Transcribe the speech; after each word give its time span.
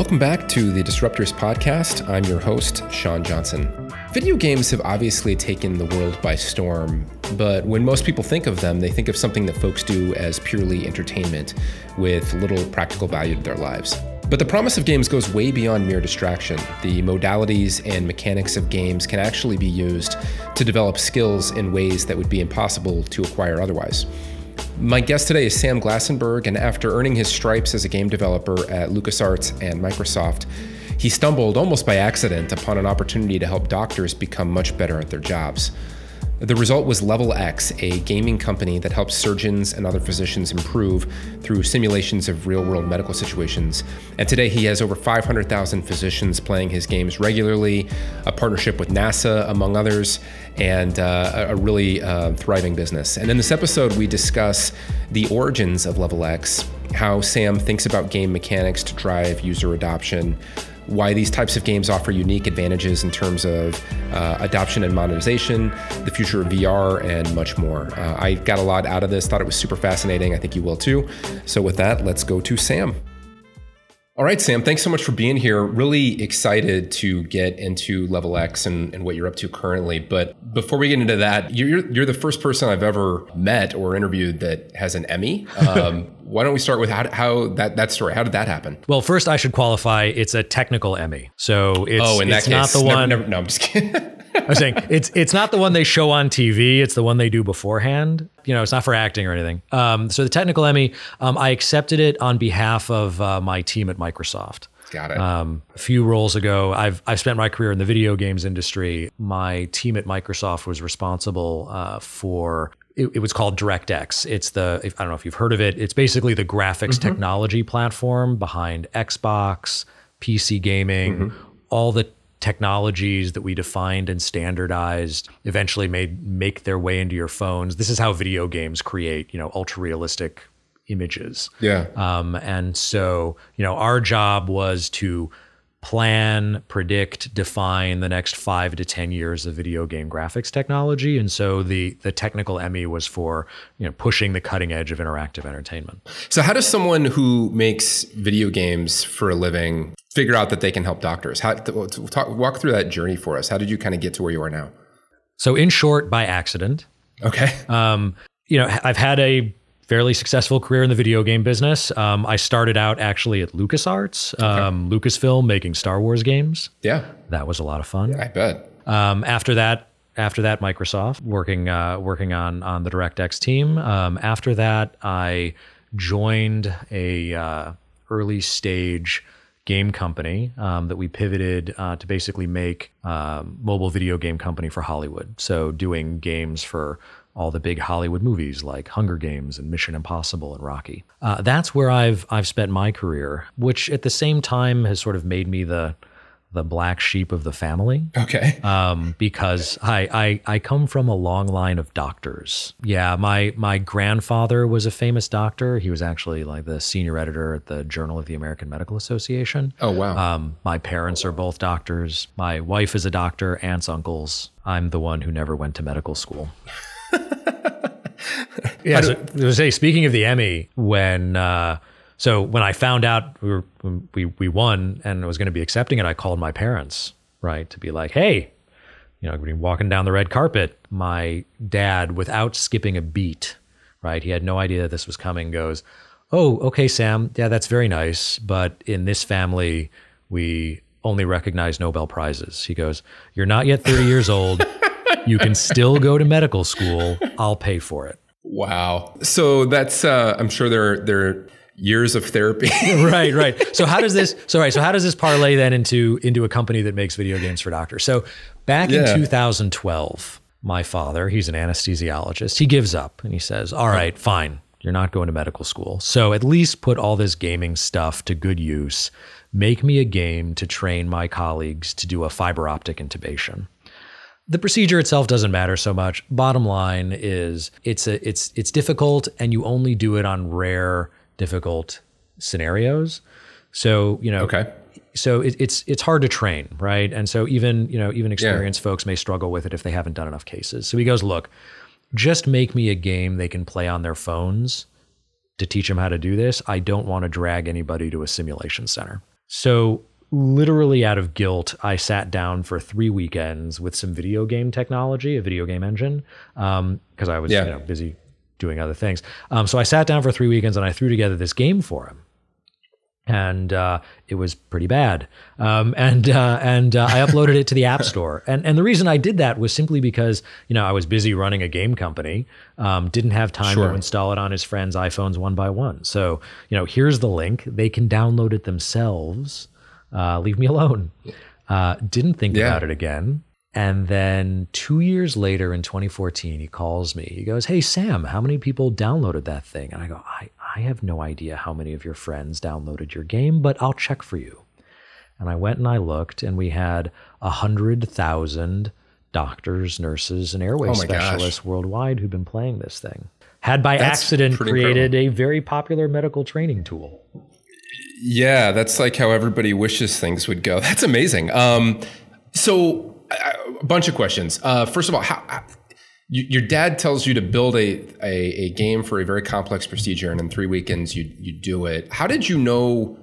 Welcome 0.00 0.18
back 0.18 0.48
to 0.48 0.72
the 0.72 0.82
Disruptors 0.82 1.30
Podcast. 1.30 2.08
I'm 2.08 2.24
your 2.24 2.40
host, 2.40 2.90
Sean 2.90 3.22
Johnson. 3.22 3.92
Video 4.14 4.34
games 4.34 4.70
have 4.70 4.80
obviously 4.80 5.36
taken 5.36 5.76
the 5.76 5.84
world 5.94 6.18
by 6.22 6.36
storm, 6.36 7.04
but 7.36 7.66
when 7.66 7.84
most 7.84 8.06
people 8.06 8.24
think 8.24 8.46
of 8.46 8.62
them, 8.62 8.80
they 8.80 8.90
think 8.90 9.08
of 9.08 9.16
something 9.16 9.44
that 9.44 9.58
folks 9.58 9.82
do 9.82 10.14
as 10.14 10.38
purely 10.38 10.86
entertainment 10.86 11.52
with 11.98 12.32
little 12.32 12.64
practical 12.70 13.08
value 13.08 13.34
to 13.34 13.42
their 13.42 13.56
lives. 13.56 13.94
But 14.30 14.38
the 14.38 14.46
promise 14.46 14.78
of 14.78 14.86
games 14.86 15.06
goes 15.06 15.34
way 15.34 15.50
beyond 15.50 15.86
mere 15.86 16.00
distraction. 16.00 16.56
The 16.80 17.02
modalities 17.02 17.82
and 17.84 18.06
mechanics 18.06 18.56
of 18.56 18.70
games 18.70 19.06
can 19.06 19.18
actually 19.18 19.58
be 19.58 19.68
used 19.68 20.16
to 20.54 20.64
develop 20.64 20.96
skills 20.96 21.50
in 21.50 21.72
ways 21.72 22.06
that 22.06 22.16
would 22.16 22.30
be 22.30 22.40
impossible 22.40 23.02
to 23.02 23.20
acquire 23.22 23.60
otherwise. 23.60 24.06
My 24.78 25.00
guest 25.00 25.28
today 25.28 25.46
is 25.46 25.58
Sam 25.58 25.80
Glassenberg, 25.80 26.46
and 26.46 26.56
after 26.56 26.92
earning 26.92 27.14
his 27.14 27.28
stripes 27.28 27.74
as 27.74 27.84
a 27.84 27.88
game 27.88 28.08
developer 28.08 28.58
at 28.70 28.90
LucasArts 28.90 29.62
and 29.62 29.80
Microsoft, 29.80 30.46
he 30.98 31.08
stumbled 31.08 31.56
almost 31.56 31.86
by 31.86 31.96
accident 31.96 32.52
upon 32.52 32.78
an 32.78 32.86
opportunity 32.86 33.38
to 33.38 33.46
help 33.46 33.68
doctors 33.68 34.14
become 34.14 34.50
much 34.50 34.76
better 34.76 34.98
at 34.98 35.10
their 35.10 35.20
jobs. 35.20 35.70
The 36.40 36.56
result 36.56 36.86
was 36.86 37.02
Level 37.02 37.34
Ex, 37.34 37.70
a 37.82 38.00
gaming 38.00 38.38
company 38.38 38.78
that 38.78 38.92
helps 38.92 39.14
surgeons 39.14 39.74
and 39.74 39.86
other 39.86 40.00
physicians 40.00 40.52
improve 40.52 41.06
through 41.42 41.64
simulations 41.64 42.30
of 42.30 42.46
real 42.46 42.64
world 42.64 42.88
medical 42.88 43.12
situations. 43.12 43.84
And 44.16 44.26
today 44.26 44.48
he 44.48 44.64
has 44.64 44.80
over 44.80 44.94
500,000 44.94 45.82
physicians 45.82 46.40
playing 46.40 46.70
his 46.70 46.86
games 46.86 47.20
regularly, 47.20 47.90
a 48.24 48.32
partnership 48.32 48.80
with 48.80 48.88
NASA, 48.88 49.50
among 49.50 49.76
others, 49.76 50.18
and 50.56 50.98
uh, 50.98 51.48
a 51.50 51.56
really 51.56 52.00
uh, 52.00 52.32
thriving 52.32 52.74
business. 52.74 53.18
And 53.18 53.30
in 53.30 53.36
this 53.36 53.52
episode, 53.52 53.94
we 53.98 54.06
discuss 54.06 54.72
the 55.10 55.28
origins 55.28 55.84
of 55.84 55.98
Level 55.98 56.24
Ex, 56.24 56.66
how 56.94 57.20
Sam 57.20 57.58
thinks 57.58 57.84
about 57.84 58.10
game 58.10 58.32
mechanics 58.32 58.82
to 58.84 58.94
drive 58.94 59.42
user 59.42 59.74
adoption 59.74 60.38
why 60.90 61.14
these 61.14 61.30
types 61.30 61.56
of 61.56 61.64
games 61.64 61.88
offer 61.88 62.10
unique 62.10 62.46
advantages 62.46 63.04
in 63.04 63.10
terms 63.10 63.44
of 63.44 63.82
uh, 64.12 64.36
adoption 64.40 64.84
and 64.84 64.94
monetization, 64.94 65.70
the 66.04 66.10
future 66.10 66.40
of 66.42 66.48
VR, 66.48 67.02
and 67.04 67.32
much 67.34 67.56
more. 67.56 67.86
Uh, 67.98 68.16
I 68.18 68.34
got 68.34 68.58
a 68.58 68.62
lot 68.62 68.86
out 68.86 69.02
of 69.02 69.10
this, 69.10 69.26
thought 69.26 69.40
it 69.40 69.44
was 69.44 69.56
super 69.56 69.76
fascinating. 69.76 70.34
I 70.34 70.38
think 70.38 70.56
you 70.56 70.62
will 70.62 70.76
too. 70.76 71.08
So, 71.46 71.62
with 71.62 71.76
that, 71.76 72.04
let's 72.04 72.24
go 72.24 72.40
to 72.40 72.56
Sam. 72.56 72.94
All 74.20 74.26
right, 74.26 74.38
Sam, 74.38 74.62
thanks 74.62 74.82
so 74.82 74.90
much 74.90 75.02
for 75.02 75.12
being 75.12 75.38
here. 75.38 75.64
Really 75.64 76.22
excited 76.22 76.90
to 76.92 77.22
get 77.22 77.58
into 77.58 78.06
Level 78.08 78.36
Ex 78.36 78.66
and, 78.66 78.94
and, 78.94 79.02
what 79.02 79.16
you're 79.16 79.26
up 79.26 79.36
to 79.36 79.48
currently. 79.48 79.98
But 79.98 80.52
before 80.52 80.78
we 80.78 80.90
get 80.90 81.00
into 81.00 81.16
that, 81.16 81.56
you're, 81.56 81.90
you're 81.90 82.04
the 82.04 82.12
first 82.12 82.42
person 82.42 82.68
I've 82.68 82.82
ever 82.82 83.26
met 83.34 83.74
or 83.74 83.96
interviewed 83.96 84.40
that 84.40 84.76
has 84.76 84.94
an 84.94 85.06
Emmy. 85.06 85.46
Um, 85.66 86.02
why 86.20 86.44
don't 86.44 86.52
we 86.52 86.58
start 86.58 86.80
with 86.80 86.90
how, 86.90 87.10
how, 87.10 87.48
that, 87.54 87.76
that 87.76 87.92
story? 87.92 88.12
How 88.12 88.22
did 88.22 88.32
that 88.32 88.46
happen? 88.46 88.76
Well, 88.88 89.00
first, 89.00 89.26
I 89.26 89.38
should 89.38 89.52
qualify 89.52 90.04
it's 90.04 90.34
a 90.34 90.42
technical 90.42 90.96
Emmy. 90.96 91.30
So 91.36 91.86
it's, 91.86 92.04
oh, 92.06 92.20
in 92.20 92.28
it's 92.28 92.44
that 92.44 92.50
case, 92.50 92.74
not 92.74 92.78
the 92.78 92.84
never, 92.84 93.00
one. 93.00 93.08
Never, 93.08 93.26
no, 93.26 93.38
I'm 93.38 93.46
just 93.46 93.60
kidding. 93.60 93.94
I'm 94.48 94.54
saying 94.54 94.74
it's 94.88 95.10
it's 95.14 95.32
not 95.32 95.50
the 95.50 95.58
one 95.58 95.72
they 95.72 95.84
show 95.84 96.10
on 96.10 96.30
TV. 96.30 96.80
It's 96.80 96.94
the 96.94 97.02
one 97.02 97.16
they 97.18 97.28
do 97.28 97.44
beforehand. 97.44 98.28
You 98.44 98.54
know, 98.54 98.62
it's 98.62 98.72
not 98.72 98.84
for 98.84 98.94
acting 98.94 99.26
or 99.26 99.32
anything. 99.32 99.62
Um, 99.72 100.10
so 100.10 100.22
the 100.22 100.28
technical 100.28 100.64
Emmy, 100.64 100.92
um, 101.20 101.36
I 101.38 101.50
accepted 101.50 102.00
it 102.00 102.20
on 102.20 102.38
behalf 102.38 102.90
of 102.90 103.20
uh, 103.20 103.40
my 103.40 103.62
team 103.62 103.90
at 103.90 103.96
Microsoft. 103.96 104.68
Got 104.90 105.12
it. 105.12 105.18
Um, 105.18 105.62
a 105.74 105.78
few 105.78 106.04
roles 106.04 106.36
ago, 106.36 106.72
I've 106.72 107.02
I've 107.06 107.20
spent 107.20 107.36
my 107.36 107.48
career 107.48 107.72
in 107.72 107.78
the 107.78 107.84
video 107.84 108.16
games 108.16 108.44
industry. 108.44 109.10
My 109.18 109.66
team 109.66 109.96
at 109.96 110.04
Microsoft 110.04 110.66
was 110.66 110.82
responsible 110.82 111.68
uh, 111.70 112.00
for. 112.00 112.72
It, 112.96 113.08
it, 113.14 113.18
was 113.20 113.32
called 113.32 113.58
DirectX. 113.58 114.26
It's 114.26 114.50
the 114.50 114.80
I 114.84 114.88
don't 114.88 115.08
know 115.08 115.14
if 115.14 115.24
you've 115.24 115.34
heard 115.34 115.52
of 115.52 115.60
it. 115.60 115.78
It's 115.78 115.94
basically 115.94 116.34
the 116.34 116.44
graphics 116.44 116.98
mm-hmm. 116.98 117.08
technology 117.08 117.62
platform 117.62 118.36
behind 118.36 118.88
Xbox, 118.94 119.84
PC 120.20 120.60
gaming, 120.60 121.16
mm-hmm. 121.16 121.50
all 121.70 121.92
the 121.92 122.10
technologies 122.40 123.32
that 123.32 123.42
we 123.42 123.54
defined 123.54 124.08
and 124.08 124.20
standardized 124.20 125.28
eventually 125.44 125.86
made 125.86 126.26
make 126.26 126.64
their 126.64 126.78
way 126.78 127.00
into 127.00 127.14
your 127.14 127.28
phones. 127.28 127.76
This 127.76 127.90
is 127.90 127.98
how 127.98 128.12
video 128.12 128.48
games 128.48 128.82
create, 128.82 129.32
you 129.32 129.38
know, 129.38 129.50
ultra 129.54 129.82
realistic 129.82 130.42
images. 130.88 131.50
Yeah. 131.60 131.86
Um, 131.96 132.34
and 132.36 132.76
so, 132.76 133.36
you 133.56 133.62
know, 133.62 133.76
our 133.76 134.00
job 134.00 134.48
was 134.48 134.88
to 134.90 135.30
plan, 135.82 136.62
predict, 136.68 137.32
define 137.32 138.00
the 138.00 138.08
next 138.08 138.36
five 138.36 138.76
to 138.76 138.84
ten 138.84 139.12
years 139.12 139.46
of 139.46 139.54
video 139.54 139.86
game 139.86 140.10
graphics 140.10 140.50
technology. 140.50 141.18
And 141.18 141.30
so 141.32 141.62
the 141.62 141.96
the 142.02 142.12
technical 142.12 142.58
Emmy 142.58 142.86
was 142.86 143.06
for 143.06 143.46
you 143.78 143.86
know 143.86 143.92
pushing 143.92 144.32
the 144.32 144.40
cutting 144.40 144.72
edge 144.72 144.92
of 144.92 144.98
interactive 144.98 145.46
entertainment. 145.46 146.06
So 146.28 146.42
how 146.42 146.52
does 146.52 146.66
someone 146.66 147.06
who 147.06 147.50
makes 147.50 148.04
video 148.04 148.50
games 148.50 149.04
for 149.04 149.30
a 149.30 149.34
living 149.34 149.94
figure 150.14 150.34
out 150.34 150.50
that 150.50 150.60
they 150.60 150.72
can 150.72 150.84
help 150.84 151.00
doctors? 151.00 151.40
How 151.40 151.54
talk, 151.54 152.28
walk 152.36 152.58
through 152.58 152.72
that 152.72 152.88
journey 152.88 153.16
for 153.16 153.38
us? 153.38 153.48
How 153.48 153.58
did 153.58 153.70
you 153.70 153.78
kind 153.78 153.94
of 153.94 154.00
get 154.00 154.14
to 154.14 154.22
where 154.22 154.32
you 154.32 154.42
are 154.42 154.50
now? 154.50 154.70
So 155.36 155.56
in 155.56 155.70
short, 155.70 156.10
by 156.10 156.26
accident. 156.26 156.86
Okay. 157.22 157.50
Um, 157.68 158.14
you 158.46 158.58
know, 158.58 158.68
I've 158.82 158.96
had 158.96 159.20
a 159.20 159.54
fairly 159.86 160.14
successful 160.14 160.60
career 160.60 160.82
in 160.82 160.88
the 160.88 160.94
video 160.94 161.22
game 161.22 161.42
business. 161.42 161.90
Um, 161.96 162.24
I 162.24 162.36
started 162.36 162.76
out 162.76 163.00
actually 163.00 163.42
at 163.42 163.50
LucasArts, 163.52 164.34
okay. 164.34 164.44
um, 164.44 164.88
Lucasfilm, 164.88 165.46
making 165.46 165.74
Star 165.74 166.00
Wars 166.00 166.22
games. 166.22 166.70
Yeah, 166.82 167.04
that 167.30 167.46
was 167.46 167.58
a 167.58 167.64
lot 167.64 167.80
of 167.80 167.86
fun. 167.86 168.10
Yeah, 168.10 168.24
I 168.24 168.28
bet. 168.28 168.70
Um, 168.86 169.24
after 169.24 169.54
that, 169.56 169.88
after 170.16 170.42
that, 170.42 170.60
Microsoft, 170.60 171.22
working 171.22 171.68
uh, 171.68 171.98
working 171.98 172.32
on 172.32 172.62
on 172.62 172.84
the 172.84 172.90
DirectX 172.90 173.38
team. 173.40 173.78
Um, 173.78 174.18
after 174.22 174.54
that, 174.54 174.96
I 175.02 175.54
joined 175.96 176.72
a 176.90 177.34
uh, 177.34 177.72
early 178.10 178.40
stage 178.40 179.24
game 179.70 179.92
company 179.92 180.50
um, 180.58 180.88
that 180.88 180.96
we 180.96 181.06
pivoted 181.06 181.72
uh, 181.78 181.94
to 181.94 182.04
basically 182.04 182.48
make 182.48 182.90
um, 183.04 183.56
mobile 183.62 183.88
video 183.88 184.18
game 184.18 184.36
company 184.36 184.68
for 184.68 184.82
Hollywood. 184.82 185.32
So 185.40 185.70
doing 185.70 186.18
games 186.18 186.64
for 186.64 186.98
all 187.36 187.52
the 187.52 187.60
big 187.60 187.78
Hollywood 187.78 188.20
movies 188.20 188.64
like 188.64 188.88
Hunger 188.88 189.16
Games 189.16 189.60
and 189.60 189.70
Mission 189.70 189.94
Impossible 189.94 190.56
and 190.56 190.64
Rocky. 190.64 191.04
Uh, 191.22 191.40
that's 191.42 191.72
where 191.72 191.88
I've 191.88 192.26
I've 192.30 192.48
spent 192.48 192.72
my 192.72 192.90
career, 192.90 193.46
which 193.56 193.88
at 193.90 194.02
the 194.02 194.10
same 194.10 194.42
time 194.42 194.86
has 194.86 194.98
sort 195.00 195.14
of 195.14 195.24
made 195.24 195.46
me 195.46 195.62
the 195.62 195.94
the 196.52 196.64
black 196.64 196.98
sheep 196.98 197.30
of 197.30 197.44
the 197.44 197.52
family. 197.52 198.06
Okay. 198.16 198.58
Um, 198.62 199.14
because 199.18 199.78
I, 199.82 200.40
I 200.46 200.54
I 200.54 200.58
come 200.58 200.86
from 200.86 201.08
a 201.08 201.14
long 201.14 201.46
line 201.46 201.78
of 201.78 201.94
doctors. 201.94 202.74
Yeah, 202.82 203.16
my 203.16 203.52
my 203.56 203.78
grandfather 203.78 204.66
was 204.66 204.86
a 204.86 204.90
famous 204.90 205.28
doctor. 205.28 205.78
He 205.78 205.90
was 205.90 206.02
actually 206.02 206.44
like 206.44 206.64
the 206.64 206.80
senior 206.80 207.18
editor 207.18 207.54
at 207.54 207.66
the 207.66 207.84
Journal 207.84 208.18
of 208.18 208.26
the 208.26 208.34
American 208.34 208.68
Medical 208.68 208.96
Association. 208.96 209.72
Oh 209.80 209.92
wow. 209.92 210.16
Um, 210.16 210.56
my 210.64 210.78
parents 210.78 211.24
are 211.24 211.32
both 211.32 211.58
doctors. 211.58 212.26
My 212.36 212.60
wife 212.60 212.94
is 212.94 213.06
a 213.06 213.10
doctor. 213.10 213.58
Aunts, 213.62 213.88
uncles. 213.88 214.50
I'm 214.64 214.90
the 214.90 215.00
one 215.00 215.20
who 215.20 215.32
never 215.32 215.54
went 215.54 215.74
to 215.76 215.82
medical 215.82 216.14
school. 216.14 216.48
yeah. 218.84 219.00
So, 219.00 219.50
say 219.52 219.70
speaking 219.70 220.04
of 220.04 220.12
the 220.12 220.24
Emmy, 220.24 220.68
when 220.74 221.36
uh, 221.36 221.78
so 222.20 222.42
when 222.42 222.62
I 222.62 222.74
found 222.74 223.06
out 223.06 223.40
we 223.40 223.48
were 223.48 223.64
we 224.12 224.26
we 224.26 224.46
won 224.46 225.00
and 225.04 225.24
was 225.24 225.38
going 225.38 225.46
to 225.46 225.52
be 225.52 225.62
accepting 225.62 225.98
it, 225.98 226.04
I 226.04 226.12
called 226.12 226.38
my 226.38 226.52
parents 226.52 227.14
right 227.40 227.70
to 227.70 227.78
be 227.78 227.90
like, 227.90 228.10
hey, 228.10 228.52
you 229.20 229.30
know, 229.30 229.54
walking 229.56 229.88
down 229.88 230.04
the 230.04 230.12
red 230.12 230.28
carpet. 230.28 230.78
My 230.90 231.46
dad, 231.66 232.12
without 232.12 232.54
skipping 232.54 232.98
a 232.98 233.00
beat, 233.00 233.56
right, 234.02 234.22
he 234.22 234.28
had 234.28 234.42
no 234.42 234.58
idea 234.58 234.86
this 234.86 235.06
was 235.06 235.16
coming. 235.16 235.50
Goes, 235.50 235.82
oh, 236.30 236.58
okay, 236.58 236.88
Sam, 236.88 237.30
yeah, 237.36 237.48
that's 237.48 237.68
very 237.68 237.88
nice, 237.88 238.38
but 238.38 238.84
in 238.84 239.06
this 239.06 239.24
family, 239.24 239.90
we 240.28 240.82
only 241.02 241.24
recognize 241.24 241.80
Nobel 241.80 242.06
prizes. 242.06 242.64
He 242.64 242.74
goes, 242.74 243.02
you're 243.32 243.46
not 243.46 243.64
yet 243.64 243.82
30 243.82 244.04
years 244.04 244.28
old. 244.28 244.62
You 245.26 245.38
can 245.38 245.54
still 245.54 245.98
go 245.98 246.18
to 246.18 246.26
medical 246.26 246.64
school. 246.64 247.16
I'll 247.38 247.56
pay 247.56 247.78
for 247.78 248.06
it. 248.06 248.18
Wow. 248.42 249.14
So 249.22 249.64
that's 249.64 250.04
uh, 250.04 250.36
I'm 250.38 250.50
sure 250.50 250.68
there 250.68 251.00
there 251.00 251.46
years 251.80 252.14
of 252.14 252.24
therapy. 252.24 252.68
right, 253.04 253.34
right. 253.34 253.76
So 253.76 253.86
how 253.86 254.00
does 254.00 254.14
this 254.14 254.36
so 254.46 254.60
right, 254.60 254.72
so 254.72 254.80
how 254.80 254.92
does 254.92 255.02
this 255.02 255.14
parlay 255.14 255.56
then 255.56 255.72
into 255.72 256.18
into 256.22 256.44
a 256.44 256.48
company 256.48 256.82
that 256.82 256.94
makes 256.94 257.16
video 257.16 257.38
games 257.38 257.60
for 257.60 257.70
doctors? 257.70 258.04
So 258.04 258.24
back 258.66 258.90
yeah. 258.90 259.14
in 259.14 259.20
2012, 259.20 260.40
my 260.62 260.82
father, 260.82 261.28
he's 261.28 261.48
an 261.48 261.54
anesthesiologist, 261.54 262.58
he 262.58 262.66
gives 262.66 262.94
up 262.94 263.22
and 263.24 263.32
he 263.32 263.38
says, 263.38 263.72
"All 263.72 263.88
right, 263.88 264.16
fine. 264.18 264.60
You're 264.82 264.92
not 264.92 265.12
going 265.12 265.26
to 265.26 265.32
medical 265.32 265.64
school. 265.64 266.00
So 266.00 266.32
at 266.32 266.42
least 266.42 266.80
put 266.80 266.96
all 266.96 267.16
this 267.16 267.34
gaming 267.34 267.76
stuff 267.76 268.24
to 268.24 268.34
good 268.34 268.58
use. 268.58 269.10
Make 269.52 269.84
me 269.84 269.98
a 269.98 270.04
game 270.04 270.54
to 270.54 270.66
train 270.66 271.08
my 271.08 271.28
colleagues 271.28 271.92
to 271.94 272.06
do 272.06 272.24
a 272.24 272.30
fiber 272.30 272.68
optic 272.68 272.98
intubation." 272.98 273.66
the 274.50 274.58
procedure 274.58 274.98
itself 274.98 275.28
doesn't 275.28 275.52
matter 275.52 275.76
so 275.76 275.94
much. 275.94 276.24
Bottom 276.28 276.66
line 276.66 277.12
is 277.12 277.70
it's 277.84 278.08
a 278.08 278.28
it's 278.28 278.52
it's 278.56 278.72
difficult 278.72 279.28
and 279.38 279.52
you 279.52 279.64
only 279.64 279.94
do 279.94 280.16
it 280.16 280.24
on 280.24 280.50
rare 280.50 281.10
difficult 281.40 282.02
scenarios. 282.38 283.22
So, 283.72 284.18
you 284.20 284.30
know, 284.30 284.42
okay. 284.44 284.70
So 285.14 285.40
it, 285.40 285.56
it's 285.58 285.82
it's 285.86 286.02
hard 286.02 286.20
to 286.20 286.28
train, 286.28 286.68
right? 286.78 287.10
And 287.12 287.28
so 287.28 287.48
even, 287.48 287.88
you 287.88 287.98
know, 287.98 288.12
even 288.12 288.30
experienced 288.30 288.80
yeah. 288.80 288.90
folks 288.90 289.06
may 289.06 289.16
struggle 289.16 289.50
with 289.50 289.64
it 289.64 289.72
if 289.72 289.82
they 289.82 289.90
haven't 289.90 290.12
done 290.12 290.28
enough 290.28 290.44
cases. 290.44 290.86
So 290.86 290.98
he 290.98 291.04
goes, 291.04 291.22
"Look, 291.22 291.48
just 292.14 292.46
make 292.46 292.74
me 292.74 292.90
a 292.90 292.94
game 292.94 293.38
they 293.38 293.48
can 293.48 293.64
play 293.64 293.88
on 293.88 294.02
their 294.02 294.14
phones 294.14 294.84
to 295.56 295.64
teach 295.66 295.88
them 295.88 295.96
how 295.96 296.10
to 296.10 296.18
do 296.18 296.36
this. 296.36 296.60
I 296.66 296.78
don't 296.78 297.06
want 297.06 297.22
to 297.22 297.28
drag 297.30 297.68
anybody 297.68 298.10
to 298.10 298.22
a 298.22 298.28
simulation 298.28 298.86
center." 298.86 299.22
So 299.46 300.02
literally 300.30 301.06
out 301.06 301.16
of 301.16 301.32
guilt, 301.32 301.74
I 301.82 301.96
sat 301.96 302.30
down 302.30 302.64
for 302.64 302.78
three 302.78 303.10
weekends 303.10 303.80
with 303.80 303.94
some 303.96 304.12
video 304.12 304.44
game 304.44 304.70
technology, 304.70 305.38
a 305.38 305.42
video 305.42 305.64
game 305.64 305.82
engine, 305.82 306.22
because 306.54 307.28
um, 307.28 307.30
I 307.30 307.38
was 307.38 307.50
yeah. 307.50 307.64
you 307.64 307.70
know, 307.70 307.80
busy 307.80 308.16
doing 308.60 308.78
other 308.78 308.94
things. 308.94 309.22
Um, 309.50 309.66
so 309.66 309.78
I 309.78 309.82
sat 309.82 310.06
down 310.06 310.22
for 310.22 310.30
three 310.30 310.46
weekends 310.46 310.76
and 310.76 310.86
I 310.86 310.92
threw 310.92 311.08
together 311.08 311.36
this 311.36 311.52
game 311.52 311.82
for 311.82 312.06
him. 312.06 312.22
And 313.26 313.72
uh, 313.72 314.00
it 314.28 314.36
was 314.36 314.54
pretty 314.54 314.88
bad, 314.88 315.28
um, 315.58 315.94
and 315.98 316.28
uh, 316.28 316.58
and 316.62 316.96
uh, 316.96 317.06
I 317.08 317.18
uploaded 317.18 317.54
it 317.54 317.68
to 317.68 317.76
the 317.76 317.84
App 317.84 318.02
Store. 318.12 318.42
And 318.46 318.66
and 318.66 318.76
the 318.76 318.82
reason 318.82 319.06
I 319.06 319.18
did 319.18 319.36
that 319.38 319.56
was 319.58 319.72
simply 319.72 320.00
because 320.00 320.42
you 320.66 320.74
know 320.74 320.84
I 320.84 320.90
was 320.90 321.06
busy 321.06 321.32
running 321.32 321.62
a 321.62 321.68
game 321.68 321.94
company, 321.94 322.46
um, 322.76 323.08
didn't 323.08 323.30
have 323.32 323.52
time 323.52 323.74
sure. 323.74 323.88
to 323.88 323.94
install 323.94 324.32
it 324.32 324.38
on 324.38 324.50
his 324.50 324.64
friends' 324.64 324.96
iPhones 324.96 325.36
one 325.36 325.54
by 325.54 325.70
one. 325.70 326.02
So 326.02 326.40
you 326.70 326.76
know 326.76 326.86
here's 326.86 327.20
the 327.20 327.28
link; 327.28 327.62
they 327.66 327.88
can 327.88 328.08
download 328.08 328.52
it 328.52 328.64
themselves 328.64 329.68
uh, 330.12 330.40
leave 330.40 330.58
me 330.58 330.66
alone. 330.66 331.10
Uh, 331.68 331.94
didn't 331.96 332.34
think 332.34 332.56
yeah. 332.56 332.68
about 332.68 332.82
it 332.82 332.90
again. 332.90 333.42
And 333.72 334.08
then 334.08 334.66
two 334.72 334.98
years 335.00 335.36
later 335.36 335.72
in 335.72 335.82
2014, 335.82 336.58
he 336.58 336.66
calls 336.66 337.14
me. 337.14 337.24
He 337.24 337.44
goes, 337.44 337.66
Hey, 337.66 337.80
Sam, 337.80 338.24
how 338.24 338.40
many 338.40 338.58
people 338.58 338.90
downloaded 338.90 339.44
that 339.44 339.64
thing? 339.64 339.92
And 339.92 340.02
I 340.02 340.08
go, 340.08 340.22
I, 340.26 340.50
I 340.76 340.80
have 340.80 341.02
no 341.02 341.20
idea 341.20 341.56
how 341.56 341.72
many 341.72 341.92
of 341.92 342.04
your 342.04 342.14
friends 342.14 342.60
downloaded 342.60 343.14
your 343.14 343.24
game, 343.24 343.62
but 343.62 343.80
I'll 343.80 343.92
check 343.92 344.22
for 344.22 344.36
you. 344.36 344.62
And 345.38 345.48
I 345.48 345.54
went 345.54 345.78
and 345.78 345.88
I 345.88 345.96
looked, 345.96 346.42
and 346.42 346.56
we 346.56 346.70
had 346.70 347.10
100,000 347.38 348.92
doctors, 349.32 350.00
nurses, 350.00 350.52
and 350.52 350.62
airway 350.62 350.90
oh 350.90 350.94
specialists 350.94 351.60
gosh. 351.60 351.64
worldwide 351.64 352.20
who've 352.20 352.30
been 352.30 352.44
playing 352.44 352.80
this 352.80 353.00
thing. 353.00 353.28
Had 353.60 353.82
by 353.82 353.96
That's 353.96 354.20
accident 354.20 354.56
created 354.56 355.14
incredible. 355.14 355.16
a 355.16 355.28
very 355.28 355.60
popular 355.60 356.08
medical 356.08 356.44
training 356.44 356.84
tool. 356.84 357.22
Yeah, 358.22 358.72
that's 358.72 359.00
like 359.00 359.16
how 359.16 359.30
everybody 359.30 359.72
wishes 359.72 360.20
things 360.20 360.46
would 360.46 360.62
go. 360.62 360.78
That's 360.80 361.02
amazing. 361.02 361.50
Um, 361.52 362.00
so, 362.52 363.09
a 363.30 363.84
bunch 363.84 364.08
of 364.08 364.14
questions. 364.14 364.60
Uh, 364.62 364.86
first 364.86 365.08
of 365.08 365.14
all, 365.14 365.22
how, 365.22 365.42
how 365.46 365.64
your 366.28 366.62
dad 366.62 366.98
tells 366.98 367.26
you 367.26 367.34
to 367.34 367.40
build 367.40 367.74
a, 367.74 368.00
a, 368.22 368.66
a 368.66 368.70
game 368.70 369.02
for 369.02 369.20
a 369.20 369.24
very 369.24 369.42
complex 369.42 369.86
procedure, 369.86 370.30
and 370.30 370.40
in 370.40 370.48
three 370.48 370.66
weekends 370.66 371.16
you 371.16 371.30
you 371.38 371.60
do 371.60 371.86
it. 371.86 372.12
How 372.12 372.26
did 372.26 372.48
you 372.48 372.56
know 372.56 373.18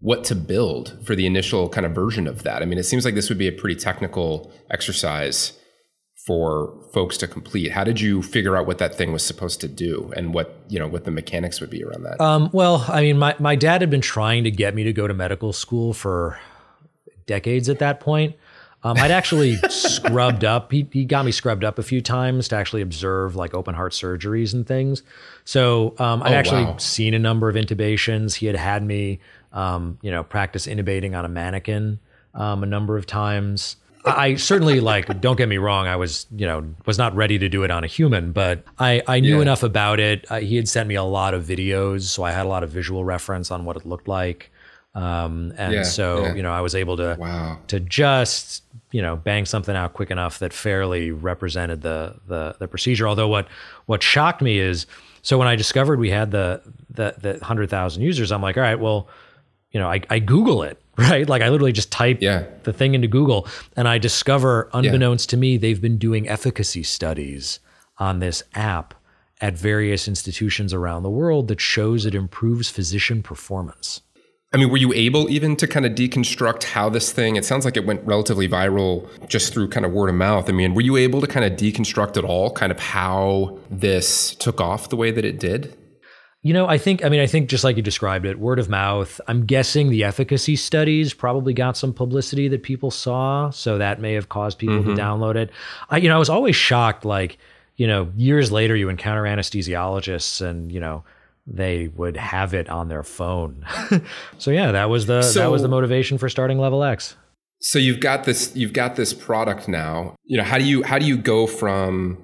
what 0.00 0.24
to 0.24 0.34
build 0.34 0.98
for 1.04 1.14
the 1.14 1.26
initial 1.26 1.68
kind 1.68 1.86
of 1.86 1.92
version 1.92 2.26
of 2.26 2.42
that? 2.42 2.62
I 2.62 2.64
mean, 2.64 2.78
it 2.78 2.84
seems 2.84 3.04
like 3.04 3.14
this 3.14 3.28
would 3.28 3.38
be 3.38 3.48
a 3.48 3.52
pretty 3.52 3.78
technical 3.78 4.52
exercise 4.70 5.58
for 6.26 6.80
folks 6.92 7.16
to 7.18 7.26
complete. 7.26 7.72
How 7.72 7.82
did 7.82 8.00
you 8.00 8.22
figure 8.22 8.56
out 8.56 8.66
what 8.66 8.78
that 8.78 8.94
thing 8.94 9.12
was 9.12 9.24
supposed 9.24 9.60
to 9.60 9.68
do 9.68 10.12
and 10.16 10.32
what, 10.32 10.56
you 10.68 10.78
know, 10.78 10.86
what 10.86 11.04
the 11.04 11.10
mechanics 11.10 11.60
would 11.60 11.70
be 11.70 11.82
around 11.82 12.04
that? 12.04 12.20
Um, 12.20 12.48
well, 12.52 12.84
I 12.88 13.02
mean, 13.02 13.18
my, 13.18 13.34
my 13.40 13.56
dad 13.56 13.80
had 13.80 13.90
been 13.90 14.00
trying 14.00 14.44
to 14.44 14.50
get 14.50 14.74
me 14.74 14.84
to 14.84 14.92
go 14.92 15.08
to 15.08 15.14
medical 15.14 15.52
school 15.52 15.92
for 15.92 16.38
decades 17.26 17.68
at 17.68 17.80
that 17.80 17.98
point. 17.98 18.36
Um, 18.84 18.96
I'd 18.98 19.12
actually 19.12 19.56
scrubbed 19.68 20.44
up. 20.44 20.72
He, 20.72 20.88
he 20.92 21.04
got 21.04 21.24
me 21.24 21.30
scrubbed 21.30 21.62
up 21.62 21.78
a 21.78 21.82
few 21.82 22.00
times 22.00 22.48
to 22.48 22.56
actually 22.56 22.82
observe 22.82 23.36
like 23.36 23.54
open 23.54 23.74
heart 23.74 23.92
surgeries 23.92 24.52
and 24.52 24.66
things. 24.66 25.02
So 25.44 25.94
um, 25.98 26.22
I'd 26.22 26.32
oh, 26.32 26.36
actually 26.36 26.64
wow. 26.64 26.76
seen 26.78 27.14
a 27.14 27.18
number 27.18 27.48
of 27.48 27.54
intubations. 27.54 28.34
He 28.34 28.46
had 28.46 28.56
had 28.56 28.82
me, 28.82 29.20
um, 29.52 29.98
you 30.02 30.10
know, 30.10 30.24
practice 30.24 30.66
intubating 30.66 31.16
on 31.16 31.24
a 31.24 31.28
mannequin 31.28 32.00
um, 32.34 32.62
a 32.62 32.66
number 32.66 32.96
of 32.96 33.06
times. 33.06 33.76
I 34.04 34.34
certainly 34.34 34.80
like. 34.80 35.20
Don't 35.20 35.36
get 35.36 35.48
me 35.48 35.58
wrong. 35.58 35.86
I 35.86 35.94
was, 35.94 36.26
you 36.34 36.44
know, 36.44 36.74
was 36.86 36.98
not 36.98 37.14
ready 37.14 37.38
to 37.38 37.48
do 37.48 37.62
it 37.62 37.70
on 37.70 37.84
a 37.84 37.86
human, 37.86 38.32
but 38.32 38.64
I 38.78 39.00
I 39.06 39.20
knew 39.20 39.36
yeah. 39.36 39.42
enough 39.42 39.62
about 39.62 40.00
it. 40.00 40.26
Uh, 40.28 40.40
he 40.40 40.56
had 40.56 40.68
sent 40.68 40.88
me 40.88 40.96
a 40.96 41.04
lot 41.04 41.34
of 41.34 41.44
videos, 41.44 42.02
so 42.02 42.24
I 42.24 42.32
had 42.32 42.44
a 42.44 42.48
lot 42.48 42.64
of 42.64 42.70
visual 42.70 43.04
reference 43.04 43.52
on 43.52 43.64
what 43.64 43.76
it 43.76 43.86
looked 43.86 44.08
like. 44.08 44.50
Um, 44.94 45.54
and 45.56 45.72
yeah, 45.72 45.82
so 45.84 46.22
yeah. 46.22 46.34
you 46.34 46.42
know, 46.42 46.52
I 46.52 46.60
was 46.60 46.74
able 46.74 46.96
to 46.98 47.16
wow. 47.18 47.58
to 47.68 47.80
just 47.80 48.62
you 48.90 49.00
know 49.00 49.16
bang 49.16 49.46
something 49.46 49.74
out 49.74 49.94
quick 49.94 50.10
enough 50.10 50.38
that 50.40 50.52
fairly 50.52 51.10
represented 51.10 51.82
the 51.82 52.16
the 52.26 52.56
the 52.58 52.68
procedure. 52.68 53.08
Although 53.08 53.28
what 53.28 53.48
what 53.86 54.02
shocked 54.02 54.42
me 54.42 54.58
is 54.58 54.86
so 55.22 55.38
when 55.38 55.48
I 55.48 55.56
discovered 55.56 55.98
we 55.98 56.10
had 56.10 56.30
the 56.30 56.62
the 56.90 57.14
the 57.18 57.44
hundred 57.44 57.70
thousand 57.70 58.02
users, 58.02 58.30
I'm 58.30 58.42
like, 58.42 58.56
all 58.56 58.62
right, 58.62 58.78
well, 58.78 59.08
you 59.70 59.80
know, 59.80 59.88
I, 59.88 60.02
I 60.10 60.18
Google 60.18 60.62
it 60.62 60.82
right? 60.98 61.28
Like 61.28 61.40
I 61.40 61.48
literally 61.48 61.72
just 61.72 61.90
type 61.90 62.18
yeah. 62.20 62.44
the 62.64 62.72
thing 62.72 62.94
into 62.94 63.08
Google 63.08 63.48
and 63.76 63.88
I 63.88 63.96
discover, 63.96 64.68
unbeknownst 64.74 65.30
to 65.30 65.36
me, 65.36 65.56
they've 65.56 65.80
been 65.80 65.96
doing 65.96 66.28
efficacy 66.28 66.82
studies 66.82 67.60
on 67.98 68.18
this 68.18 68.42
app 68.54 68.94
at 69.40 69.54
various 69.54 70.06
institutions 70.06 70.74
around 70.74 71.02
the 71.02 71.10
world 71.10 71.48
that 71.48 71.60
shows 71.60 72.04
it 72.04 72.14
improves 72.14 72.68
physician 72.68 73.22
performance. 73.22 74.02
I 74.54 74.58
mean, 74.58 74.68
were 74.68 74.76
you 74.76 74.92
able 74.92 75.30
even 75.30 75.56
to 75.56 75.66
kind 75.66 75.86
of 75.86 75.92
deconstruct 75.92 76.64
how 76.64 76.90
this 76.90 77.10
thing, 77.10 77.36
it 77.36 77.44
sounds 77.44 77.64
like 77.64 77.76
it 77.76 77.86
went 77.86 78.04
relatively 78.06 78.46
viral 78.46 79.08
just 79.26 79.54
through 79.54 79.68
kind 79.68 79.86
of 79.86 79.92
word 79.92 80.10
of 80.10 80.14
mouth. 80.14 80.48
I 80.48 80.52
mean, 80.52 80.74
were 80.74 80.82
you 80.82 80.96
able 80.96 81.22
to 81.22 81.26
kind 81.26 81.46
of 81.46 81.52
deconstruct 81.58 82.18
it 82.18 82.24
all, 82.24 82.50
kind 82.50 82.70
of 82.70 82.78
how 82.78 83.58
this 83.70 84.34
took 84.34 84.60
off 84.60 84.90
the 84.90 84.96
way 84.96 85.10
that 85.10 85.24
it 85.24 85.40
did? 85.40 85.78
You 86.42 86.52
know, 86.52 86.66
I 86.66 86.76
think, 86.76 87.04
I 87.04 87.08
mean, 87.08 87.20
I 87.20 87.26
think 87.26 87.48
just 87.48 87.64
like 87.64 87.76
you 87.76 87.82
described 87.82 88.26
it, 88.26 88.38
word 88.38 88.58
of 88.58 88.68
mouth. 88.68 89.20
I'm 89.26 89.46
guessing 89.46 89.88
the 89.88 90.04
efficacy 90.04 90.56
studies 90.56 91.14
probably 91.14 91.54
got 91.54 91.76
some 91.76 91.94
publicity 91.94 92.48
that 92.48 92.62
people 92.62 92.90
saw. 92.90 93.48
So 93.50 93.78
that 93.78 94.00
may 94.00 94.12
have 94.14 94.28
caused 94.28 94.58
people 94.58 94.80
mm-hmm. 94.80 94.96
to 94.96 95.00
download 95.00 95.36
it. 95.36 95.50
I, 95.88 95.98
you 95.98 96.08
know, 96.08 96.16
I 96.16 96.18
was 96.18 96.28
always 96.28 96.56
shocked, 96.56 97.04
like, 97.04 97.38
you 97.76 97.86
know, 97.86 98.12
years 98.16 98.52
later 98.52 98.76
you 98.76 98.88
encounter 98.88 99.22
anesthesiologists 99.22 100.44
and, 100.44 100.70
you 100.70 100.80
know, 100.80 101.04
they 101.46 101.88
would 101.88 102.16
have 102.16 102.54
it 102.54 102.68
on 102.68 102.88
their 102.88 103.02
phone. 103.02 103.64
so 104.38 104.50
yeah, 104.50 104.72
that 104.72 104.88
was 104.88 105.06
the, 105.06 105.22
so, 105.22 105.40
that 105.40 105.50
was 105.50 105.62
the 105.62 105.68
motivation 105.68 106.18
for 106.18 106.28
starting 106.28 106.58
Level 106.58 106.82
Ex. 106.84 107.16
So 107.60 107.78
you've 107.78 108.00
got 108.00 108.24
this, 108.24 108.54
you've 108.56 108.72
got 108.72 108.96
this 108.96 109.12
product 109.12 109.68
now, 109.68 110.16
you 110.24 110.36
know, 110.36 110.44
how 110.44 110.58
do 110.58 110.64
you, 110.64 110.82
how 110.82 110.98
do 110.98 111.06
you 111.06 111.16
go 111.16 111.46
from, 111.46 112.18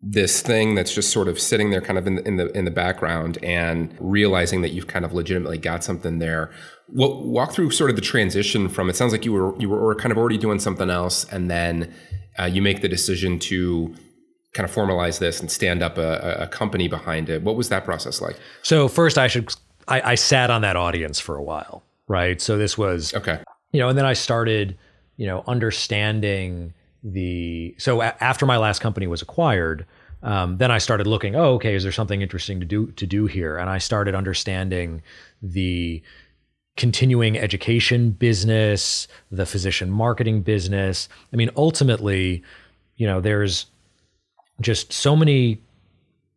this 0.00 0.42
thing 0.42 0.74
that's 0.76 0.94
just 0.94 1.10
sort 1.10 1.26
of 1.26 1.40
sitting 1.40 1.70
there 1.70 1.80
kind 1.80 1.98
of 1.98 2.06
in 2.06 2.14
the, 2.14 2.26
in 2.26 2.36
the 2.36 2.46
in 2.56 2.64
the 2.64 2.70
background 2.70 3.36
and 3.42 3.92
realizing 3.98 4.62
that 4.62 4.70
you've 4.70 4.86
kind 4.86 5.04
of 5.04 5.12
legitimately 5.12 5.58
got 5.58 5.82
something 5.82 6.20
there 6.20 6.50
well, 6.88 7.22
walk 7.24 7.52
through 7.52 7.70
sort 7.70 7.90
of 7.90 7.96
the 7.96 8.02
transition 8.02 8.68
from 8.68 8.88
it 8.88 8.94
sounds 8.94 9.10
like 9.10 9.24
you 9.24 9.32
were 9.32 9.58
you 9.60 9.68
were 9.68 9.94
kind 9.96 10.12
of 10.12 10.18
already 10.18 10.38
doing 10.38 10.60
something 10.60 10.88
else 10.88 11.24
and 11.32 11.50
then 11.50 11.92
uh, 12.38 12.44
you 12.44 12.62
make 12.62 12.80
the 12.80 12.88
decision 12.88 13.40
to 13.40 13.92
kind 14.54 14.68
of 14.68 14.74
formalize 14.74 15.18
this 15.18 15.40
and 15.40 15.50
stand 15.50 15.82
up 15.82 15.98
a, 15.98 16.38
a, 16.40 16.46
company 16.46 16.88
behind 16.88 17.28
it 17.28 17.42
what 17.42 17.54
was 17.54 17.68
that 17.68 17.84
process 17.84 18.20
like 18.20 18.36
so 18.62 18.88
first 18.88 19.18
i 19.18 19.26
should 19.26 19.54
I, 19.86 20.12
I 20.12 20.14
sat 20.14 20.50
on 20.50 20.62
that 20.62 20.74
audience 20.74 21.20
for 21.20 21.36
a 21.36 21.42
while 21.42 21.82
right 22.08 22.40
so 22.40 22.56
this 22.56 22.78
was 22.78 23.14
okay 23.14 23.42
you 23.72 23.80
know 23.80 23.88
and 23.88 23.98
then 23.98 24.06
i 24.06 24.14
started 24.14 24.76
you 25.16 25.26
know 25.26 25.44
understanding 25.46 26.72
the 27.02 27.74
so 27.78 28.00
a- 28.00 28.16
after 28.20 28.46
my 28.46 28.56
last 28.56 28.80
company 28.80 29.06
was 29.06 29.22
acquired, 29.22 29.86
um, 30.22 30.56
then 30.58 30.70
I 30.70 30.78
started 30.78 31.06
looking. 31.06 31.36
Oh, 31.36 31.54
okay, 31.54 31.74
is 31.74 31.82
there 31.82 31.92
something 31.92 32.22
interesting 32.22 32.60
to 32.60 32.66
do 32.66 32.90
to 32.92 33.06
do 33.06 33.26
here? 33.26 33.56
And 33.56 33.70
I 33.70 33.78
started 33.78 34.14
understanding 34.14 35.02
the 35.42 36.02
continuing 36.76 37.36
education 37.38 38.10
business, 38.10 39.08
the 39.30 39.46
physician 39.46 39.90
marketing 39.90 40.42
business. 40.42 41.08
I 41.32 41.36
mean, 41.36 41.50
ultimately, 41.56 42.42
you 42.96 43.06
know, 43.06 43.20
there's 43.20 43.66
just 44.60 44.92
so 44.92 45.14
many 45.14 45.60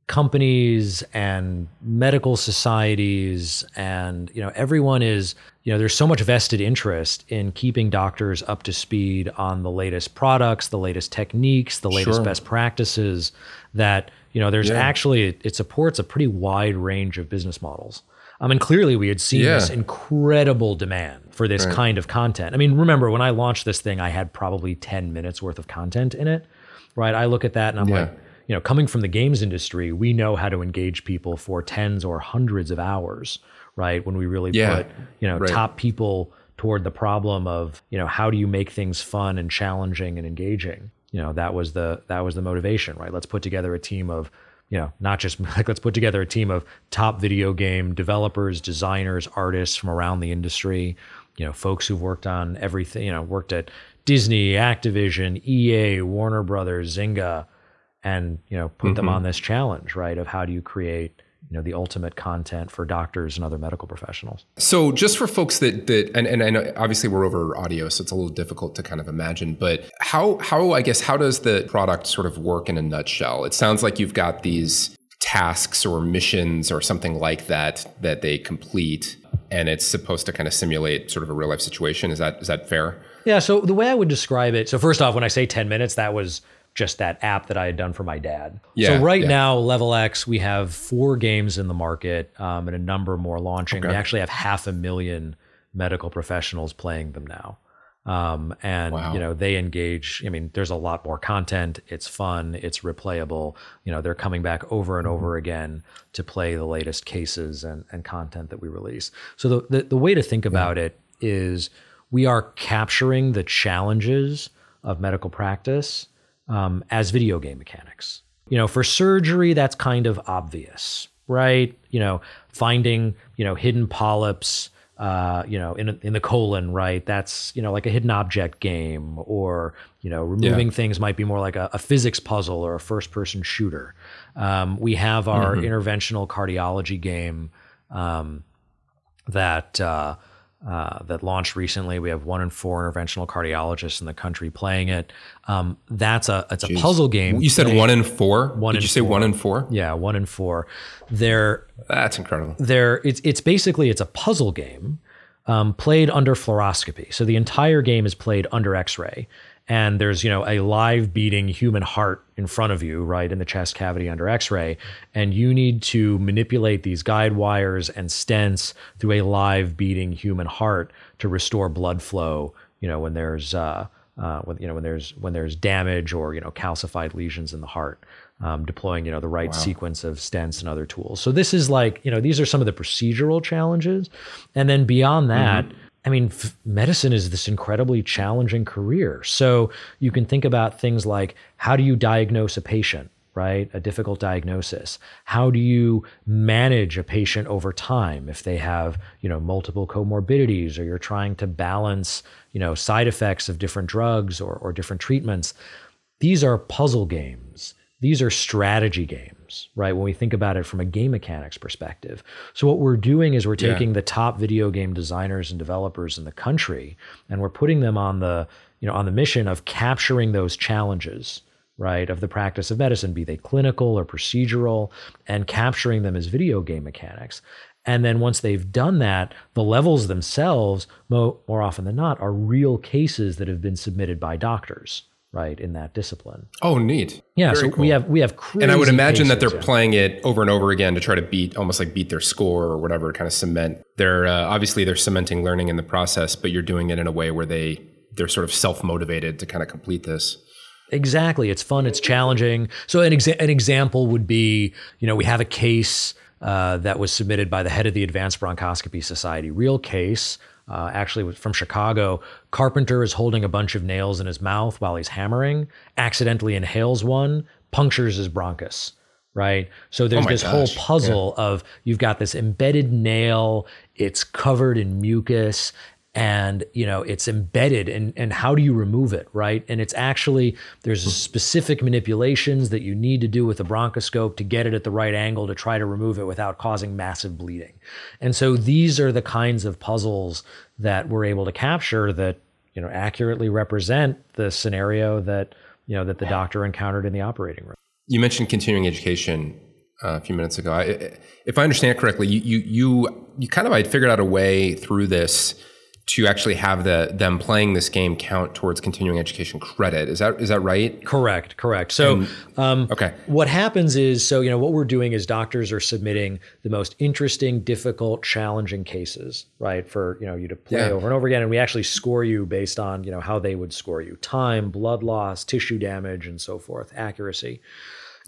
companies 0.08 1.04
and 1.14 1.70
medical 1.82 2.36
societies 2.36 3.64
and 3.78 4.30
you 4.34 4.42
know 4.42 4.52
everyone 4.56 5.02
is 5.02 5.36
you 5.64 5.72
know 5.72 5.80
there's 5.80 5.96
so 5.96 6.06
much 6.06 6.20
vested 6.20 6.60
interest 6.60 7.24
in 7.30 7.50
keeping 7.54 7.90
doctors 7.90 8.44
up 8.44 8.62
to 8.62 8.74
speed 8.74 9.30
on 9.38 9.64
the 9.64 9.72
latest 9.72 10.14
products 10.14 10.68
the 10.68 10.78
latest 10.78 11.14
techniques 11.14 11.80
the 11.80 11.90
latest 11.90 12.18
sure. 12.18 12.26
best 12.26 12.44
practices 12.44 13.32
that 13.74 14.12
you 14.34 14.42
know 14.42 14.52
there's 14.52 14.68
yeah. 14.68 14.76
actually 14.76 15.38
it 15.44 15.56
supports 15.56 15.98
a 15.98 16.04
pretty 16.04 16.28
wide 16.28 16.76
range 16.76 17.18
of 17.18 17.30
business 17.30 17.62
models 17.62 18.04
I 18.42 18.48
mean, 18.48 18.58
clearly 18.58 18.96
we 18.96 19.08
had 19.08 19.22
seen 19.22 19.42
yeah. 19.42 19.54
this 19.54 19.70
incredible 19.70 20.74
demand 20.74 21.22
for 21.30 21.48
this 21.48 21.64
right. 21.64 21.76
kind 21.76 21.98
of 22.00 22.08
content. 22.08 22.56
I 22.56 22.58
mean, 22.58 22.76
remember 22.76 23.12
when 23.12 23.22
I 23.22 23.30
launched 23.30 23.66
this 23.66 23.82
thing, 23.82 24.02
I 24.02 24.10
had 24.10 24.34
probably 24.34 24.74
10 24.74 25.14
minutes 25.14 25.44
worth 25.44 25.60
of 25.60 25.68
content 25.68 26.16
in 26.16 26.28
it, 26.28 26.48
right? 26.96 27.14
I 27.14 27.26
look 27.26 27.46
at 27.46 27.54
that 27.54 27.74
and 27.74 27.80
I'm 27.80 27.90
yeah. 27.90 28.02
like, 28.02 28.20
you 28.48 28.56
know, 28.56 28.62
coming 28.62 28.88
from 28.88 29.02
the 29.02 29.08
games 29.08 29.42
industry, 29.42 29.92
we 29.92 30.14
know 30.14 30.36
how 30.36 30.50
to 30.50 30.62
engage 30.62 31.04
people 31.06 31.38
for 31.38 31.62
tens 31.62 32.04
or 32.04 32.20
hundreds 32.20 32.72
of 32.72 32.80
hours, 32.80 33.40
right? 33.76 34.06
When 34.06 34.18
we 34.18 34.26
really 34.26 34.52
yeah, 34.54 34.78
put, 34.78 34.88
you 35.20 35.28
know, 35.28 35.38
right. 35.38 35.50
top 35.50 35.78
people 35.78 36.34
toward 36.58 36.84
the 36.84 36.92
problem 36.92 37.48
of, 37.48 37.82
you 37.90 37.98
know, 37.98 38.08
how 38.08 38.30
do 38.30 38.38
you 38.38 38.48
make 38.48 38.70
things 38.70 39.02
fun 39.02 39.38
and 39.38 39.50
challenging 39.50 40.18
and 40.18 40.28
engaging? 40.28 40.92
You 41.12 41.22
know, 41.22 41.34
that 41.34 41.54
was 41.54 41.74
the 41.74 42.02
that 42.08 42.20
was 42.20 42.36
the 42.36 42.42
motivation, 42.42 42.98
right? 42.98 43.14
Let's 43.14 43.26
put 43.26 43.42
together 43.42 43.74
a 43.74 43.80
team 43.80 44.10
of 44.10 44.32
you 44.72 44.78
know, 44.78 44.92
not 45.00 45.20
just 45.20 45.40
like 45.58 45.68
let's 45.68 45.80
put 45.80 45.94
together 45.94 46.22
a 46.22 46.26
team 46.26 46.50
of 46.50 46.66
top 46.90 47.22
video 47.22 47.54
game 47.54 47.94
developers, 47.94 48.60
designers, 48.60 49.28
artists 49.36 49.76
from 49.76 49.90
around 49.90 50.22
the 50.22 50.32
industry, 50.32 50.98
you 51.38 51.46
know, 51.46 51.54
folks 51.54 51.86
who've 51.86 52.02
worked 52.02 52.26
on 52.26 52.58
everything, 52.58 53.04
you 53.04 53.12
know, 53.12 53.22
worked 53.22 53.54
at 53.54 53.70
Disney, 54.06 54.54
Activision, 54.54 55.44
EA, 55.46 56.02
Warner 56.02 56.44
Brothers, 56.44 56.98
Zynga, 56.98 57.46
and 58.04 58.40
you 58.48 58.58
know 58.58 58.70
put 58.70 58.88
mm-hmm. 58.88 58.96
them 58.96 59.10
on 59.10 59.24
this 59.24 59.38
challenge 59.38 59.96
right 59.96 60.18
of 60.18 60.28
how 60.28 60.46
do 60.46 60.52
you 60.52 60.62
create 60.62 61.22
you 61.50 61.58
know 61.58 61.64
the 61.64 61.74
ultimate 61.74 62.16
content 62.16 62.72
for 62.72 62.86
doctors 62.86 63.38
and 63.38 63.46
other 63.46 63.58
medical 63.58 63.88
professionals. 63.88 64.46
So 64.58 64.92
just 64.92 65.18
for 65.18 65.28
folks 65.28 65.60
that 65.60 65.88
that 65.88 66.12
and, 66.16 66.26
and 66.26 66.44
I 66.44 66.50
know 66.50 66.74
obviously 66.78 67.10
we're 67.10 67.26
over 67.26 67.58
audio, 67.58 67.90
so 67.90 68.02
it's 68.02 68.12
a 68.12 68.16
little 68.16 68.30
difficult 68.30 68.76
to 68.76 68.84
kind 68.84 69.02
of 69.02 69.08
imagine, 69.08 69.56
but 69.56 69.90
how 70.00 70.38
how 70.40 70.72
I 70.72 70.82
guess 70.82 71.02
how 71.02 71.18
does 71.18 71.40
the 71.40 71.66
product 71.68 72.08
sort 72.08 72.26
of 72.26 72.38
work 72.38 72.70
in 72.70 72.78
a 72.78 72.82
nutshell? 72.82 73.46
It 73.46 73.54
sounds 73.54 73.84
like 73.84 74.00
you've 74.00 74.14
got 74.14 74.44
these 74.44 74.96
tasks 75.20 75.86
or 75.86 76.02
missions 76.02 76.72
or 76.72 76.82
something 76.82 77.16
like 77.16 77.48
that 77.48 77.86
that 78.02 78.22
they 78.22 78.38
complete 78.40 79.18
and 79.52 79.70
it's 79.70 79.86
supposed 79.86 80.26
to 80.26 80.34
kind 80.34 80.48
of 80.48 80.54
simulate 80.54 81.12
sort 81.12 81.24
of 81.24 81.30
a 81.30 81.34
real 81.34 81.50
life 81.50 81.62
situation. 81.62 82.12
Is 82.12 82.20
that 82.20 82.42
is 82.42 82.48
that 82.48 82.70
fair? 82.70 83.02
Yeah. 83.26 83.40
So 83.40 83.62
the 83.62 83.74
way 83.74 83.90
I 83.90 83.94
would 83.94 84.08
describe 84.08 84.54
it. 84.54 84.70
So 84.70 84.80
first 84.80 85.02
off, 85.02 85.16
when 85.16 85.24
I 85.24 85.30
say 85.30 85.46
ten 85.46 85.70
minutes, 85.70 85.96
that 85.96 86.14
was 86.14 86.42
just 86.74 87.00
that 87.00 87.22
app 87.22 87.48
that 87.48 87.58
I 87.58 87.66
had 87.66 87.76
done 87.76 87.94
for 87.94 88.04
my 88.04 88.18
dad. 88.18 88.60
Yeah, 88.76 88.98
so 88.98 89.04
right 89.04 89.22
yeah. 89.22 89.28
now, 89.28 89.58
Level 89.58 89.94
Ex, 89.94 90.26
we 90.26 90.40
have 90.40 90.74
four 90.74 91.18
games 91.18 91.58
in 91.58 91.68
the 91.68 91.74
market 91.74 92.34
um, 92.40 92.68
and 92.68 92.76
a 92.76 92.80
number 92.80 93.18
more 93.18 93.40
launching. 93.40 93.80
Okay. 93.80 93.90
We 93.90 93.96
actually 93.96 94.22
have 94.22 94.30
half 94.30 94.68
a 94.68 94.72
million 94.72 95.36
medical 95.74 96.10
professionals 96.10 96.74
playing 96.74 97.12
them 97.12 97.28
now. 97.28 97.58
Um, 98.04 98.56
and 98.64 98.96
wow. 98.96 99.14
you 99.14 99.20
know 99.20 99.36
they 99.36 99.58
engage. 99.58 100.24
I 100.26 100.30
mean, 100.30 100.50
there's 100.54 100.72
a 100.72 100.76
lot 100.76 101.06
more 101.06 101.20
content. 101.20 101.80
It's 101.88 102.08
fun. 102.08 102.56
It's 102.56 102.80
replayable. 102.80 103.56
You 103.84 103.92
know, 103.92 104.02
they're 104.02 104.16
coming 104.16 104.42
back 104.42 104.64
over 104.72 104.98
and 104.98 105.08
over 105.08 105.32
mm-hmm. 105.32 105.38
again 105.38 105.84
to 106.14 106.24
play 106.24 106.56
the 106.56 106.66
latest 106.66 107.06
cases 107.06 107.64
and, 107.64 107.86
and 107.92 108.04
content 108.04 108.50
that 108.50 108.60
we 108.60 108.70
release. 108.70 109.12
So 109.36 109.50
the, 109.50 109.68
the, 109.70 109.84
the 109.84 109.98
way 109.98 110.16
to 110.16 110.24
think 110.24 110.46
about 110.46 110.78
yeah. 110.78 110.86
it 110.86 111.00
is 111.20 111.70
we 112.12 112.26
are 112.26 112.44
capturing 112.54 113.32
the 113.32 113.44
challenges 113.44 114.50
of 114.84 115.00
medical 115.00 115.30
practice 115.30 116.08
um, 116.48 116.84
as 116.92 117.12
video 117.12 117.40
game 117.40 117.58
mechanics. 117.58 118.22
You 118.50 118.58
know, 118.58 118.68
for 118.68 118.84
surgery, 118.84 119.54
that's 119.54 119.76
kind 119.76 120.06
of 120.06 120.20
obvious, 120.28 121.08
right? 121.28 121.78
You 121.90 122.02
know, 122.02 122.22
finding, 122.50 123.16
you 123.38 123.46
know, 123.46 123.56
hidden 123.56 123.88
polyps, 123.88 124.70
uh, 124.98 125.44
you 125.48 125.58
know, 125.58 125.74
in, 125.76 125.98
in 126.04 126.14
the 126.14 126.20
colon, 126.20 126.74
right? 126.74 127.06
That's, 127.06 127.56
you 127.56 127.62
know, 127.62 127.72
like 127.72 127.86
a 127.86 127.90
hidden 127.90 128.12
object 128.12 128.60
game 128.60 129.18
or, 129.26 129.74
you 130.02 130.10
know, 130.10 130.24
removing 130.24 130.68
yeah. 130.68 130.74
things 130.74 131.00
might 131.00 131.16
be 131.16 131.24
more 131.24 131.40
like 131.40 131.56
a, 131.56 131.70
a, 131.74 131.80
physics 131.80 132.20
puzzle 132.20 132.58
or 132.58 132.76
a 132.76 132.80
first 132.80 133.10
person 133.12 133.42
shooter. 133.42 133.96
Um, 134.36 134.78
we 134.80 134.96
have 134.96 135.28
our 135.28 135.56
mm-hmm. 135.56 135.66
interventional 135.66 136.28
cardiology 136.28 137.00
game 137.00 137.52
um, 137.90 138.44
that, 139.28 139.80
uh, 139.80 140.18
uh, 140.68 141.04
that 141.06 141.24
launched 141.24 141.56
recently. 141.56 141.98
We 142.00 142.10
have 142.10 142.26
one 142.26 142.42
in 142.42 142.50
four 142.50 142.92
interventional 142.92 143.26
cardiologists 143.28 144.00
in 144.00 144.06
the 144.06 144.14
country 144.14 144.50
playing 144.50 144.90
it. 144.90 145.12
Um, 145.48 145.78
that's 145.90 146.30
a 146.30 146.46
it's 146.52 146.64
Jeez. 146.64 146.78
a 146.78 146.82
puzzle 146.82 147.08
game. 147.08 147.42
You 147.42 147.50
said 147.50 147.76
one 147.76 147.90
in 147.90 148.04
four. 148.04 148.50
One 148.50 148.76
Did 148.76 148.84
you 148.84 148.90
say 148.90 149.00
four. 149.00 149.10
one 149.10 149.24
in 149.24 149.34
four? 149.34 149.68
Yeah, 149.72 149.94
one 149.94 150.16
in 150.16 150.26
four. 150.26 150.68
They're 151.10 151.66
that's 151.88 152.18
incredible. 152.18 152.56
They're 152.60 153.02
it's 153.04 153.22
it's 153.24 153.42
basically 153.42 153.90
it's 153.90 154.02
a 154.02 154.06
puzzle 154.06 154.52
game 154.52 155.00
um, 155.48 155.74
played 155.74 156.10
under 156.10 156.36
fluoroscopy. 156.36 157.14
So 157.14 157.26
the 157.26 157.36
entire 157.36 157.82
game 157.82 158.06
is 158.06 158.14
played 158.14 158.46
under 158.52 158.76
X-ray, 158.76 159.28
and 159.72 160.02
there's 160.02 160.22
you 160.22 160.30
know 160.30 160.46
a 160.50 160.60
live 160.60 161.14
beating 161.14 161.48
human 161.48 161.82
heart 161.82 162.26
in 162.36 162.46
front 162.46 162.74
of 162.74 162.84
you 162.84 163.06
right 163.06 163.32
in 163.32 163.40
the 163.40 163.46
chest 163.46 163.74
cavity 163.74 164.10
under 164.10 164.28
x-ray 164.28 164.78
and 165.16 165.34
you 165.34 165.54
need 165.54 165.82
to 165.82 166.20
manipulate 166.20 166.84
these 166.84 167.02
guide 167.02 167.34
wires 167.34 167.90
and 167.90 168.10
stents 168.10 168.74
through 169.00 169.14
a 169.14 169.22
live 169.22 169.78
beating 169.78 170.12
human 170.12 170.46
heart 170.46 170.92
to 171.20 171.30
restore 171.30 171.70
blood 171.70 172.02
flow 172.02 172.54
you 172.82 172.88
know 172.88 173.00
when 173.00 173.14
there's 173.14 173.54
uh, 173.54 173.88
uh, 174.22 174.42
when, 174.42 174.58
you 174.58 174.68
know 174.68 174.74
when 174.74 174.84
there's 174.84 175.16
when 175.18 175.32
there's 175.32 175.56
damage 175.56 176.12
or 176.12 176.34
you 176.34 176.42
know 176.42 176.52
calcified 176.52 177.14
lesions 177.14 177.54
in 177.54 177.62
the 177.62 177.68
heart 177.68 178.04
um, 178.42 178.66
deploying 178.66 179.06
you 179.06 179.12
know 179.12 179.22
the 179.22 179.28
right 179.28 179.52
wow. 179.52 179.58
sequence 179.58 180.04
of 180.04 180.18
stents 180.18 180.60
and 180.60 180.68
other 180.68 180.86
tools 180.86 181.22
so 181.22 181.32
this 181.32 181.54
is 181.54 181.70
like 181.70 182.02
you 182.04 182.12
know 182.12 182.20
these 182.20 182.42
are 182.42 182.46
some 182.46 182.60
of 182.60 182.66
the 182.66 182.74
procedural 182.74 183.42
challenges 183.42 184.10
and 184.54 184.70
then 184.70 184.84
beyond 184.84 185.30
that 185.30 185.64
mm-hmm. 185.64 185.78
I 186.04 186.10
mean, 186.10 186.28
f- 186.28 186.58
medicine 186.66 187.14
is 187.14 187.30
this 187.30 187.48
incredibly 187.48 188.02
challenging 188.02 188.66
career. 188.66 189.24
So 189.24 189.72
you 190.00 190.12
can 190.12 190.26
think 190.26 190.46
about 190.46 190.80
things 190.80 191.06
like 191.06 191.36
how 191.58 191.76
do 191.76 191.84
you 191.84 191.96
diagnose 191.96 192.58
a 192.58 192.62
patient, 192.62 193.12
right? 193.36 193.70
A 193.74 193.80
difficult 193.80 194.20
diagnosis. 194.20 194.98
How 195.26 195.52
do 195.52 195.60
you 195.60 196.04
manage 196.26 196.98
a 196.98 197.04
patient 197.04 197.48
over 197.48 197.72
time 197.72 198.30
if 198.30 198.44
they 198.44 198.58
have, 198.58 198.98
you 199.22 199.30
know, 199.30 199.40
multiple 199.40 199.88
comorbidities 199.88 200.80
or 200.80 200.84
you're 200.84 200.98
trying 200.98 201.36
to 201.36 201.48
balance, 201.48 202.24
you 202.52 202.60
know, 202.60 202.74
side 202.74 203.08
effects 203.08 203.48
of 203.48 203.60
different 203.60 203.88
drugs 203.88 204.42
or, 204.42 204.54
or 204.56 204.74
different 204.74 205.02
treatments? 205.02 205.54
These 206.20 206.44
are 206.44 206.58
puzzle 206.58 207.06
games. 207.06 207.76
These 208.00 208.22
are 208.24 208.32
strategy 208.32 209.06
games 209.06 209.41
games, 209.52 209.70
right? 209.76 209.94
When 209.94 210.04
we 210.04 210.14
think 210.14 210.34
about 210.34 210.58
it 210.58 210.66
from 210.66 210.80
a 210.80 210.86
game 210.86 211.12
mechanics 211.12 211.58
perspective. 211.58 212.24
So 212.54 212.68
what 212.68 212.80
we're 212.80 212.98
doing 212.98 213.34
is 213.34 213.46
we're 213.46 213.56
taking 213.56 213.90
yeah. 213.90 213.96
the 213.96 214.02
top 214.02 214.40
video 214.40 214.72
game 214.72 214.94
designers 214.94 215.52
and 215.52 215.60
developers 215.60 216.18
in 216.18 216.26
the 216.26 216.32
country 216.32 216.98
and 217.30 217.42
we're 217.42 217.50
putting 217.50 217.82
them 217.82 217.98
on 217.98 218.20
the, 218.20 218.48
you 218.80 218.88
know, 218.88 218.94
on 218.94 219.06
the 219.06 219.12
mission 219.12 219.48
of 219.48 219.66
capturing 219.66 220.32
those 220.32 220.56
challenges 220.56 221.42
right, 221.78 222.12
of 222.12 222.20
the 222.20 222.28
practice 222.28 222.70
of 222.70 222.78
medicine, 222.78 223.12
be 223.12 223.24
they 223.24 223.38
clinical 223.38 223.98
or 223.98 224.06
procedural, 224.06 224.92
and 225.26 225.48
capturing 225.48 226.04
them 226.04 226.16
as 226.16 226.28
video 226.28 226.62
game 226.62 226.84
mechanics. 226.84 227.42
And 227.86 228.06
then 228.06 228.20
once 228.20 228.40
they've 228.40 228.72
done 228.72 229.00
that, 229.00 229.34
the 229.56 229.64
levels 229.64 230.06
themselves, 230.06 230.86
more, 231.10 231.40
more 231.48 231.64
often 231.64 231.86
than 231.86 231.96
not, 231.96 232.22
are 232.22 232.32
real 232.32 232.78
cases 232.78 233.38
that 233.38 233.48
have 233.48 233.62
been 233.62 233.78
submitted 233.78 234.20
by 234.20 234.38
doctors 234.38 235.04
right 235.34 235.60
in 235.60 235.74
that 235.74 235.94
discipline. 235.94 236.48
Oh, 236.62 236.78
neat. 236.78 237.22
Yeah, 237.36 237.54
Very 237.54 237.70
so 237.70 237.76
cool. 237.76 237.82
we 237.82 237.90
have 237.90 238.06
we 238.08 238.20
have 238.20 238.38
and 238.60 238.72
I 238.72 238.76
would 238.76 238.90
imagine 238.90 239.28
that 239.30 239.40
they're 239.40 239.54
yeah. 239.54 239.62
playing 239.62 239.94
it 239.94 240.20
over 240.24 240.42
and 240.42 240.52
over 240.52 240.72
again 240.72 240.94
to 240.96 241.02
try 241.02 241.16
to 241.16 241.22
beat 241.22 241.56
almost 241.56 241.80
like 241.80 241.94
beat 241.94 242.10
their 242.10 242.20
score 242.20 242.66
or 242.66 242.78
whatever, 242.78 243.14
kind 243.14 243.28
of 243.28 243.34
cement. 243.34 243.82
They're 243.98 244.28
uh, 244.28 244.44
obviously 244.44 244.84
they're 244.84 244.96
cementing 244.96 245.44
learning 245.44 245.70
in 245.70 245.78
the 245.78 245.84
process, 245.84 246.36
but 246.36 246.52
you're 246.52 246.62
doing 246.62 246.90
it 246.90 247.00
in 247.00 247.08
a 247.08 247.12
way 247.12 247.32
where 247.32 247.46
they 247.46 247.82
they're 248.14 248.28
sort 248.28 248.44
of 248.44 248.54
self 248.54 248.84
motivated 248.84 249.40
to 249.40 249.46
kind 249.46 249.64
of 249.64 249.70
complete 249.70 250.04
this. 250.04 250.38
Exactly, 250.92 251.50
it's 251.50 251.64
fun, 251.64 251.86
it's 251.86 252.02
challenging. 252.02 252.68
So 252.88 253.00
an 253.00 253.14
exa- 253.14 253.40
an 253.40 253.50
example 253.50 254.08
would 254.08 254.28
be, 254.28 254.74
you 255.00 255.08
know, 255.08 255.16
we 255.16 255.26
have 255.26 255.40
a 255.40 255.46
case. 255.46 256.14
Uh, 256.42 256.78
that 256.78 256.98
was 256.98 257.12
submitted 257.12 257.52
by 257.52 257.62
the 257.62 257.70
head 257.70 257.86
of 257.86 257.94
the 257.94 258.02
Advanced 258.02 258.40
Bronchoscopy 258.40 259.04
Society. 259.04 259.52
Real 259.52 259.78
case 259.78 260.40
uh, 260.72 260.90
actually 260.94 261.34
from 261.34 261.54
Chicago. 261.54 262.22
Carpenter 262.52 263.04
is 263.04 263.14
holding 263.14 263.44
a 263.44 263.50
bunch 263.50 263.76
of 263.76 263.84
nails 263.84 264.20
in 264.20 264.28
his 264.28 264.42
mouth 264.42 264.80
while 264.80 264.96
he's 264.96 265.10
hammering, 265.10 265.68
accidentally 265.98 266.56
inhales 266.56 267.04
one, 267.04 267.46
punctures 267.72 268.16
his 268.16 268.30
bronchus. 268.30 268.94
Right. 269.34 269.70
So 269.92 270.10
there's 270.10 270.26
oh 270.26 270.30
this 270.30 270.44
gosh. 270.44 270.52
whole 270.52 270.68
puzzle 270.76 271.34
yeah. 271.38 271.44
of 271.44 271.64
you've 271.86 272.00
got 272.00 272.20
this 272.20 272.36
embedded 272.36 272.92
nail, 272.92 273.66
it's 273.96 274.26
covered 274.26 274.78
in 274.78 275.00
mucus, 275.00 275.72
and 276.14 276.66
you 276.74 276.86
know 276.86 277.04
it's 277.04 277.28
embedded 277.28 277.88
and 277.88 278.14
and 278.18 278.34
how 278.34 278.54
do 278.54 278.62
you 278.62 278.74
remove 278.74 279.14
it 279.14 279.28
right? 279.32 279.64
And 279.70 279.80
it's 279.80 279.94
actually 279.94 280.58
there's 280.84 281.04
specific 281.14 281.82
manipulations 281.82 282.70
that 282.70 282.82
you 282.82 282.94
need 282.94 283.22
to 283.22 283.28
do 283.28 283.46
with 283.46 283.58
the 283.58 283.64
bronchoscope 283.64 284.36
to 284.38 284.44
get 284.44 284.66
it 284.66 284.74
at 284.74 284.84
the 284.84 284.92
right 284.92 285.14
angle 285.14 285.48
to 285.48 285.56
try 285.56 285.78
to 285.78 285.86
remove 285.86 286.20
it 286.20 286.26
without 286.26 286.58
causing 286.58 286.96
massive 286.96 287.38
bleeding. 287.38 287.74
And 288.20 288.36
so 288.36 288.58
these 288.58 289.00
are 289.00 289.12
the 289.12 289.22
kinds 289.22 289.64
of 289.64 289.80
puzzles 289.80 290.44
that 290.80 291.08
we're 291.08 291.26
able 291.26 291.46
to 291.46 291.52
capture 291.52 292.12
that 292.14 292.38
you 292.74 292.82
know 292.82 292.90
accurately 292.90 293.48
represent 293.48 294.18
the 294.34 294.52
scenario 294.52 295.22
that 295.22 295.56
you 295.88 295.96
know 295.96 296.04
that 296.04 296.18
the 296.18 296.26
doctor 296.26 296.66
encountered 296.66 297.06
in 297.06 297.14
the 297.14 297.22
operating 297.22 297.66
room. 297.66 297.76
You 298.08 298.20
mentioned 298.20 298.50
continuing 298.50 298.86
education 298.86 299.58
uh, 300.04 300.16
a 300.16 300.20
few 300.20 300.36
minutes 300.36 300.58
ago. 300.58 300.74
I, 300.74 301.18
if 301.46 301.58
i 301.58 301.64
understand 301.64 301.98
correctly 301.98 302.28
you 302.28 302.40
you 302.42 302.58
you, 302.60 303.28
you 303.40 303.48
kind 303.48 303.66
of 303.66 303.74
i 303.74 303.84
figured 303.84 304.10
out 304.10 304.20
a 304.20 304.26
way 304.26 304.74
through 304.74 305.08
this 305.08 305.56
to 306.12 306.28
actually 306.28 306.56
have 306.56 306.84
the 306.84 307.10
them 307.14 307.40
playing 307.40 307.72
this 307.72 307.88
game 307.88 308.18
count 308.18 308.54
towards 308.54 308.82
continuing 308.82 309.18
education 309.18 309.62
credit. 309.62 310.10
Is 310.10 310.20
that 310.20 310.42
is 310.42 310.50
that 310.50 310.60
right? 310.60 311.04
Correct, 311.06 311.56
correct. 311.56 311.94
So, 311.94 312.16
and, 312.16 312.30
um, 312.58 312.88
okay, 312.92 313.14
what 313.28 313.48
happens 313.48 313.96
is 313.96 314.28
so 314.28 314.42
you 314.42 314.50
know 314.50 314.58
what 314.58 314.74
we're 314.74 314.84
doing 314.84 315.14
is 315.14 315.26
doctors 315.26 315.72
are 315.72 315.80
submitting 315.80 316.40
the 316.64 316.70
most 316.70 316.96
interesting, 317.00 317.62
difficult, 317.62 318.24
challenging 318.24 318.84
cases, 318.84 319.46
right? 319.60 319.88
For 319.88 320.18
you 320.20 320.28
know 320.28 320.36
you 320.36 320.50
to 320.50 320.56
play 320.58 320.80
yeah. 320.80 320.90
over 320.90 321.08
and 321.08 321.16
over 321.16 321.28
again, 321.28 321.44
and 321.44 321.50
we 321.50 321.58
actually 321.58 321.84
score 321.84 322.26
you 322.26 322.46
based 322.46 322.78
on 322.78 323.06
you 323.06 323.12
know 323.12 323.22
how 323.22 323.40
they 323.40 323.56
would 323.56 323.72
score 323.72 324.02
you: 324.02 324.18
time, 324.18 324.70
blood 324.70 325.04
loss, 325.04 325.46
tissue 325.46 325.80
damage, 325.80 326.28
and 326.28 326.42
so 326.42 326.60
forth, 326.60 326.92
accuracy. 326.94 327.62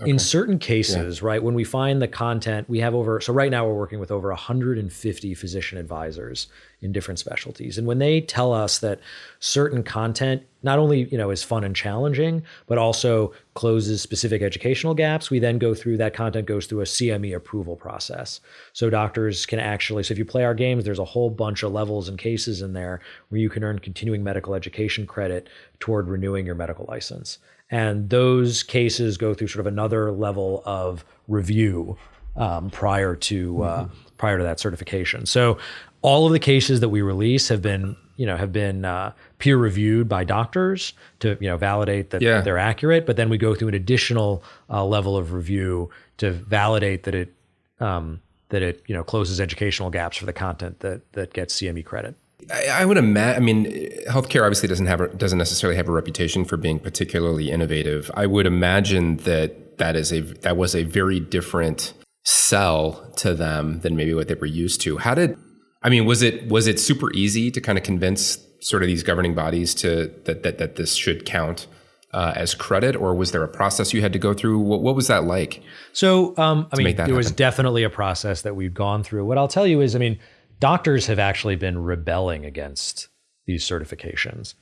Okay. 0.02 0.10
In 0.10 0.18
certain 0.18 0.58
cases, 0.58 1.22
yeah. 1.22 1.28
right, 1.28 1.44
when 1.44 1.54
we 1.54 1.64
find 1.64 2.02
the 2.02 2.08
content, 2.08 2.68
we 2.68 2.80
have 2.80 2.96
over, 2.96 3.22
so 3.22 3.32
right 3.32 3.52
now 3.52 3.68
we're 3.68 3.76
working 3.76 4.00
with 4.00 4.10
over 4.10 4.30
150 4.30 5.34
physician 5.36 5.78
advisors 5.78 6.48
in 6.82 6.92
different 6.92 7.20
specialties. 7.20 7.78
And 7.78 7.86
when 7.86 8.00
they 8.00 8.22
tell 8.22 8.54
us 8.54 8.80
that 8.80 9.00
certain 9.40 9.84
content 9.84 10.44
not 10.64 10.80
only, 10.80 11.04
you 11.10 11.18
know, 11.18 11.30
is 11.30 11.44
fun 11.44 11.64
and 11.64 11.76
challenging, 11.76 12.42
but 12.66 12.80
also 12.80 13.34
closes 13.54 14.02
specific 14.02 14.42
educational 14.42 14.96
gaps, 14.96 15.30
we 15.30 15.38
then 15.38 15.60
go 15.60 15.76
through 15.76 15.98
that 15.98 16.16
content 16.16 16.48
goes 16.48 16.66
through 16.66 16.82
a 16.82 16.86
CME 16.86 17.36
approval 17.36 17.76
process. 17.76 18.40
So 18.72 18.90
doctors 18.90 19.46
can 19.46 19.60
actually, 19.60 20.02
so 20.04 20.14
if 20.14 20.18
you 20.18 20.26
play 20.26 20.44
our 20.44 20.56
games, 20.56 20.86
there's 20.86 21.00
a 21.00 21.06
whole 21.06 21.30
bunch 21.30 21.62
of 21.62 21.72
levels 21.72 22.10
and 22.10 22.18
cases 22.18 22.64
in 22.64 22.74
there 22.74 23.02
where 23.30 23.40
you 23.40 23.50
can 23.50 23.64
earn 23.64 23.78
continuing 23.78 24.24
medical 24.24 24.56
education 24.56 25.06
credit 25.06 25.50
toward 25.80 26.08
renewing 26.08 26.46
your 26.48 26.56
medical 26.56 26.86
license. 26.88 27.38
And 27.70 28.10
those 28.10 28.62
cases 28.62 29.18
go 29.18 29.34
through 29.34 29.48
sort 29.48 29.62
of 29.62 29.68
another 29.68 30.12
level 30.12 30.62
of 30.66 31.04
review 31.28 31.98
um, 32.36 32.70
prior 32.70 33.16
to 33.16 33.64
uh, 33.64 33.84
mm-hmm. 33.84 33.94
prior 34.18 34.38
to 34.38 34.44
that 34.44 34.60
certification. 34.60 35.26
So 35.26 35.58
all 36.02 36.26
of 36.26 36.34
the 36.34 36.40
cases 36.40 36.80
that 36.82 36.90
we 36.90 37.02
release 37.02 37.48
have 37.48 37.62
been 37.62 37.96
you 38.16 38.26
know 38.26 38.38
have 38.38 38.52
been 38.52 38.86
uh, 38.86 39.14
peer 39.40 39.58
reviewed 39.58 40.08
by 40.08 40.24
doctors 40.24 40.94
to 41.20 41.38
you 41.40 41.50
know 41.50 41.58
validate 41.58 42.12
that 42.12 42.22
yeah. 42.22 42.42
they're 42.42 42.58
accurate. 42.58 43.06
But 43.06 43.16
then 43.16 43.30
we 43.30 43.38
go 43.38 43.56
through 43.56 43.70
an 43.70 43.74
additional 43.74 44.44
uh, 44.70 44.86
level 44.86 45.18
of 45.18 45.34
review 45.34 45.90
to 46.18 46.32
validate 46.32 47.04
that 47.04 47.16
it 47.16 47.34
um, 47.80 48.22
that 48.50 48.62
it 48.62 48.84
you 48.88 48.96
know 48.96 49.04
closes 49.04 49.40
educational 49.40 49.90
gaps 49.90 50.18
for 50.18 50.26
the 50.26 50.34
content 50.34 50.80
that 50.82 51.12
that 51.14 51.34
gets 51.34 51.56
CME 51.56 51.86
credit. 51.86 52.16
I, 52.52 52.82
I 52.82 52.86
would 52.86 52.98
imagine. 52.98 53.42
I 53.42 53.46
mean, 53.46 53.66
healthcare 54.08 54.42
obviously 54.42 54.70
doesn't 54.70 54.88
have 54.88 55.02
a, 55.02 55.08
doesn't 55.10 55.38
necessarily 55.38 55.78
have 55.78 55.88
a 55.88 55.92
reputation 55.92 56.46
for 56.46 56.58
being 56.58 56.80
particularly 56.80 57.52
innovative. 57.52 58.10
I 58.16 58.26
would 58.26 58.46
imagine 58.46 59.18
that 59.18 59.78
that 59.78 59.96
is 59.96 60.12
a 60.12 60.22
that 60.22 60.58
was 60.58 60.76
a 60.76 60.84
very 60.84 61.20
different 61.20 61.94
sell 62.24 63.12
to 63.18 63.34
them 63.34 63.80
than 63.82 63.96
maybe 63.96 64.14
what 64.14 64.28
they 64.28 64.36
were 64.36 64.46
used 64.46 64.82
to. 64.82 64.98
How 64.98 65.14
did 65.14 65.38
I 65.84 65.90
mean, 65.90 66.06
was 66.06 66.22
it 66.22 66.48
was 66.48 66.68
it 66.68 66.80
super 66.80 67.12
easy 67.14 67.52
to 67.52 67.62
kind 67.62 67.78
of 67.78 67.84
convince 67.84 68.40
sort 68.62 68.82
of 68.82 68.88
these 68.88 69.04
governing 69.04 69.36
bodies 69.36 69.76
to 69.76 70.14
that 70.26 70.44
that, 70.44 70.58
that 70.58 70.76
this 70.78 70.96
should 70.96 71.26
count 71.26 71.68
uh, 72.14 72.32
as 72.36 72.54
credit, 72.54 72.96
or 72.96 73.14
was 73.16 73.32
there 73.32 73.44
a 73.44 73.48
process 73.48 73.94
you 73.94 74.02
had 74.02 74.14
to 74.14 74.20
go 74.20 74.34
through? 74.34 74.60
What, 74.60 74.82
what 74.82 74.96
was 74.96 75.08
that 75.08 75.26
like? 75.26 75.62
So, 75.92 76.38
um, 76.38 76.68
I 76.72 76.78
mean, 76.78 76.96
there 76.96 77.06
happen? 77.06 77.16
was 77.16 77.32
definitely 77.32 77.84
a 77.84 77.90
process 77.90 78.44
that 78.44 78.56
we've 78.56 78.74
gone 78.74 79.04
through. 79.04 79.26
What 79.26 79.38
I'll 79.38 79.48
tell 79.48 79.68
you 79.68 79.82
is, 79.82 79.96
I 79.96 80.00
mean, 80.00 80.20
doctors 80.60 81.08
have 81.08 81.20
actually 81.20 81.56
been 81.56 81.78
rebelling 81.78 82.46
against 82.46 83.10
these 83.46 83.66
certifications 83.66 84.54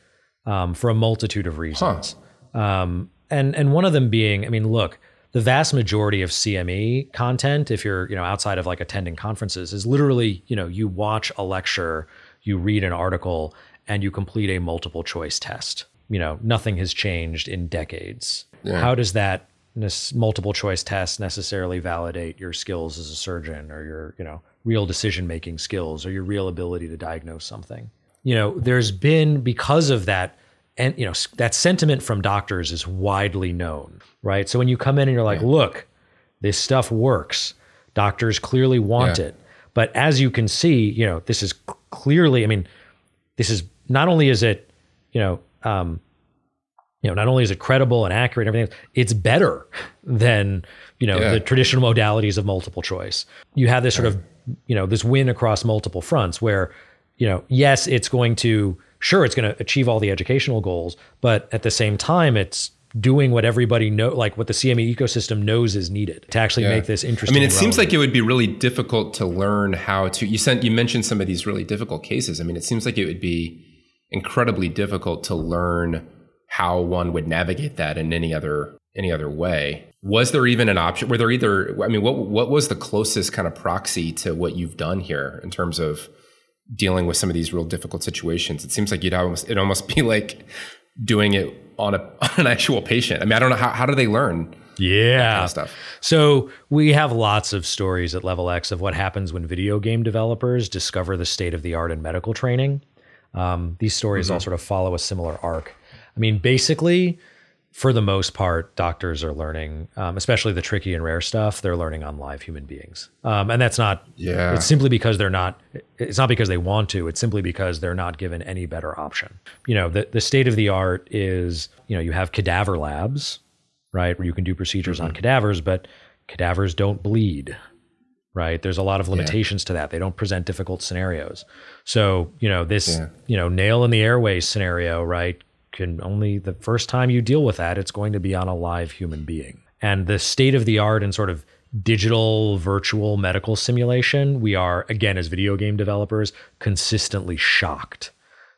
um, 0.45 0.73
for 0.73 0.89
a 0.89 0.95
multitude 0.95 1.47
of 1.47 1.57
reasons, 1.59 2.15
huh. 2.53 2.59
um, 2.59 3.09
and 3.29 3.55
and 3.55 3.73
one 3.73 3.85
of 3.85 3.93
them 3.93 4.09
being, 4.09 4.45
I 4.45 4.49
mean, 4.49 4.67
look 4.67 4.99
the 5.31 5.41
vast 5.41 5.73
majority 5.73 6.21
of 6.21 6.29
CME 6.29 7.13
content, 7.13 7.71
if 7.71 7.85
you're, 7.85 8.09
you 8.09 8.15
know, 8.15 8.23
outside 8.23 8.57
of 8.57 8.65
like 8.65 8.81
attending 8.81 9.15
conferences, 9.15 9.71
is 9.71 9.85
literally, 9.85 10.43
you 10.47 10.55
know, 10.55 10.67
you 10.67 10.87
watch 10.87 11.31
a 11.37 11.43
lecture, 11.43 12.07
you 12.43 12.57
read 12.57 12.83
an 12.83 12.91
article, 12.91 13.55
and 13.87 14.03
you 14.03 14.11
complete 14.11 14.49
a 14.49 14.59
multiple 14.59 15.03
choice 15.03 15.39
test. 15.39 15.85
You 16.09 16.19
know, 16.19 16.37
nothing 16.41 16.77
has 16.77 16.93
changed 16.93 17.47
in 17.47 17.67
decades. 17.67 18.45
Yeah. 18.63 18.81
How 18.81 18.93
does 18.93 19.13
that 19.13 19.47
multiple 20.13 20.53
choice 20.53 20.83
test 20.83 21.19
necessarily 21.19 21.79
validate 21.79 22.39
your 22.39 22.53
skills 22.53 22.99
as 22.99 23.09
a 23.09 23.15
surgeon 23.15 23.71
or 23.71 23.83
your, 23.85 24.15
you 24.17 24.23
know, 24.23 24.41
real 24.65 24.85
decision 24.85 25.27
making 25.27 25.57
skills 25.57 26.05
or 26.05 26.11
your 26.11 26.23
real 26.23 26.47
ability 26.47 26.87
to 26.87 26.97
diagnose 26.97 27.45
something? 27.45 27.89
You 28.23 28.35
know, 28.35 28.59
there's 28.59 28.91
been 28.91 29.41
because 29.41 29.89
of 29.89 30.05
that 30.05 30.37
and 30.77 30.97
you 30.97 31.05
know 31.05 31.13
that 31.37 31.53
sentiment 31.53 32.01
from 32.01 32.21
doctors 32.21 32.71
is 32.71 32.87
widely 32.87 33.51
known 33.51 33.99
right 34.23 34.47
so 34.47 34.57
when 34.57 34.67
you 34.67 34.77
come 34.77 34.97
in 34.97 35.07
and 35.07 35.13
you're 35.13 35.23
like 35.23 35.41
yeah. 35.41 35.47
look 35.47 35.87
this 36.41 36.57
stuff 36.57 36.91
works 36.91 37.53
doctors 37.93 38.39
clearly 38.39 38.79
want 38.79 39.19
yeah. 39.19 39.25
it 39.25 39.35
but 39.73 39.95
as 39.95 40.19
you 40.19 40.31
can 40.31 40.47
see 40.47 40.89
you 40.89 41.05
know 41.05 41.21
this 41.25 41.43
is 41.43 41.53
clearly 41.89 42.43
i 42.43 42.47
mean 42.47 42.65
this 43.35 43.49
is 43.49 43.63
not 43.89 44.07
only 44.07 44.29
is 44.29 44.43
it 44.43 44.71
you 45.11 45.19
know 45.19 45.39
um, 45.63 45.99
you 47.01 47.09
know 47.09 47.13
not 47.13 47.27
only 47.27 47.43
is 47.43 47.51
it 47.51 47.59
credible 47.59 48.05
and 48.05 48.13
accurate 48.13 48.47
and 48.47 48.55
everything 48.55 48.77
it's 48.93 49.13
better 49.13 49.67
than 50.03 50.63
you 50.99 51.07
know 51.07 51.19
yeah. 51.19 51.31
the 51.31 51.39
traditional 51.39 51.81
modalities 51.81 52.37
of 52.37 52.45
multiple 52.45 52.81
choice 52.81 53.25
you 53.55 53.67
have 53.67 53.83
this 53.83 53.95
sort 53.95 54.07
of 54.07 54.21
you 54.67 54.75
know 54.75 54.85
this 54.85 55.03
win 55.03 55.29
across 55.29 55.63
multiple 55.63 56.01
fronts 56.01 56.41
where 56.41 56.73
you 57.17 57.27
know 57.27 57.43
yes 57.47 57.87
it's 57.87 58.09
going 58.09 58.35
to 58.35 58.77
sure 59.01 59.25
it's 59.25 59.35
going 59.35 59.51
to 59.51 59.59
achieve 59.61 59.89
all 59.89 59.99
the 59.99 60.09
educational 60.09 60.61
goals, 60.61 60.95
but 61.19 61.49
at 61.51 61.63
the 61.63 61.71
same 61.71 61.97
time, 61.97 62.37
it's 62.37 62.71
doing 62.99 63.31
what 63.31 63.45
everybody 63.45 63.89
know 63.89 64.09
like 64.09 64.37
what 64.37 64.47
the 64.47 64.53
CME 64.53 64.95
ecosystem 64.95 65.43
knows 65.43 65.77
is 65.77 65.89
needed 65.89 66.25
to 66.29 66.37
actually 66.37 66.63
yeah. 66.63 66.75
make 66.75 66.85
this 66.85 67.03
interesting. 67.03 67.35
I 67.35 67.39
mean, 67.39 67.47
it 67.47 67.51
seems 67.51 67.77
like 67.77 67.93
it 67.93 67.97
would 67.97 68.13
be 68.13 68.21
really 68.21 68.47
difficult 68.47 69.13
to 69.15 69.25
learn 69.25 69.73
how 69.73 70.09
to 70.09 70.25
you 70.25 70.37
sent 70.37 70.63
you 70.63 70.71
mentioned 70.71 71.05
some 71.05 71.19
of 71.19 71.27
these 71.27 71.45
really 71.45 71.63
difficult 71.63 72.03
cases. 72.03 72.39
I 72.39 72.43
mean, 72.43 72.55
it 72.55 72.63
seems 72.63 72.85
like 72.85 72.97
it 72.97 73.05
would 73.05 73.21
be 73.21 73.65
incredibly 74.11 74.69
difficult 74.69 75.23
to 75.25 75.35
learn 75.35 76.07
how 76.51 76.81
one 76.81 77.13
would 77.13 77.29
navigate 77.29 77.77
that 77.77 77.97
in 77.97 78.11
any 78.11 78.33
other 78.33 78.77
any 78.93 79.09
other 79.09 79.29
way. 79.29 79.87
Was 80.03 80.33
there 80.33 80.45
even 80.45 80.67
an 80.67 80.77
option? 80.77 81.07
Were 81.07 81.17
there 81.17 81.31
either 81.31 81.81
I 81.81 81.87
mean, 81.87 82.01
what 82.01 82.17
what 82.17 82.49
was 82.49 82.67
the 82.67 82.75
closest 82.75 83.31
kind 83.31 83.47
of 83.47 83.55
proxy 83.55 84.11
to 84.13 84.35
what 84.35 84.57
you've 84.57 84.75
done 84.75 84.99
here 84.99 85.39
in 85.43 85.49
terms 85.49 85.79
of 85.79 86.09
dealing 86.75 87.05
with 87.05 87.15
some 87.15 87.29
of 87.29 87.33
these 87.33 87.53
real 87.53 87.63
difficult 87.63 88.03
situations. 88.03 88.65
It 88.65 88.71
seems 88.71 88.91
like 88.91 89.01
you'd 89.01 89.13
almost 89.13 89.49
it 89.49 89.57
almost 89.57 89.87
be 89.95 90.01
like 90.01 90.45
doing 91.01 91.33
it 91.33 91.55
on 91.79 91.95
a 91.95 91.99
on 92.21 92.31
an 92.37 92.47
actual 92.47 92.81
patient. 92.81 93.21
I 93.21 93.25
mean, 93.25 93.33
I 93.33 93.39
don't 93.39 93.49
know 93.49 93.55
how 93.55 93.69
how 93.69 93.85
do 93.85 93.95
they 93.95 94.07
learn? 94.07 94.53
Yeah. 94.77 95.33
Kind 95.33 95.43
of 95.45 95.49
stuff. 95.49 95.75
So 96.01 96.49
we 96.69 96.91
have 96.91 97.13
lots 97.13 97.53
of 97.53 97.65
stories 97.65 98.13
at 98.13 98.25
Level 98.25 98.49
Ex 98.49 98.73
of 98.73 98.81
what 98.81 98.93
happens 98.93 99.31
when 99.31 99.45
video 99.45 99.79
game 99.79 100.03
developers 100.03 100.67
discover 100.67 101.15
the 101.15 101.25
state 101.25 101.53
of 101.53 101.61
the 101.61 101.75
art 101.75 101.91
in 101.91 102.01
medical 102.01 102.33
training. 102.33 102.81
Um, 103.33 103.77
these 103.79 103.93
stories 103.93 104.25
mm-hmm. 104.25 104.33
all 104.33 104.39
sort 104.41 104.53
of 104.53 104.61
follow 104.61 104.93
a 104.93 104.99
similar 104.99 105.39
arc. 105.41 105.75
I 106.21 106.29
mean, 106.29 106.37
basically, 106.37 107.17
for 107.71 107.93
the 107.93 108.01
most 108.01 108.35
part, 108.35 108.75
doctors 108.75 109.23
are 109.23 109.33
learning, 109.33 109.87
um, 109.95 110.17
especially 110.17 110.53
the 110.53 110.61
tricky 110.61 110.93
and 110.93 111.03
rare 111.03 111.19
stuff. 111.19 111.63
They're 111.63 111.75
learning 111.75 112.03
on 112.03 112.19
live 112.19 112.43
human 112.43 112.65
beings, 112.65 113.09
um, 113.23 113.49
and 113.49 113.59
that's 113.59 113.79
not. 113.79 114.05
Yeah. 114.17 114.53
It's 114.53 114.67
simply 114.67 114.87
because 114.87 115.17
they're 115.17 115.31
not. 115.31 115.59
It's 115.97 116.19
not 116.19 116.29
because 116.29 116.47
they 116.47 116.57
want 116.57 116.89
to. 116.89 117.07
It's 117.07 117.19
simply 117.19 117.41
because 117.41 117.79
they're 117.79 117.95
not 117.95 118.19
given 118.19 118.43
any 118.43 118.67
better 118.67 118.99
option. 118.99 119.39
You 119.65 119.73
know, 119.73 119.89
the 119.89 120.07
the 120.11 120.21
state 120.21 120.47
of 120.47 120.55
the 120.55 120.69
art 120.69 121.07
is, 121.09 121.69
you 121.87 121.95
know, 121.95 122.01
you 122.01 122.11
have 122.11 122.33
cadaver 122.33 122.77
labs, 122.77 123.39
right, 123.91 124.15
where 124.19 124.27
you 124.27 124.33
can 124.33 124.43
do 124.43 124.53
procedures 124.53 124.97
mm-hmm. 124.97 125.07
on 125.07 125.13
cadavers, 125.13 125.59
but 125.59 125.87
cadavers 126.27 126.75
don't 126.75 127.01
bleed, 127.01 127.57
right? 128.35 128.61
There's 128.61 128.77
a 128.77 128.83
lot 128.83 129.01
of 129.01 129.09
limitations 129.09 129.63
yeah. 129.63 129.67
to 129.67 129.73
that. 129.73 129.89
They 129.89 129.99
don't 129.99 130.15
present 130.15 130.45
difficult 130.45 130.83
scenarios. 130.83 131.45
So, 131.83 132.31
you 132.39 132.47
know, 132.47 132.63
this, 132.63 132.97
yeah. 132.99 133.07
you 133.25 133.37
know, 133.37 133.49
nail 133.49 133.83
in 133.83 133.91
the 133.91 134.01
airways 134.01 134.47
scenario, 134.47 135.01
right? 135.01 135.41
Can 135.71 136.01
only 136.03 136.37
the 136.37 136.53
first 136.53 136.89
time 136.89 137.09
you 137.09 137.21
deal 137.21 137.43
with 137.43 137.57
that, 137.57 137.77
it's 137.77 137.91
going 137.91 138.13
to 138.13 138.19
be 138.19 138.35
on 138.35 138.47
a 138.47 138.55
live 138.55 138.91
human 138.91 139.23
being. 139.23 139.61
And 139.81 140.07
the 140.07 140.19
state 140.19 140.55
of 140.55 140.65
the 140.65 140.79
art 140.79 141.03
and 141.03 141.13
sort 141.13 141.29
of 141.29 141.45
digital 141.81 142.57
virtual 142.57 143.17
medical 143.17 143.55
simulation, 143.55 144.41
we 144.41 144.55
are, 144.55 144.85
again, 144.89 145.17
as 145.17 145.27
video 145.27 145.55
game 145.55 145.77
developers, 145.77 146.33
consistently 146.59 147.37
shocked 147.37 148.11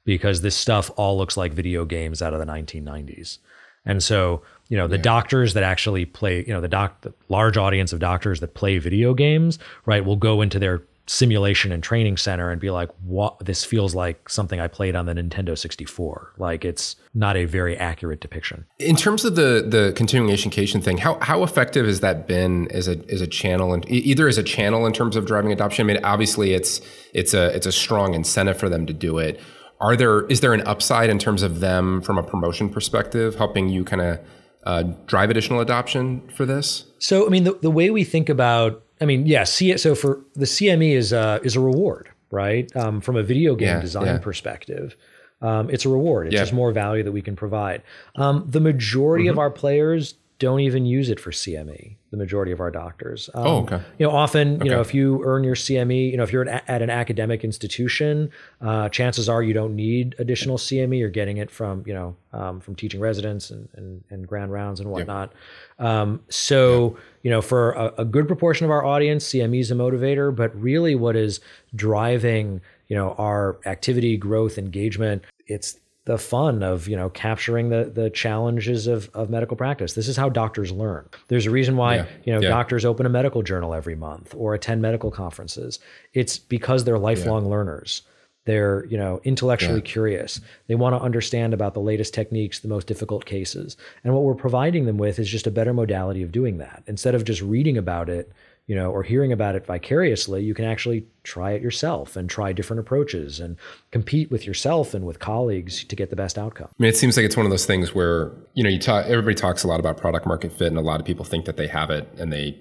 because 0.06 0.42
this 0.42 0.56
stuff 0.56 0.92
all 0.96 1.18
looks 1.18 1.38
like 1.38 1.54
video 1.54 1.86
games 1.86 2.22
out 2.22 2.34
of 2.34 2.40
the 2.40 2.46
1990s. 2.46 3.38
And 3.86 4.02
so, 4.02 4.42
you 4.70 4.78
know, 4.78 4.88
the 4.88 4.98
yeah. 4.98 5.04
doctors 5.04 5.54
that 5.54 5.64
actually 5.64 6.06
play, 6.06 6.44
you 6.46 6.54
know, 6.54 6.62
the 6.62 6.68
doc, 6.68 7.02
the 7.02 7.14
large 7.30 7.58
audience 7.58 7.94
of 7.94 8.00
doctors 8.00 8.40
that 8.40 8.54
play 8.54 8.80
video 8.80 9.14
games, 9.14 9.60
right, 9.86 10.04
will 10.04 10.16
go 10.16 10.42
into 10.42 10.60
their 10.60 10.84
simulation 11.06 11.72
and 11.72 11.84
training 11.84 12.16
center 12.16 12.50
and 12.50 12.62
be 12.62 12.70
like, 12.70 12.90
what 13.04 13.38
this 13.40 13.66
feels 13.66 13.94
like 13.94 14.30
something 14.30 14.60
I 14.60 14.68
played 14.68 14.96
on 14.96 15.06
the 15.06 15.14
Nintendo 15.14 15.58
64. 15.58 16.34
Like 16.38 16.64
it's 16.64 16.96
not 17.14 17.36
a 17.36 17.46
very 17.46 17.78
accurate 17.78 18.22
depiction. 18.22 18.66
In 18.80 18.96
terms 18.96 19.26
of 19.26 19.36
the 19.36 19.66
the 19.68 19.94
continuing 19.96 20.32
education 20.32 20.82
thing, 20.82 20.98
how 20.98 21.20
how 21.22 21.44
effective 21.44 21.86
has 21.86 22.00
that 22.00 22.28
been 22.28 22.70
as 22.72 22.88
a 22.88 23.00
as 23.12 23.22
a 23.22 23.28
channel 23.28 23.74
and 23.74 23.90
either 23.90 24.28
as 24.28 24.38
a 24.38 24.44
channel 24.44 24.86
in 24.86 24.94
terms 24.94 25.16
of 25.16 25.26
driving 25.26 25.52
adoption? 25.52 25.90
I 25.90 25.94
mean, 25.94 26.04
obviously 26.06 26.54
it's 26.54 26.82
it's 27.14 27.34
a 27.34 27.54
it's 27.56 27.66
a 27.66 27.72
strong 27.72 28.14
incentive 28.14 28.58
for 28.58 28.70
them 28.70 28.86
to 28.86 28.94
do 28.94 29.18
it. 29.18 29.40
Are 29.82 29.98
there 29.98 30.26
is 30.28 30.40
there 30.40 30.54
an 30.54 30.62
upside 30.62 31.10
in 31.10 31.20
terms 31.20 31.44
of 31.44 31.60
them 31.60 32.02
from 32.02 32.18
a 32.18 32.24
promotion 32.24 32.70
perspective, 32.70 33.36
helping 33.36 33.68
you 33.68 33.84
kind 33.84 34.02
of 34.02 34.20
uh, 34.66 34.84
drive 35.06 35.30
additional 35.30 35.60
adoption 35.60 36.28
for 36.30 36.46
this? 36.46 36.86
So, 37.00 37.26
I 37.26 37.30
mean, 37.30 37.44
the, 37.44 37.54
the 37.62 37.70
way 37.70 37.90
we 37.90 38.06
think 38.06 38.30
about 38.30 38.82
I 39.04 39.06
mean, 39.06 39.26
yeah, 39.26 39.44
see 39.44 39.72
it. 39.72 39.80
So 39.80 39.96
for 39.96 40.22
the 40.34 40.46
CME 40.46 40.94
is 40.94 41.12
a, 41.12 41.42
is 41.44 41.58
a 41.58 41.60
reward, 41.60 42.10
right? 42.32 42.74
Um, 42.76 43.02
from 43.02 43.18
a 43.18 43.24
video 43.24 43.54
game 43.56 43.68
yeah, 43.68 43.82
design 43.82 44.06
yeah. 44.06 44.18
perspective, 44.18 44.96
um, 45.42 45.70
it's 45.70 45.86
a 45.86 45.90
reward. 45.90 46.28
It's 46.28 46.36
yeah. 46.36 46.40
just 46.42 46.54
more 46.54 46.72
value 46.72 47.04
that 47.04 47.12
we 47.12 47.22
can 47.22 47.36
provide. 47.36 47.84
Um, 48.16 48.46
the 48.50 48.62
majority 48.62 49.26
mm-hmm. 49.26 49.32
of 49.32 49.40
our 49.40 49.52
players 49.52 50.16
don't 50.40 50.62
even 50.62 50.86
use 50.86 51.10
it 51.10 51.20
for 51.20 51.32
CME. 51.32 51.98
The 52.14 52.18
majority 52.18 52.52
of 52.52 52.60
our 52.60 52.70
doctors. 52.70 53.28
Um, 53.34 53.48
oh, 53.48 53.58
okay. 53.64 53.82
You 53.98 54.06
know, 54.06 54.12
often, 54.12 54.58
okay. 54.58 54.66
you 54.66 54.70
know, 54.70 54.82
if 54.82 54.94
you 54.94 55.24
earn 55.26 55.44
your 55.44 55.56
CME, 55.56 56.12
you 56.12 56.18
know, 56.18 56.22
if 56.22 56.32
you're 56.32 56.48
at, 56.48 56.64
at 56.70 56.84
an 56.84 56.92
academic 56.92 57.44
institution, 57.44 58.30
uh, 58.62 58.88
chances 58.90 59.28
are 59.28 59.42
you 59.42 59.52
don't 59.52 59.76
need 59.76 60.14
additional 60.20 60.58
CME. 60.58 61.00
You're 61.00 61.10
getting 61.10 61.38
it 61.38 61.50
from, 61.50 61.84
you 61.88 61.94
know, 61.96 62.16
um, 62.32 62.60
from 62.60 62.76
teaching 62.76 63.00
residents 63.00 63.50
and, 63.50 63.68
and, 63.74 64.04
and 64.12 64.28
grand 64.28 64.52
rounds 64.52 64.80
and 64.80 64.92
whatnot. 64.92 65.34
Um, 65.80 66.22
so, 66.30 66.98
you 67.24 67.32
know, 67.32 67.42
for 67.42 67.72
a, 67.72 67.94
a, 67.98 68.06
good 68.06 68.28
proportion 68.28 68.66
of 68.66 68.70
our 68.70 68.86
audience, 68.86 69.26
CME 69.30 69.62
is 69.62 69.72
a 69.72 69.76
motivator. 69.76 70.36
But 70.36 70.56
really, 70.56 70.94
what 70.94 71.16
is 71.16 71.40
driving, 71.74 72.62
you 72.90 72.96
know, 72.96 73.16
our 73.18 73.58
activity, 73.66 74.18
growth, 74.18 74.60
engagement, 74.60 75.24
it's 75.48 75.80
the 76.06 76.18
fun 76.18 76.64
of 76.64 76.88
you 76.88 76.96
know 76.96 77.10
capturing 77.10 77.70
the 77.70 77.86
the 77.86 78.10
challenges 78.10 78.88
of, 78.88 79.10
of 79.14 79.30
medical 79.30 79.56
practice. 79.56 79.94
This 79.94 80.08
is 80.08 80.18
how 80.18 80.30
doctors 80.30 80.72
learn. 80.72 81.08
There's 81.28 81.46
a 81.46 81.52
reason 81.52 81.78
why 81.78 81.96
yeah. 81.96 82.06
you 82.26 82.34
know 82.34 82.42
yeah. 82.42 82.50
doctors 82.50 82.86
open 82.86 83.06
a 83.06 83.10
medical 83.10 83.42
journal 83.42 83.74
every 83.74 83.96
month 83.96 84.34
or 84.38 84.54
attend 84.54 84.82
medical 84.82 85.12
conferences. 85.12 85.80
It's 86.14 86.38
because 86.38 86.84
they're 86.84 87.00
lifelong 87.00 87.46
yeah. 87.46 87.52
learners. 87.52 88.02
They're, 88.46 88.86
you 88.88 88.98
know, 88.98 89.22
intellectually 89.24 89.80
curious. 89.82 90.42
They 90.68 90.76
want 90.76 90.96
to 90.96 91.02
understand 91.02 91.54
about 91.54 91.74
the 91.74 91.80
latest 91.80 92.14
techniques, 92.14 92.60
the 92.60 92.68
most 92.68 92.88
difficult 92.88 93.24
cases. 93.24 93.78
And 94.04 94.14
what 94.14 94.24
we're 94.24 94.36
providing 94.36 94.86
them 94.86 94.98
with 94.98 95.18
is 95.18 95.30
just 95.30 95.48
a 95.48 95.52
better 95.52 95.74
modality 95.74 96.24
of 96.24 96.34
doing 96.34 96.58
that. 96.58 96.84
Instead 96.86 97.16
of 97.16 97.24
just 97.24 97.42
reading 97.42 97.78
about 97.78 98.10
it, 98.10 98.34
you 98.68 98.76
know, 98.76 98.92
or 98.92 99.04
hearing 99.04 99.32
about 99.34 99.56
it 99.56 99.66
vicariously, 99.66 100.44
you 100.44 100.54
can 100.54 100.66
actually 100.66 101.06
try 101.24 101.52
it 101.52 101.62
yourself 101.62 102.16
and 102.16 102.30
try 102.30 102.54
different 102.54 102.80
approaches 102.80 103.40
and 103.40 103.58
compete 103.92 104.32
with 104.32 104.48
yourself 104.48 104.94
and 104.94 105.06
with 105.06 105.20
colleagues 105.20 105.84
to 105.84 105.96
get 105.96 106.10
the 106.10 106.16
best 106.16 106.38
outcome. 106.38 106.70
I 106.72 106.76
mean, 106.84 106.90
it 106.90 106.96
seems 106.96 107.18
like 107.18 107.26
it's 107.26 107.36
one 107.36 107.46
of 107.46 107.50
those 107.50 107.66
things 107.66 107.94
where, 107.94 108.32
you 108.54 108.64
know, 108.64 108.70
you 108.70 108.80
talk, 108.80 109.06
everybody 109.06 109.36
talks 109.36 109.64
a 109.64 109.68
lot 109.68 109.80
about 109.80 109.98
product 109.98 110.26
market 110.26 110.54
fit 110.54 110.68
and 110.68 110.78
a 110.78 110.82
lot 110.82 111.00
of 111.00 111.06
people 111.06 111.26
think 111.26 111.46
that 111.46 111.58
they 111.58 111.68
have 111.68 111.90
it 111.90 112.08
and 112.18 112.32
they, 112.32 112.58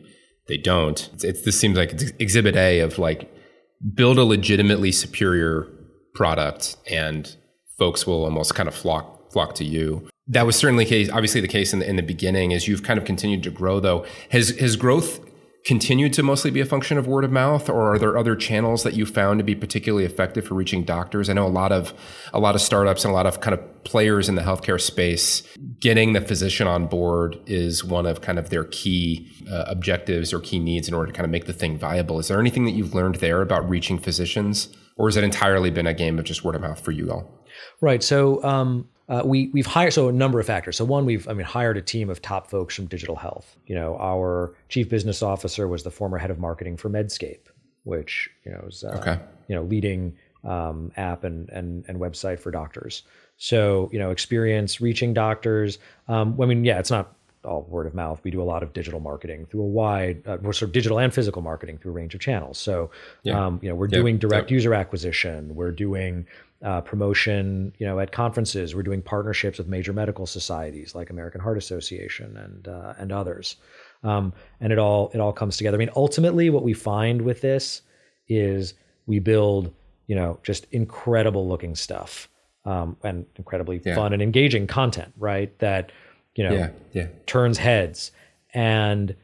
they 0.48 0.56
don't. 0.56 1.08
It's, 1.14 1.24
it's 1.24 1.42
this 1.42 1.58
seems 1.58 1.76
like 1.76 1.92
it's 1.92 2.12
exhibit 2.18 2.56
A 2.56 2.80
of 2.80 2.98
like 2.98 3.32
build 3.94 4.18
a 4.18 4.24
legitimately 4.24 4.90
superior 4.90 5.68
product 6.14 6.76
and 6.90 7.36
folks 7.78 8.06
will 8.06 8.24
almost 8.24 8.54
kind 8.54 8.68
of 8.68 8.74
flock 8.74 9.32
flock 9.32 9.54
to 9.54 9.64
you. 9.64 10.08
That 10.28 10.46
was 10.46 10.56
certainly 10.56 10.84
case, 10.84 11.08
obviously 11.10 11.40
the 11.40 11.48
case 11.48 11.72
in 11.72 11.78
the, 11.78 11.88
in 11.88 11.96
the 11.96 12.02
beginning. 12.02 12.52
As 12.52 12.68
you've 12.68 12.82
kind 12.82 12.98
of 12.98 13.04
continued 13.04 13.42
to 13.44 13.50
grow, 13.50 13.80
though, 13.80 14.04
has 14.30 14.50
has 14.58 14.76
growth 14.76 15.20
continued 15.64 16.12
to 16.14 16.22
mostly 16.22 16.50
be 16.50 16.60
a 16.60 16.66
function 16.66 16.98
of 16.98 17.06
word 17.06 17.24
of 17.24 17.30
mouth, 17.30 17.68
or 17.68 17.94
are 17.94 17.98
there 17.98 18.16
other 18.16 18.34
channels 18.34 18.82
that 18.82 18.94
you 18.94 19.06
found 19.06 19.38
to 19.38 19.44
be 19.44 19.54
particularly 19.54 20.04
effective 20.04 20.46
for 20.46 20.54
reaching 20.54 20.84
doctors? 20.84 21.30
I 21.30 21.34
know 21.34 21.46
a 21.46 21.48
lot 21.48 21.72
of 21.72 21.94
a 22.32 22.40
lot 22.40 22.54
of 22.54 22.60
startups 22.60 23.04
and 23.04 23.12
a 23.12 23.14
lot 23.14 23.26
of 23.26 23.40
kind 23.40 23.54
of 23.54 23.84
players 23.84 24.28
in 24.28 24.34
the 24.34 24.42
healthcare 24.42 24.80
space 24.80 25.42
getting 25.80 26.12
the 26.12 26.20
physician 26.20 26.66
on 26.66 26.86
board 26.86 27.38
is 27.46 27.84
one 27.84 28.06
of 28.06 28.20
kind 28.20 28.38
of 28.38 28.50
their 28.50 28.64
key 28.64 29.28
uh, 29.50 29.64
objectives 29.66 30.32
or 30.32 30.40
key 30.40 30.58
needs 30.58 30.88
in 30.88 30.94
order 30.94 31.10
to 31.10 31.16
kind 31.16 31.24
of 31.24 31.30
make 31.30 31.46
the 31.46 31.52
thing 31.52 31.76
viable. 31.76 32.18
Is 32.18 32.28
there 32.28 32.40
anything 32.40 32.64
that 32.64 32.72
you've 32.72 32.94
learned 32.94 33.16
there 33.16 33.42
about 33.42 33.68
reaching 33.68 33.98
physicians, 33.98 34.68
or 34.96 35.08
has 35.08 35.16
it 35.16 35.24
entirely 35.24 35.70
been 35.70 35.86
a 35.86 35.94
game 35.94 36.18
of 36.18 36.24
just 36.24 36.44
word 36.44 36.54
of 36.54 36.60
mouth 36.60 36.80
for 36.80 36.92
you 36.92 37.10
all? 37.10 37.46
Right. 37.80 38.02
So 38.02 38.42
um, 38.44 38.88
uh, 39.12 39.22
we 39.24 39.48
we've 39.48 39.66
hired 39.66 39.92
so 39.92 40.08
a 40.08 40.12
number 40.12 40.40
of 40.40 40.46
factors. 40.46 40.76
So 40.76 40.86
one, 40.86 41.04
we've 41.04 41.28
I 41.28 41.34
mean 41.34 41.44
hired 41.44 41.76
a 41.76 41.82
team 41.82 42.08
of 42.08 42.22
top 42.22 42.48
folks 42.48 42.74
from 42.74 42.86
digital 42.86 43.14
health. 43.14 43.56
You 43.66 43.74
know, 43.74 43.98
our 44.00 44.54
chief 44.70 44.88
business 44.88 45.22
officer 45.22 45.68
was 45.68 45.82
the 45.82 45.90
former 45.90 46.16
head 46.16 46.30
of 46.30 46.38
marketing 46.38 46.78
for 46.78 46.88
Medscape, 46.88 47.50
which 47.84 48.30
you 48.46 48.52
know 48.52 48.64
is 48.66 48.82
uh, 48.82 48.96
okay. 48.98 49.18
you 49.48 49.54
know 49.54 49.64
leading 49.64 50.16
um, 50.44 50.92
app 50.96 51.24
and 51.24 51.50
and 51.50 51.84
and 51.88 52.00
website 52.00 52.40
for 52.40 52.50
doctors. 52.50 53.02
So 53.36 53.90
you 53.92 53.98
know, 53.98 54.10
experience 54.10 54.80
reaching 54.80 55.12
doctors. 55.12 55.78
Um, 56.08 56.40
I 56.40 56.46
mean, 56.46 56.64
yeah, 56.64 56.78
it's 56.78 56.90
not 56.90 57.14
all 57.44 57.62
word 57.62 57.86
of 57.86 57.94
mouth. 57.94 58.20
We 58.22 58.30
do 58.30 58.40
a 58.40 58.44
lot 58.44 58.62
of 58.62 58.72
digital 58.72 59.00
marketing 59.00 59.46
through 59.46 59.62
a 59.62 59.66
wide, 59.66 60.26
uh, 60.26 60.40
sort 60.42 60.62
of 60.62 60.72
digital 60.72 60.98
and 60.98 61.12
physical 61.12 61.42
marketing 61.42 61.78
through 61.78 61.92
a 61.92 61.94
range 61.94 62.14
of 62.14 62.20
channels. 62.20 62.58
So, 62.58 62.90
yeah. 63.24 63.46
um, 63.46 63.58
you 63.62 63.68
know, 63.68 63.74
we're 63.74 63.88
yeah. 63.88 63.98
doing 63.98 64.18
direct 64.18 64.50
yeah. 64.50 64.54
user 64.54 64.74
acquisition. 64.74 65.54
We're 65.54 65.72
doing 65.72 66.26
uh, 66.62 66.80
promotion, 66.80 67.72
you 67.78 67.86
know, 67.86 67.98
at 67.98 68.12
conferences. 68.12 68.74
We're 68.74 68.82
doing 68.82 69.02
partnerships 69.02 69.58
with 69.58 69.68
major 69.68 69.92
medical 69.92 70.26
societies 70.26 70.94
like 70.94 71.10
American 71.10 71.40
Heart 71.40 71.58
Association 71.58 72.36
and 72.36 72.68
uh, 72.68 72.94
and 72.98 73.12
others. 73.12 73.56
Um, 74.04 74.32
and 74.60 74.72
it 74.72 74.78
all 74.78 75.10
it 75.14 75.20
all 75.20 75.32
comes 75.32 75.56
together. 75.56 75.76
I 75.76 75.78
mean, 75.78 75.90
ultimately, 75.96 76.50
what 76.50 76.62
we 76.62 76.72
find 76.72 77.22
with 77.22 77.40
this 77.40 77.82
is 78.28 78.74
we 79.06 79.18
build, 79.18 79.72
you 80.06 80.14
know, 80.14 80.38
just 80.42 80.66
incredible 80.72 81.48
looking 81.48 81.74
stuff 81.74 82.28
um, 82.64 82.96
and 83.02 83.26
incredibly 83.36 83.80
yeah. 83.84 83.94
fun 83.94 84.12
and 84.12 84.22
engaging 84.22 84.66
content, 84.66 85.12
right? 85.18 85.56
That 85.58 85.92
you 86.34 86.44
know 86.44 86.52
yeah, 86.52 86.70
yeah. 86.92 87.06
turns 87.26 87.58
heads, 87.58 88.12
and 88.54 89.14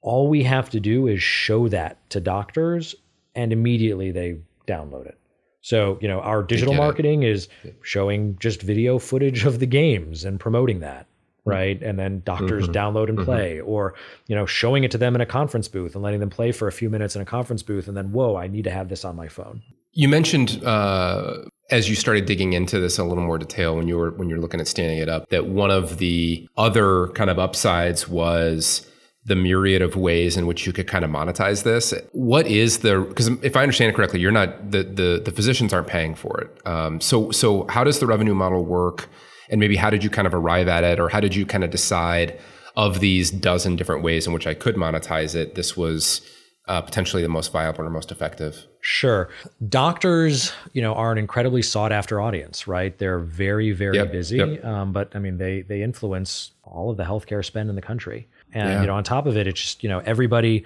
all 0.00 0.28
we 0.28 0.42
have 0.42 0.70
to 0.70 0.80
do 0.80 1.06
is 1.06 1.22
show 1.22 1.68
that 1.68 2.10
to 2.10 2.20
doctors, 2.20 2.94
and 3.34 3.52
immediately 3.52 4.10
they 4.10 4.38
download 4.66 5.06
it. 5.06 5.18
So, 5.64 5.96
you 6.02 6.08
know, 6.08 6.20
our 6.20 6.42
digital 6.42 6.74
marketing 6.74 7.22
it. 7.22 7.30
is 7.30 7.48
showing 7.80 8.36
just 8.38 8.60
video 8.60 8.98
footage 8.98 9.46
of 9.46 9.60
the 9.60 9.66
games 9.66 10.26
and 10.26 10.38
promoting 10.38 10.80
that, 10.80 11.06
right? 11.46 11.82
And 11.82 11.98
then 11.98 12.20
doctors 12.26 12.64
mm-hmm. 12.64 12.72
download 12.72 13.08
and 13.08 13.16
mm-hmm. 13.16 13.24
play, 13.24 13.60
or, 13.60 13.94
you 14.26 14.36
know, 14.36 14.44
showing 14.44 14.84
it 14.84 14.90
to 14.90 14.98
them 14.98 15.14
in 15.14 15.22
a 15.22 15.26
conference 15.26 15.66
booth 15.66 15.94
and 15.94 16.04
letting 16.04 16.20
them 16.20 16.28
play 16.28 16.52
for 16.52 16.68
a 16.68 16.72
few 16.72 16.90
minutes 16.90 17.16
in 17.16 17.22
a 17.22 17.24
conference 17.24 17.62
booth. 17.62 17.88
And 17.88 17.96
then, 17.96 18.12
whoa, 18.12 18.36
I 18.36 18.46
need 18.46 18.64
to 18.64 18.70
have 18.70 18.90
this 18.90 19.06
on 19.06 19.16
my 19.16 19.26
phone. 19.26 19.62
You 19.94 20.06
mentioned 20.10 20.62
uh, 20.66 21.44
as 21.70 21.88
you 21.88 21.96
started 21.96 22.26
digging 22.26 22.52
into 22.52 22.78
this 22.78 22.98
in 22.98 23.06
a 23.06 23.08
little 23.08 23.24
more 23.24 23.38
detail 23.38 23.74
when 23.74 23.88
you 23.88 23.96
were 23.96 24.10
when 24.10 24.28
you're 24.28 24.40
looking 24.40 24.60
at 24.60 24.68
standing 24.68 24.98
it 24.98 25.08
up 25.08 25.30
that 25.30 25.46
one 25.46 25.70
of 25.70 25.96
the 25.96 26.46
other 26.58 27.08
kind 27.14 27.30
of 27.30 27.38
upsides 27.38 28.06
was 28.06 28.86
the 29.26 29.34
myriad 29.34 29.80
of 29.80 29.96
ways 29.96 30.36
in 30.36 30.46
which 30.46 30.66
you 30.66 30.72
could 30.72 30.86
kind 30.86 31.04
of 31.04 31.10
monetize 31.10 31.62
this. 31.62 31.94
What 32.12 32.46
is 32.46 32.80
the 32.80 33.00
because 33.00 33.28
if 33.42 33.56
I 33.56 33.62
understand 33.62 33.90
it 33.90 33.96
correctly, 33.96 34.20
you're 34.20 34.32
not 34.32 34.70
the 34.70 34.82
the, 34.82 35.22
the 35.24 35.32
physicians 35.32 35.72
aren't 35.72 35.86
paying 35.86 36.14
for 36.14 36.40
it. 36.40 36.66
Um, 36.66 37.00
so 37.00 37.30
so 37.30 37.66
how 37.68 37.84
does 37.84 38.00
the 38.00 38.06
revenue 38.06 38.34
model 38.34 38.64
work? 38.64 39.08
And 39.48 39.60
maybe 39.60 39.76
how 39.76 39.90
did 39.90 40.02
you 40.02 40.10
kind 40.10 40.26
of 40.26 40.34
arrive 40.34 40.68
at 40.68 40.84
it, 40.84 40.98
or 40.98 41.08
how 41.08 41.20
did 41.20 41.34
you 41.34 41.46
kind 41.46 41.64
of 41.64 41.70
decide 41.70 42.38
of 42.76 43.00
these 43.00 43.30
dozen 43.30 43.76
different 43.76 44.02
ways 44.02 44.26
in 44.26 44.32
which 44.32 44.46
I 44.46 44.54
could 44.54 44.74
monetize 44.74 45.34
it? 45.34 45.54
This 45.54 45.76
was 45.76 46.20
uh, 46.66 46.80
potentially 46.80 47.22
the 47.22 47.28
most 47.28 47.52
viable 47.52 47.84
or 47.84 47.90
most 47.90 48.10
effective. 48.10 48.66
Sure, 48.80 49.30
doctors, 49.68 50.52
you 50.72 50.82
know, 50.82 50.94
are 50.94 51.12
an 51.12 51.18
incredibly 51.18 51.62
sought 51.62 51.92
after 51.92 52.20
audience, 52.20 52.66
right? 52.66 52.96
They're 52.98 53.20
very 53.20 53.72
very 53.72 53.96
yep, 53.96 54.12
busy, 54.12 54.36
yep. 54.38 54.64
Um, 54.64 54.92
but 54.92 55.14
I 55.14 55.18
mean 55.18 55.38
they 55.38 55.62
they 55.62 55.82
influence 55.82 56.52
all 56.62 56.90
of 56.90 56.98
the 56.98 57.04
healthcare 57.04 57.44
spend 57.44 57.70
in 57.70 57.76
the 57.76 57.82
country. 57.82 58.28
And 58.54 58.68
yeah. 58.68 58.80
you 58.80 58.86
know, 58.86 58.94
on 58.94 59.04
top 59.04 59.26
of 59.26 59.36
it, 59.36 59.46
it's 59.46 59.60
just 59.60 59.82
you 59.82 59.88
know 59.88 59.98
everybody 60.00 60.64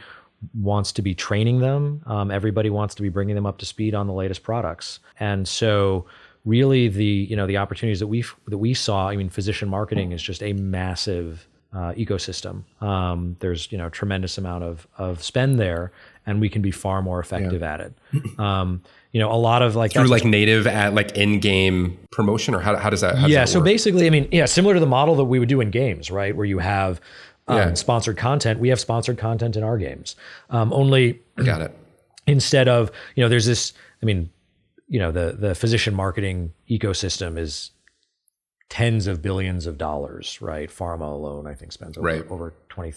wants 0.55 0.93
to 0.93 1.03
be 1.03 1.15
training 1.15 1.61
them. 1.61 2.03
Um, 2.07 2.31
everybody 2.31 2.71
wants 2.71 2.95
to 2.97 3.03
be 3.03 3.09
bringing 3.09 3.35
them 3.35 3.47
up 3.47 3.59
to 3.59 3.67
speed 3.67 3.95
on 3.95 4.07
the 4.07 4.13
latest 4.13 4.43
products. 4.43 5.01
And 5.19 5.49
so, 5.49 6.07
really, 6.45 6.89
the 6.89 7.05
you 7.05 7.35
know 7.35 7.47
the 7.47 7.57
opportunities 7.57 8.01
that 8.01 8.07
we 8.07 8.25
that 8.47 8.59
we 8.59 8.75
saw. 8.75 9.09
I 9.09 9.17
mean, 9.17 9.29
physician 9.29 9.69
marketing 9.69 10.13
is 10.13 10.23
just 10.23 10.43
a 10.43 10.53
massive 10.53 11.49
uh, 11.73 11.93
ecosystem. 11.93 12.63
Um, 12.83 13.37
there's 13.41 13.71
you 13.73 13.79
know 13.79 13.89
tremendous 13.89 14.39
amount 14.39 14.65
of 14.65 14.87
of 14.97 15.23
spend 15.23 15.59
there, 15.59 15.93
and 16.27 16.41
we 16.41 16.49
can 16.49 16.63
be 16.63 16.71
far 16.71 17.03
more 17.03 17.21
effective 17.21 17.61
yeah. 17.63 17.75
at 17.75 17.81
it. 17.81 17.95
Um, 18.39 18.83
you 19.13 19.21
know, 19.21 19.33
a 19.33 19.37
lot 19.37 19.63
of 19.63 19.75
like 19.75 19.93
through 19.93 20.07
like 20.07 20.25
native 20.25 20.67
at 20.67 20.95
like 20.95 21.17
in 21.17 21.41
game 21.41 21.99
promotion, 22.13 22.55
or 22.55 22.61
how, 22.61 22.77
how 22.77 22.91
does 22.91 23.01
that? 23.01 23.17
How 23.17 23.27
yeah, 23.27 23.41
does 23.41 23.53
that 23.53 23.59
so 23.59 23.65
basically, 23.65 24.07
I 24.07 24.11
mean, 24.11 24.29
yeah, 24.31 24.45
similar 24.45 24.75
to 24.75 24.81
the 24.81 24.87
model 24.87 25.17
that 25.17 25.25
we 25.25 25.39
would 25.39 25.49
do 25.49 25.61
in 25.61 25.71
games, 25.71 26.11
right, 26.11 26.37
where 26.37 26.47
you 26.47 26.59
have 26.59 27.01
um, 27.49 27.57
yeah. 27.57 27.75
sponsored 27.75 28.17
content. 28.17 28.61
We 28.61 28.69
have 28.69 28.81
sponsored 28.81 29.19
content 29.19 29.57
in 29.57 29.65
our 29.65 29.79
games. 29.79 30.17
Um, 30.51 30.73
only 30.73 31.21
got 31.37 31.61
it. 31.61 31.77
Instead 32.27 32.69
of 32.69 32.91
you 33.15 33.23
know, 33.23 33.29
there's 33.29 33.47
this. 33.47 33.73
I 34.03 34.07
mean, 34.07 34.31
you 34.89 34.99
know, 34.99 35.13
the 35.13 35.37
the 35.39 35.55
physician 35.55 35.95
marketing 35.95 36.53
ecosystem 36.69 37.39
is 37.39 37.71
tens 38.69 39.07
of 39.07 39.23
billions 39.23 39.67
of 39.67 39.79
dollars, 39.79 40.41
right? 40.43 40.69
Pharma 40.69 41.11
alone, 41.13 41.47
I 41.47 41.55
think, 41.55 41.73
spends 41.73 41.97
over, 41.97 42.07
right. 42.07 42.31
over 42.31 42.53
20, 42.69 42.93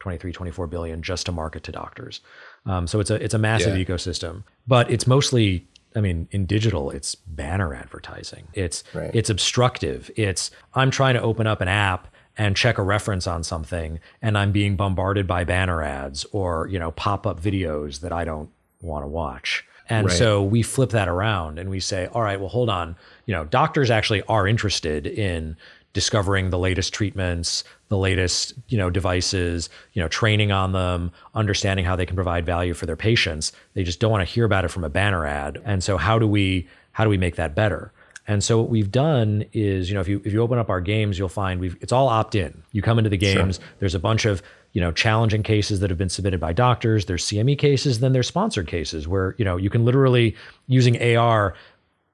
23, 0.00 0.32
24 0.32 0.66
billion 0.66 1.00
just 1.00 1.26
to 1.26 1.32
market 1.32 1.62
to 1.64 1.72
doctors. 1.72 2.20
Um, 2.64 2.86
so 2.86 3.00
it's 3.00 3.10
a 3.10 3.14
it's 3.16 3.34
a 3.34 3.38
massive 3.38 3.78
yeah. 3.78 3.84
ecosystem, 3.84 4.42
but 4.66 4.90
it's 4.90 5.06
mostly 5.06 5.66
I 5.96 6.00
mean, 6.02 6.28
in 6.30 6.44
digital, 6.44 6.90
it's 6.90 7.14
banner 7.14 7.74
advertising. 7.74 8.48
It's 8.52 8.84
right. 8.92 9.10
it's 9.14 9.30
obstructive. 9.30 10.10
It's 10.14 10.50
I'm 10.74 10.90
trying 10.90 11.14
to 11.14 11.22
open 11.22 11.46
up 11.46 11.60
an 11.62 11.68
app 11.68 12.08
and 12.36 12.56
check 12.56 12.78
a 12.78 12.82
reference 12.82 13.26
on 13.26 13.42
something 13.42 13.98
and 14.20 14.36
I'm 14.36 14.52
being 14.52 14.76
bombarded 14.76 15.26
by 15.26 15.44
banner 15.44 15.82
ads 15.82 16.24
or, 16.32 16.68
you 16.68 16.78
know, 16.78 16.90
pop-up 16.90 17.40
videos 17.40 18.00
that 18.00 18.12
I 18.12 18.24
don't 18.24 18.50
want 18.80 19.04
to 19.04 19.08
watch. 19.08 19.64
And 19.88 20.08
right. 20.08 20.16
so 20.16 20.42
we 20.42 20.62
flip 20.62 20.90
that 20.90 21.08
around 21.08 21.58
and 21.58 21.70
we 21.70 21.80
say, 21.80 22.06
all 22.08 22.22
right, 22.22 22.38
well, 22.38 22.48
hold 22.48 22.68
on. 22.68 22.96
You 23.26 23.34
know, 23.34 23.44
doctors 23.44 23.90
actually 23.90 24.22
are 24.22 24.46
interested 24.46 25.06
in 25.06 25.56
discovering 25.92 26.50
the 26.50 26.58
latest 26.58 26.92
treatments, 26.92 27.64
the 27.88 27.96
latest, 27.96 28.52
you 28.68 28.76
know, 28.76 28.90
devices, 28.90 29.70
you 29.94 30.02
know, 30.02 30.08
training 30.08 30.52
on 30.52 30.72
them, 30.72 31.10
understanding 31.34 31.86
how 31.86 31.96
they 31.96 32.04
can 32.04 32.16
provide 32.16 32.44
value 32.44 32.74
for 32.74 32.84
their 32.84 32.96
patients. 32.96 33.52
They 33.74 33.82
just 33.82 33.98
don't 33.98 34.10
want 34.10 34.26
to 34.26 34.30
hear 34.30 34.44
about 34.44 34.64
it 34.64 34.68
from 34.68 34.84
a 34.84 34.90
banner 34.90 35.24
ad. 35.24 35.62
And 35.64 35.82
so 35.82 35.96
how 35.96 36.18
do 36.18 36.26
we 36.28 36.68
how 36.92 37.04
do 37.04 37.10
we 37.10 37.16
make 37.18 37.36
that 37.36 37.54
better? 37.54 37.92
And 38.28 38.42
so 38.42 38.60
what 38.60 38.68
we've 38.68 38.90
done 38.90 39.44
is, 39.52 39.88
you 39.88 39.94
know, 39.94 40.00
if 40.00 40.08
you 40.08 40.20
if 40.24 40.32
you 40.32 40.42
open 40.42 40.58
up 40.58 40.68
our 40.68 40.80
games, 40.80 41.18
you'll 41.18 41.28
find 41.28 41.60
we've 41.60 41.76
it's 41.80 41.92
all 41.92 42.08
opt 42.08 42.34
in. 42.34 42.62
You 42.72 42.82
come 42.82 42.98
into 42.98 43.10
the 43.10 43.16
games. 43.16 43.56
Sure. 43.56 43.64
There's 43.78 43.94
a 43.94 44.00
bunch 44.00 44.24
of 44.24 44.42
you 44.72 44.80
know 44.80 44.90
challenging 44.90 45.42
cases 45.42 45.80
that 45.80 45.90
have 45.90 45.98
been 45.98 46.08
submitted 46.08 46.40
by 46.40 46.52
doctors. 46.52 47.06
There's 47.06 47.24
CME 47.24 47.58
cases, 47.58 48.00
then 48.00 48.12
there's 48.12 48.26
sponsored 48.26 48.66
cases 48.66 49.06
where 49.06 49.36
you 49.38 49.44
know 49.44 49.56
you 49.56 49.70
can 49.70 49.84
literally 49.84 50.34
using 50.66 51.16
AR 51.16 51.54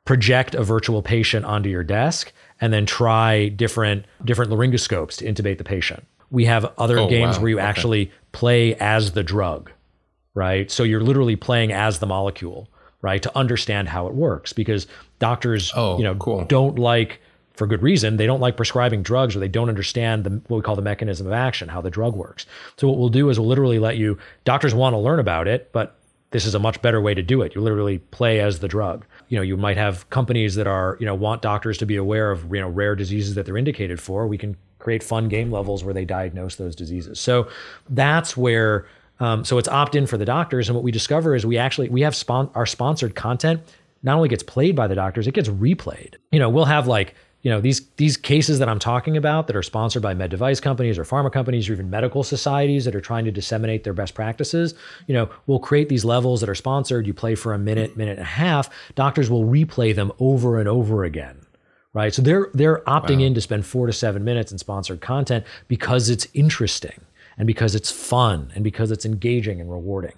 project 0.05 0.55
a 0.55 0.63
virtual 0.63 1.01
patient 1.01 1.45
onto 1.45 1.69
your 1.69 1.85
desk 1.85 2.33
and 2.61 2.73
then 2.73 2.85
try 2.85 3.49
different 3.49 4.05
different 4.25 4.51
laryngoscopes 4.51 5.17
to 5.17 5.25
intubate 5.25 5.59
the 5.59 5.65
patient. 5.65 6.07
We 6.31 6.45
have 6.45 6.73
other 6.77 6.99
oh, 6.99 7.09
games 7.09 7.37
wow. 7.37 7.43
where 7.43 7.51
you 7.51 7.59
okay. 7.59 7.67
actually 7.67 8.13
play 8.33 8.75
as 8.77 9.13
the 9.13 9.23
drug, 9.23 9.71
right? 10.35 10.71
So 10.71 10.83
you're 10.83 11.03
literally 11.03 11.37
playing 11.37 11.73
as 11.73 12.01
the 12.01 12.07
molecule 12.07 12.69
right? 13.03 13.23
To 13.23 13.37
understand 13.37 13.89
how 13.89 14.07
it 14.07 14.15
works 14.15 14.53
because 14.53 14.87
doctors, 15.19 15.73
oh, 15.77 15.99
you 15.99 16.05
know, 16.05 16.15
cool. 16.15 16.45
don't 16.47 16.79
like 16.79 17.21
for 17.55 17.67
good 17.67 17.83
reason, 17.83 18.17
they 18.17 18.27
don't 18.27 18.41
like 18.41 18.57
prescribing 18.57 19.03
drugs 19.03 19.37
or 19.37 19.39
they 19.39 19.49
don't 19.49 19.69
understand 19.69 20.25
the, 20.25 20.31
what 20.49 20.57
we 20.57 20.63
call 20.63 20.77
the 20.77 20.83
mechanism 20.83 21.27
of 21.27 21.33
action, 21.33 21.69
how 21.69 21.81
the 21.81 21.91
drug 21.91 22.17
works. 22.17 22.47
So 22.77 22.89
what 22.89 22.99
we'll 22.99 23.11
do 23.11 23.29
is 23.29 23.39
we'll 23.39 23.49
literally 23.49 23.79
let 23.79 23.99
you, 23.99 24.19
doctors 24.45 24.75
want 24.75 24.95
to 24.95 24.99
learn 24.99 25.21
about 25.21 25.47
it, 25.47 25.71
but 25.73 25.99
this 26.31 26.47
is 26.47 26.55
a 26.55 26.59
much 26.59 26.81
better 26.81 27.01
way 27.01 27.13
to 27.13 27.23
do 27.23 27.43
it. 27.43 27.55
You 27.55 27.61
literally 27.61 27.99
play 27.99 28.41
as 28.41 28.61
the 28.61 28.69
drug. 28.69 29.05
You 29.29 29.37
know, 29.37 29.43
you 29.43 29.59
might 29.59 29.77
have 29.77 30.09
companies 30.09 30.55
that 30.55 30.67
are, 30.67 30.97
you 30.99 31.05
know, 31.05 31.15
want 31.15 31.43
doctors 31.43 31.77
to 31.79 31.87
be 31.87 31.97
aware 31.97 32.31
of, 32.31 32.45
you 32.53 32.61
know, 32.61 32.69
rare 32.69 32.97
diseases 32.97 33.35
that 33.35 33.45
they're 33.45 33.59
indicated 33.59 34.01
for. 34.01 34.27
We 34.27 34.39
can 34.39 34.57
create 34.79 35.03
fun 35.03 35.29
game 35.29 35.51
levels 35.53 35.85
where 35.85 35.95
they 35.95 36.07
diagnose 36.07 36.57
those 36.57 36.75
diseases. 36.75 37.21
So 37.21 37.49
that's 37.91 38.35
where 38.35 38.87
um, 39.23 39.45
so 39.45 39.57
it's 39.57 39.69
opt 39.69 39.95
in 39.95 40.07
for 40.07 40.17
the 40.17 40.25
doctors. 40.25 40.69
And 40.69 40.75
what 40.75 40.83
we 40.83 40.91
discover 40.91 41.37
is 41.37 41.47
we 41.47 41.57
actually 41.57 41.89
we 41.89 42.01
have 42.01 42.17
spon- 42.17 42.51
our 42.57 42.67
sponsored 42.67 43.15
content 43.15 43.61
not 44.03 44.17
only 44.17 44.29
gets 44.29 44.43
played 44.43 44.75
by 44.75 44.89
the 44.89 44.97
doctors, 44.97 45.29
it 45.29 45.35
gets 45.35 45.49
replayed. 45.49 46.17
You 46.33 46.41
know, 46.41 46.51
we'll 46.51 46.65
have 46.65 46.89
like 46.89 47.15
you 47.43 47.51
know 47.51 47.61
these 47.61 47.87
these 47.99 48.17
cases 48.17 48.59
that 48.59 48.69
I'm 48.69 48.81
talking 48.81 49.17
about 49.17 49.47
that 49.47 49.55
are 49.55 49.63
sponsored 49.63 50.03
by 50.03 50.13
med 50.13 50.31
device 50.31 50.59
companies 50.59 50.99
or 50.99 51.05
pharma 51.05 51.31
companies 51.33 51.69
or 51.69 51.73
even 51.75 51.89
medical 51.89 52.25
societies 52.25 52.85
that 52.85 52.97
are 52.97 53.01
trying 53.01 53.25
to 53.25 53.31
disseminate 53.31 53.85
their 53.85 53.93
best 53.93 54.15
practices. 54.15 54.75
You 55.07 55.15
know, 55.15 55.31
we'll 55.47 55.61
create 55.61 55.89
these 55.89 56.05
levels 56.05 56.41
that 56.41 56.49
are 56.49 56.57
sponsored. 56.57 57.07
You 57.07 57.15
play 57.15 57.37
for 57.37 57.55
a 57.55 57.59
minute, 57.59 57.97
minute 57.97 58.19
and 58.19 58.23
a 58.23 58.25
half. 58.25 58.71
Doctors 58.97 59.31
will 59.31 59.45
replay 59.45 59.95
them 59.95 60.11
over 60.19 60.59
and 60.59 60.69
over 60.69 61.05
again 61.05 61.39
right? 61.95 62.15
So 62.15 62.23
they're 62.23 62.49
they're 62.55 62.79
opting 62.87 63.19
wow. 63.19 63.27
in 63.27 63.35
to 63.35 63.41
spend 63.43 63.67
four 63.67 63.87
to 63.87 63.93
seven 63.93 64.25
minutes 64.25 64.51
in 64.51 64.57
sponsored 64.57 65.03
content 65.03 65.45
because 65.69 66.09
it's 66.09 66.27
interesting 66.33 66.99
and 67.37 67.47
because 67.47 67.75
it's 67.75 67.91
fun 67.91 68.53
and 68.55 68.65
because 68.65 68.91
it's 68.91 69.05
engaging 69.05 69.61
and 69.61 69.71
rewarding. 69.71 70.15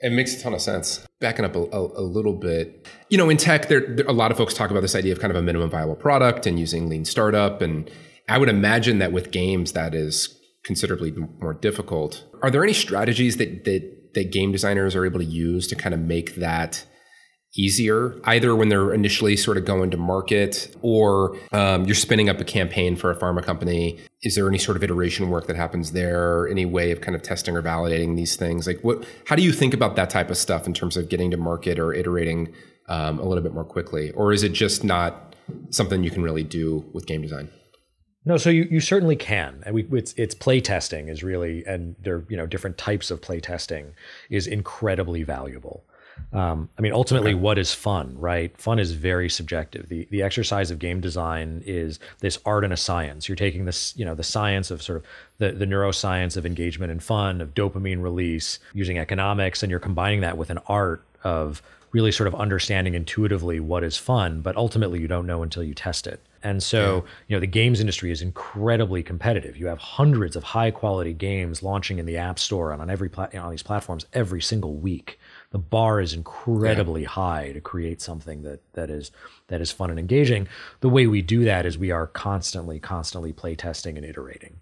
It 0.00 0.10
makes 0.10 0.34
a 0.34 0.40
ton 0.42 0.52
of 0.52 0.60
sense. 0.60 1.06
Backing 1.20 1.44
up 1.44 1.54
a, 1.54 1.60
a, 1.60 2.00
a 2.00 2.02
little 2.02 2.34
bit, 2.34 2.88
you 3.08 3.16
know, 3.16 3.30
in 3.30 3.36
tech, 3.36 3.68
there, 3.68 3.86
there, 3.86 4.06
a 4.06 4.12
lot 4.12 4.32
of 4.32 4.36
folks 4.36 4.52
talk 4.52 4.70
about 4.70 4.80
this 4.80 4.96
idea 4.96 5.12
of 5.12 5.20
kind 5.20 5.30
of 5.30 5.36
a 5.36 5.42
minimum 5.42 5.70
viable 5.70 5.94
product 5.94 6.46
and 6.46 6.58
using 6.58 6.88
lean 6.88 7.04
startup. 7.04 7.62
And 7.62 7.88
I 8.28 8.38
would 8.38 8.48
imagine 8.48 8.98
that 8.98 9.12
with 9.12 9.30
games, 9.30 9.72
that 9.72 9.94
is 9.94 10.36
considerably 10.64 11.12
more 11.40 11.54
difficult. 11.54 12.24
Are 12.42 12.50
there 12.50 12.64
any 12.64 12.72
strategies 12.72 13.36
that 13.36 13.64
that 13.64 14.14
that 14.14 14.30
game 14.30 14.52
designers 14.52 14.94
are 14.94 15.06
able 15.06 15.18
to 15.20 15.24
use 15.24 15.66
to 15.68 15.76
kind 15.76 15.94
of 15.94 16.00
make 16.00 16.34
that 16.36 16.84
easier, 17.54 18.18
either 18.24 18.56
when 18.56 18.68
they're 18.68 18.92
initially 18.94 19.36
sort 19.36 19.56
of 19.56 19.64
going 19.64 19.90
to 19.90 19.96
market 19.96 20.74
or 20.80 21.36
um, 21.52 21.84
you're 21.84 21.94
spinning 21.94 22.28
up 22.28 22.40
a 22.40 22.44
campaign 22.44 22.96
for 22.96 23.10
a 23.10 23.16
pharma 23.16 23.42
company. 23.42 23.98
Is 24.22 24.34
there 24.36 24.48
any 24.48 24.58
sort 24.58 24.76
of 24.76 24.82
iteration 24.82 25.28
work 25.28 25.46
that 25.48 25.56
happens 25.56 25.92
there? 25.92 26.48
Any 26.48 26.64
way 26.64 26.92
of 26.92 27.00
kind 27.00 27.14
of 27.14 27.22
testing 27.22 27.56
or 27.56 27.62
validating 27.62 28.16
these 28.16 28.36
things? 28.36 28.66
Like, 28.66 28.80
what? 28.80 29.04
How 29.26 29.36
do 29.36 29.42
you 29.42 29.52
think 29.52 29.74
about 29.74 29.96
that 29.96 30.10
type 30.10 30.30
of 30.30 30.36
stuff 30.36 30.66
in 30.66 30.72
terms 30.72 30.96
of 30.96 31.08
getting 31.08 31.30
to 31.32 31.36
market 31.36 31.78
or 31.78 31.92
iterating 31.92 32.54
um, 32.88 33.18
a 33.18 33.24
little 33.24 33.42
bit 33.42 33.52
more 33.52 33.64
quickly, 33.64 34.10
or 34.12 34.32
is 34.32 34.42
it 34.42 34.52
just 34.52 34.84
not 34.84 35.34
something 35.70 36.04
you 36.04 36.10
can 36.10 36.22
really 36.22 36.44
do 36.44 36.84
with 36.92 37.06
game 37.06 37.22
design? 37.22 37.50
No, 38.24 38.36
so 38.36 38.50
you, 38.50 38.68
you 38.70 38.80
certainly 38.80 39.16
can, 39.16 39.62
and 39.66 39.74
we 39.74 39.86
it's 39.92 40.14
it's 40.16 40.34
play 40.34 40.60
testing 40.60 41.08
is 41.08 41.24
really, 41.24 41.64
and 41.66 41.96
there 42.00 42.24
you 42.28 42.36
know 42.36 42.46
different 42.46 42.78
types 42.78 43.10
of 43.10 43.20
play 43.20 43.40
testing 43.40 43.94
is 44.30 44.46
incredibly 44.46 45.24
valuable. 45.24 45.84
Um, 46.32 46.68
I 46.78 46.82
mean, 46.82 46.92
ultimately, 46.92 47.34
what 47.34 47.58
is 47.58 47.74
fun, 47.74 48.14
right? 48.18 48.56
Fun 48.56 48.78
is 48.78 48.92
very 48.92 49.28
subjective. 49.28 49.88
The 49.88 50.08
the 50.10 50.22
exercise 50.22 50.70
of 50.70 50.78
game 50.78 51.00
design 51.00 51.62
is 51.66 51.98
this 52.20 52.38
art 52.46 52.64
and 52.64 52.72
a 52.72 52.76
science. 52.76 53.28
You're 53.28 53.36
taking 53.36 53.64
this, 53.64 53.94
you 53.96 54.04
know, 54.04 54.14
the 54.14 54.22
science 54.22 54.70
of 54.70 54.82
sort 54.82 54.98
of 54.98 55.04
the, 55.38 55.52
the 55.52 55.66
neuroscience 55.66 56.36
of 56.36 56.46
engagement 56.46 56.90
and 56.90 57.02
fun, 57.02 57.40
of 57.40 57.54
dopamine 57.54 58.02
release, 58.02 58.58
using 58.72 58.98
economics, 58.98 59.62
and 59.62 59.70
you're 59.70 59.80
combining 59.80 60.20
that 60.20 60.38
with 60.38 60.50
an 60.50 60.58
art 60.66 61.04
of 61.24 61.62
really 61.92 62.10
sort 62.10 62.26
of 62.26 62.34
understanding 62.34 62.94
intuitively 62.94 63.60
what 63.60 63.84
is 63.84 63.96
fun, 63.96 64.40
but 64.40 64.56
ultimately 64.56 64.98
you 64.98 65.06
don't 65.06 65.26
know 65.26 65.42
until 65.42 65.62
you 65.62 65.74
test 65.74 66.06
it. 66.06 66.20
And 66.42 66.62
so, 66.62 66.96
yeah. 66.96 67.10
you 67.28 67.36
know, 67.36 67.40
the 67.40 67.46
games 67.46 67.80
industry 67.80 68.10
is 68.10 68.22
incredibly 68.22 69.02
competitive. 69.02 69.56
You 69.56 69.66
have 69.66 69.78
hundreds 69.78 70.34
of 70.34 70.42
high 70.42 70.70
quality 70.70 71.12
games 71.12 71.62
launching 71.62 71.98
in 71.98 72.06
the 72.06 72.16
App 72.16 72.38
Store 72.38 72.72
and 72.72 72.82
on 72.82 72.90
every 72.90 73.08
pla- 73.08 73.28
on 73.34 73.50
these 73.50 73.62
platforms 73.62 74.06
every 74.12 74.42
single 74.42 74.74
week 74.74 75.20
the 75.52 75.58
bar 75.58 76.00
is 76.00 76.14
incredibly 76.14 77.02
yeah. 77.02 77.08
high 77.08 77.52
to 77.52 77.60
create 77.60 78.00
something 78.00 78.42
that 78.42 78.60
that 78.72 78.90
is 78.90 79.12
that 79.48 79.60
is 79.60 79.70
fun 79.70 79.90
and 79.90 79.98
engaging. 79.98 80.48
The 80.80 80.88
way 80.88 81.06
we 81.06 81.22
do 81.22 81.44
that 81.44 81.66
is 81.66 81.78
we 81.78 81.90
are 81.90 82.06
constantly, 82.06 82.80
constantly 82.80 83.32
play 83.32 83.54
testing 83.54 83.96
and 83.96 84.04
iterating. 84.04 84.60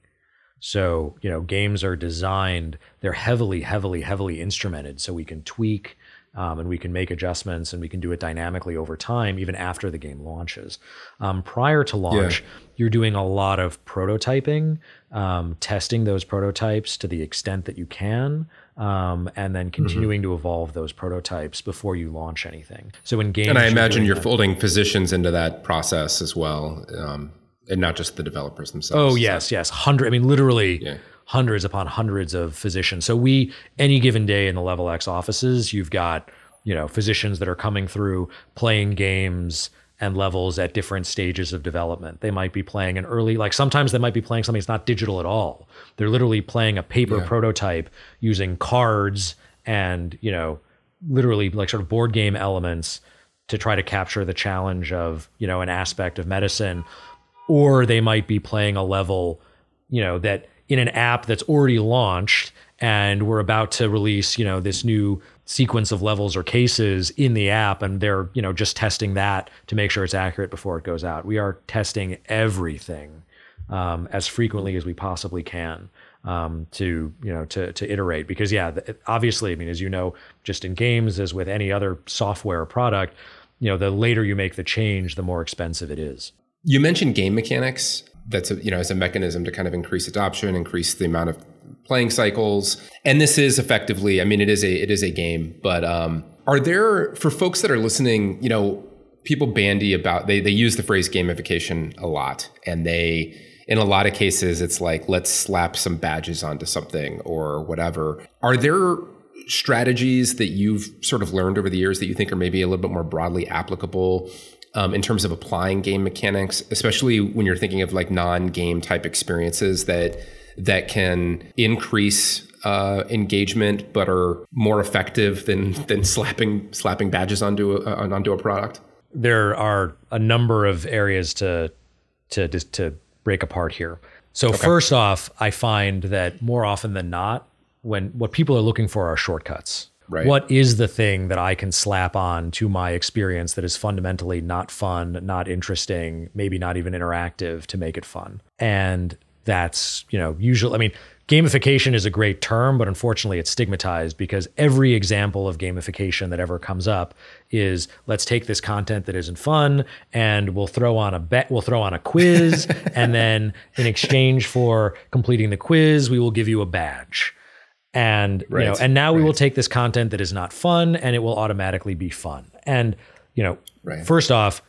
So, 0.58 1.16
you 1.22 1.30
know, 1.30 1.40
games 1.40 1.82
are 1.82 1.96
designed, 1.96 2.76
they're 3.00 3.12
heavily, 3.12 3.62
heavily, 3.62 4.02
heavily 4.02 4.38
instrumented 4.38 5.00
so 5.00 5.14
we 5.14 5.24
can 5.24 5.42
tweak 5.42 5.96
um, 6.34 6.60
and 6.60 6.68
we 6.68 6.78
can 6.78 6.92
make 6.92 7.10
adjustments 7.10 7.72
and 7.72 7.80
we 7.80 7.88
can 7.88 7.98
do 7.98 8.12
it 8.12 8.20
dynamically 8.20 8.76
over 8.76 8.96
time, 8.96 9.38
even 9.38 9.54
after 9.54 9.90
the 9.90 9.98
game 9.98 10.20
launches. 10.20 10.78
Um, 11.18 11.42
prior 11.42 11.82
to 11.84 11.96
launch, 11.96 12.40
yeah. 12.40 12.46
you're 12.76 12.90
doing 12.90 13.14
a 13.14 13.26
lot 13.26 13.58
of 13.58 13.84
prototyping, 13.84 14.78
um, 15.10 15.56
testing 15.60 16.04
those 16.04 16.24
prototypes 16.24 16.96
to 16.98 17.08
the 17.08 17.22
extent 17.22 17.64
that 17.64 17.78
you 17.78 17.86
can, 17.86 18.46
um, 18.76 19.30
and 19.36 19.54
then 19.54 19.66
mm-hmm. 19.66 19.82
continuing 19.82 20.22
mm-hmm. 20.22 20.30
to 20.30 20.34
evolve 20.34 20.72
those 20.72 20.92
prototypes 20.92 21.60
before 21.60 21.96
you 21.96 22.10
launch 22.10 22.46
anything. 22.46 22.92
So 23.04 23.20
in 23.20 23.32
games, 23.32 23.48
and 23.48 23.58
I 23.58 23.66
imagine 23.66 24.04
you're, 24.04 24.14
you're 24.14 24.22
folding 24.22 24.56
physicians 24.56 25.12
into 25.12 25.30
that 25.30 25.62
process 25.64 26.22
as 26.22 26.34
well, 26.34 26.84
um, 26.96 27.32
and 27.68 27.80
not 27.80 27.96
just 27.96 28.16
the 28.16 28.22
developers 28.22 28.72
themselves. 28.72 29.14
Oh 29.14 29.16
yes, 29.16 29.48
so. 29.48 29.56
yes, 29.56 29.70
hundred. 29.70 30.06
I 30.06 30.10
mean, 30.10 30.26
literally. 30.26 30.82
Yeah 30.82 30.96
hundreds 31.30 31.64
upon 31.64 31.86
hundreds 31.86 32.34
of 32.34 32.56
physicians. 32.56 33.04
So 33.04 33.14
we 33.14 33.52
any 33.78 34.00
given 34.00 34.26
day 34.26 34.48
in 34.48 34.56
the 34.56 34.60
Level 34.60 34.90
Ex 34.90 35.06
offices, 35.06 35.72
you've 35.72 35.90
got 35.90 36.28
you 36.64 36.74
know 36.74 36.88
physicians 36.88 37.38
that 37.38 37.48
are 37.48 37.54
coming 37.54 37.86
through 37.86 38.28
playing 38.56 38.96
games 38.96 39.70
and 40.00 40.16
levels 40.16 40.58
at 40.58 40.72
different 40.72 41.06
stages 41.06 41.52
of 41.52 41.62
development. 41.62 42.20
They 42.20 42.30
might 42.30 42.52
be 42.52 42.62
playing 42.62 42.96
an 42.96 43.04
early, 43.04 43.36
like 43.36 43.52
sometimes 43.52 43.92
they 43.92 43.98
might 43.98 44.14
be 44.14 44.22
playing 44.22 44.44
something 44.44 44.58
that's 44.58 44.68
not 44.68 44.86
digital 44.86 45.20
at 45.20 45.26
all. 45.26 45.68
They're 45.96 46.08
literally 46.08 46.40
playing 46.40 46.78
a 46.78 46.82
paper 46.82 47.18
yeah. 47.18 47.26
prototype 47.26 47.90
using 48.20 48.56
cards 48.56 49.34
and, 49.66 50.18
you 50.22 50.32
know, 50.32 50.58
literally 51.08 51.50
like 51.50 51.68
sort 51.68 51.82
of 51.82 51.88
board 51.88 52.12
game 52.12 52.34
elements 52.34 53.00
to 53.48 53.58
try 53.58 53.74
to 53.74 53.82
capture 53.82 54.24
the 54.24 54.34
challenge 54.34 54.92
of, 54.92 55.28
you 55.38 55.46
know, 55.46 55.60
an 55.60 55.68
aspect 55.68 56.18
of 56.18 56.26
medicine. 56.26 56.84
Or 57.48 57.84
they 57.84 58.00
might 58.00 58.26
be 58.26 58.38
playing 58.38 58.76
a 58.76 58.84
level, 58.84 59.40
you 59.90 60.00
know, 60.00 60.18
that 60.20 60.46
in 60.68 60.78
an 60.78 60.88
app 60.88 61.26
that's 61.26 61.42
already 61.42 61.78
launched 61.78 62.52
and 62.80 63.24
we're 63.24 63.40
about 63.40 63.72
to 63.72 63.88
release 63.88 64.38
you 64.38 64.44
know 64.44 64.60
this 64.60 64.84
new 64.84 65.20
sequence 65.50 65.90
of 65.90 66.00
levels 66.00 66.36
or 66.36 66.44
cases 66.44 67.10
in 67.16 67.34
the 67.34 67.50
app 67.50 67.82
and 67.82 68.00
they're 68.00 68.30
you 68.34 68.40
know 68.40 68.52
just 68.52 68.76
testing 68.76 69.14
that 69.14 69.50
to 69.66 69.74
make 69.74 69.90
sure 69.90 70.04
it's 70.04 70.14
accurate 70.14 70.48
before 70.48 70.78
it 70.78 70.84
goes 70.84 71.02
out. 71.02 71.24
We 71.24 71.38
are 71.38 71.58
testing 71.66 72.18
everything 72.26 73.24
um, 73.68 74.08
as 74.12 74.28
frequently 74.28 74.76
as 74.76 74.86
we 74.86 74.94
possibly 74.94 75.42
can 75.42 75.90
um, 76.22 76.68
to 76.70 77.12
you 77.20 77.32
know 77.32 77.46
to 77.46 77.72
to 77.72 77.92
iterate. 77.92 78.28
Because 78.28 78.52
yeah 78.52 78.78
obviously 79.08 79.50
i 79.50 79.56
mean 79.56 79.68
as 79.68 79.80
you 79.80 79.88
know 79.88 80.14
just 80.44 80.64
in 80.64 80.74
games 80.74 81.18
as 81.18 81.34
with 81.34 81.48
any 81.48 81.72
other 81.72 81.98
software 82.06 82.60
or 82.60 82.66
product 82.66 83.16
you 83.58 83.68
know 83.68 83.76
the 83.76 83.90
later 83.90 84.22
you 84.22 84.36
make 84.36 84.54
the 84.54 84.62
change 84.62 85.16
the 85.16 85.22
more 85.22 85.42
expensive 85.42 85.90
it 85.90 85.98
is. 85.98 86.30
You 86.62 86.78
mentioned 86.78 87.16
game 87.16 87.34
mechanics. 87.34 88.04
That's 88.28 88.52
a, 88.52 88.54
you 88.54 88.70
know 88.70 88.78
as 88.78 88.92
a 88.92 88.94
mechanism 88.94 89.44
to 89.46 89.50
kind 89.50 89.66
of 89.66 89.74
increase 89.74 90.06
adoption, 90.06 90.54
increase 90.54 90.94
the 90.94 91.06
amount 91.06 91.30
of 91.30 91.44
playing 91.84 92.10
cycles. 92.10 92.76
And 93.04 93.20
this 93.20 93.38
is 93.38 93.58
effectively, 93.58 94.20
I 94.20 94.24
mean, 94.24 94.40
it 94.40 94.48
is 94.48 94.62
a 94.64 94.82
it 94.82 94.90
is 94.90 95.02
a 95.02 95.10
game, 95.10 95.58
but 95.62 95.84
um, 95.84 96.24
are 96.46 96.60
there 96.60 97.14
for 97.16 97.30
folks 97.30 97.62
that 97.62 97.70
are 97.70 97.78
listening, 97.78 98.42
you 98.42 98.48
know, 98.48 98.84
people 99.24 99.46
bandy 99.46 99.92
about 99.92 100.26
they 100.26 100.40
they 100.40 100.50
use 100.50 100.76
the 100.76 100.82
phrase 100.82 101.08
gamification 101.08 101.98
a 102.00 102.06
lot, 102.06 102.48
and 102.66 102.86
they 102.86 103.40
in 103.66 103.78
a 103.78 103.84
lot 103.84 104.06
of 104.06 104.14
cases 104.14 104.60
it's 104.60 104.80
like 104.80 105.08
let's 105.08 105.30
slap 105.30 105.76
some 105.76 105.96
badges 105.96 106.42
onto 106.42 106.66
something 106.66 107.20
or 107.20 107.62
whatever. 107.64 108.26
Are 108.42 108.56
there 108.56 108.96
strategies 109.46 110.36
that 110.36 110.48
you've 110.48 110.90
sort 111.00 111.22
of 111.22 111.32
learned 111.32 111.58
over 111.58 111.68
the 111.68 111.78
years 111.78 111.98
that 111.98 112.06
you 112.06 112.14
think 112.14 112.30
are 112.30 112.36
maybe 112.36 112.62
a 112.62 112.68
little 112.68 112.82
bit 112.82 112.90
more 112.90 113.02
broadly 113.02 113.48
applicable 113.48 114.30
um, 114.74 114.94
in 114.94 115.02
terms 115.02 115.24
of 115.24 115.32
applying 115.32 115.80
game 115.80 116.04
mechanics, 116.04 116.62
especially 116.70 117.20
when 117.20 117.46
you're 117.46 117.56
thinking 117.56 117.82
of 117.82 117.92
like 117.92 118.10
non-game 118.10 118.80
type 118.80 119.04
experiences 119.04 119.86
that 119.86 120.20
that 120.56 120.88
can 120.88 121.42
increase 121.56 122.46
uh, 122.64 123.04
engagement 123.08 123.92
but 123.92 124.08
are 124.08 124.44
more 124.52 124.80
effective 124.80 125.46
than 125.46 125.72
than 125.86 126.04
slapping 126.04 126.72
slapping 126.72 127.10
badges 127.10 127.42
onto 127.42 127.76
a, 127.76 127.80
uh, 127.84 128.08
onto 128.14 128.32
a 128.32 128.38
product. 128.38 128.80
There 129.14 129.56
are 129.56 129.96
a 130.10 130.18
number 130.18 130.66
of 130.66 130.86
areas 130.86 131.34
to 131.34 131.72
to 132.30 132.48
to 132.48 132.94
break 133.24 133.42
apart 133.42 133.72
here. 133.72 133.98
So 134.32 134.48
okay. 134.48 134.58
first 134.58 134.92
off, 134.92 135.30
I 135.40 135.50
find 135.50 136.04
that 136.04 136.40
more 136.40 136.64
often 136.64 136.94
than 136.94 137.10
not, 137.10 137.48
when 137.82 138.08
what 138.10 138.32
people 138.32 138.56
are 138.56 138.60
looking 138.62 138.88
for 138.88 139.08
are 139.08 139.16
shortcuts. 139.16 139.88
Right. 140.08 140.26
What 140.26 140.50
is 140.50 140.76
the 140.76 140.88
thing 140.88 141.28
that 141.28 141.38
I 141.38 141.54
can 141.54 141.70
slap 141.70 142.16
on 142.16 142.50
to 142.52 142.68
my 142.68 142.90
experience 142.90 143.54
that 143.54 143.64
is 143.64 143.76
fundamentally 143.76 144.40
not 144.40 144.70
fun, 144.70 145.20
not 145.22 145.46
interesting, 145.46 146.30
maybe 146.34 146.58
not 146.58 146.76
even 146.76 146.94
interactive 146.94 147.66
to 147.66 147.78
make 147.78 147.96
it 147.96 148.04
fun? 148.04 148.40
And 148.58 149.16
that's, 149.44 150.04
you 150.10 150.18
know, 150.18 150.36
usually, 150.38 150.74
I 150.74 150.78
mean, 150.78 150.92
gamification 151.30 151.94
is 151.94 152.04
a 152.04 152.10
great 152.10 152.40
term, 152.40 152.76
but 152.76 152.88
unfortunately 152.88 153.38
it's 153.38 153.50
stigmatized 153.50 154.16
because 154.16 154.48
every 154.58 154.94
example 154.94 155.46
of 155.46 155.58
gamification 155.58 156.28
that 156.30 156.40
ever 156.40 156.58
comes 156.58 156.88
up 156.88 157.14
is 157.52 157.86
let's 158.08 158.24
take 158.24 158.46
this 158.46 158.60
content 158.60 159.06
that 159.06 159.14
isn't 159.14 159.38
fun 159.38 159.84
and 160.12 160.50
we'll 160.50 160.66
throw 160.66 160.96
on 160.96 161.14
a 161.14 161.20
bet, 161.20 161.48
we'll 161.48 161.62
throw 161.62 161.80
on 161.80 161.94
a 161.94 162.00
quiz. 162.00 162.66
and 162.94 163.14
then 163.14 163.54
in 163.76 163.86
exchange 163.86 164.46
for 164.46 164.94
completing 165.12 165.50
the 165.50 165.56
quiz, 165.56 166.10
we 166.10 166.18
will 166.18 166.32
give 166.32 166.48
you 166.48 166.60
a 166.60 166.66
badge 166.66 167.32
And 167.94 168.44
right. 168.48 168.64
you 168.64 168.70
know, 168.70 168.76
and 168.80 168.92
now 168.92 169.12
right. 169.12 169.18
we 169.18 169.22
will 169.22 169.32
take 169.32 169.54
this 169.54 169.68
content 169.68 170.10
that 170.10 170.20
is 170.20 170.32
not 170.32 170.52
fun 170.52 170.96
and 170.96 171.14
it 171.14 171.20
will 171.20 171.38
automatically 171.38 171.94
be 171.94 172.10
fun. 172.10 172.50
And 172.64 172.96
you 173.34 173.44
know, 173.44 173.56
right. 173.84 174.04
first 174.04 174.32
off, 174.32 174.62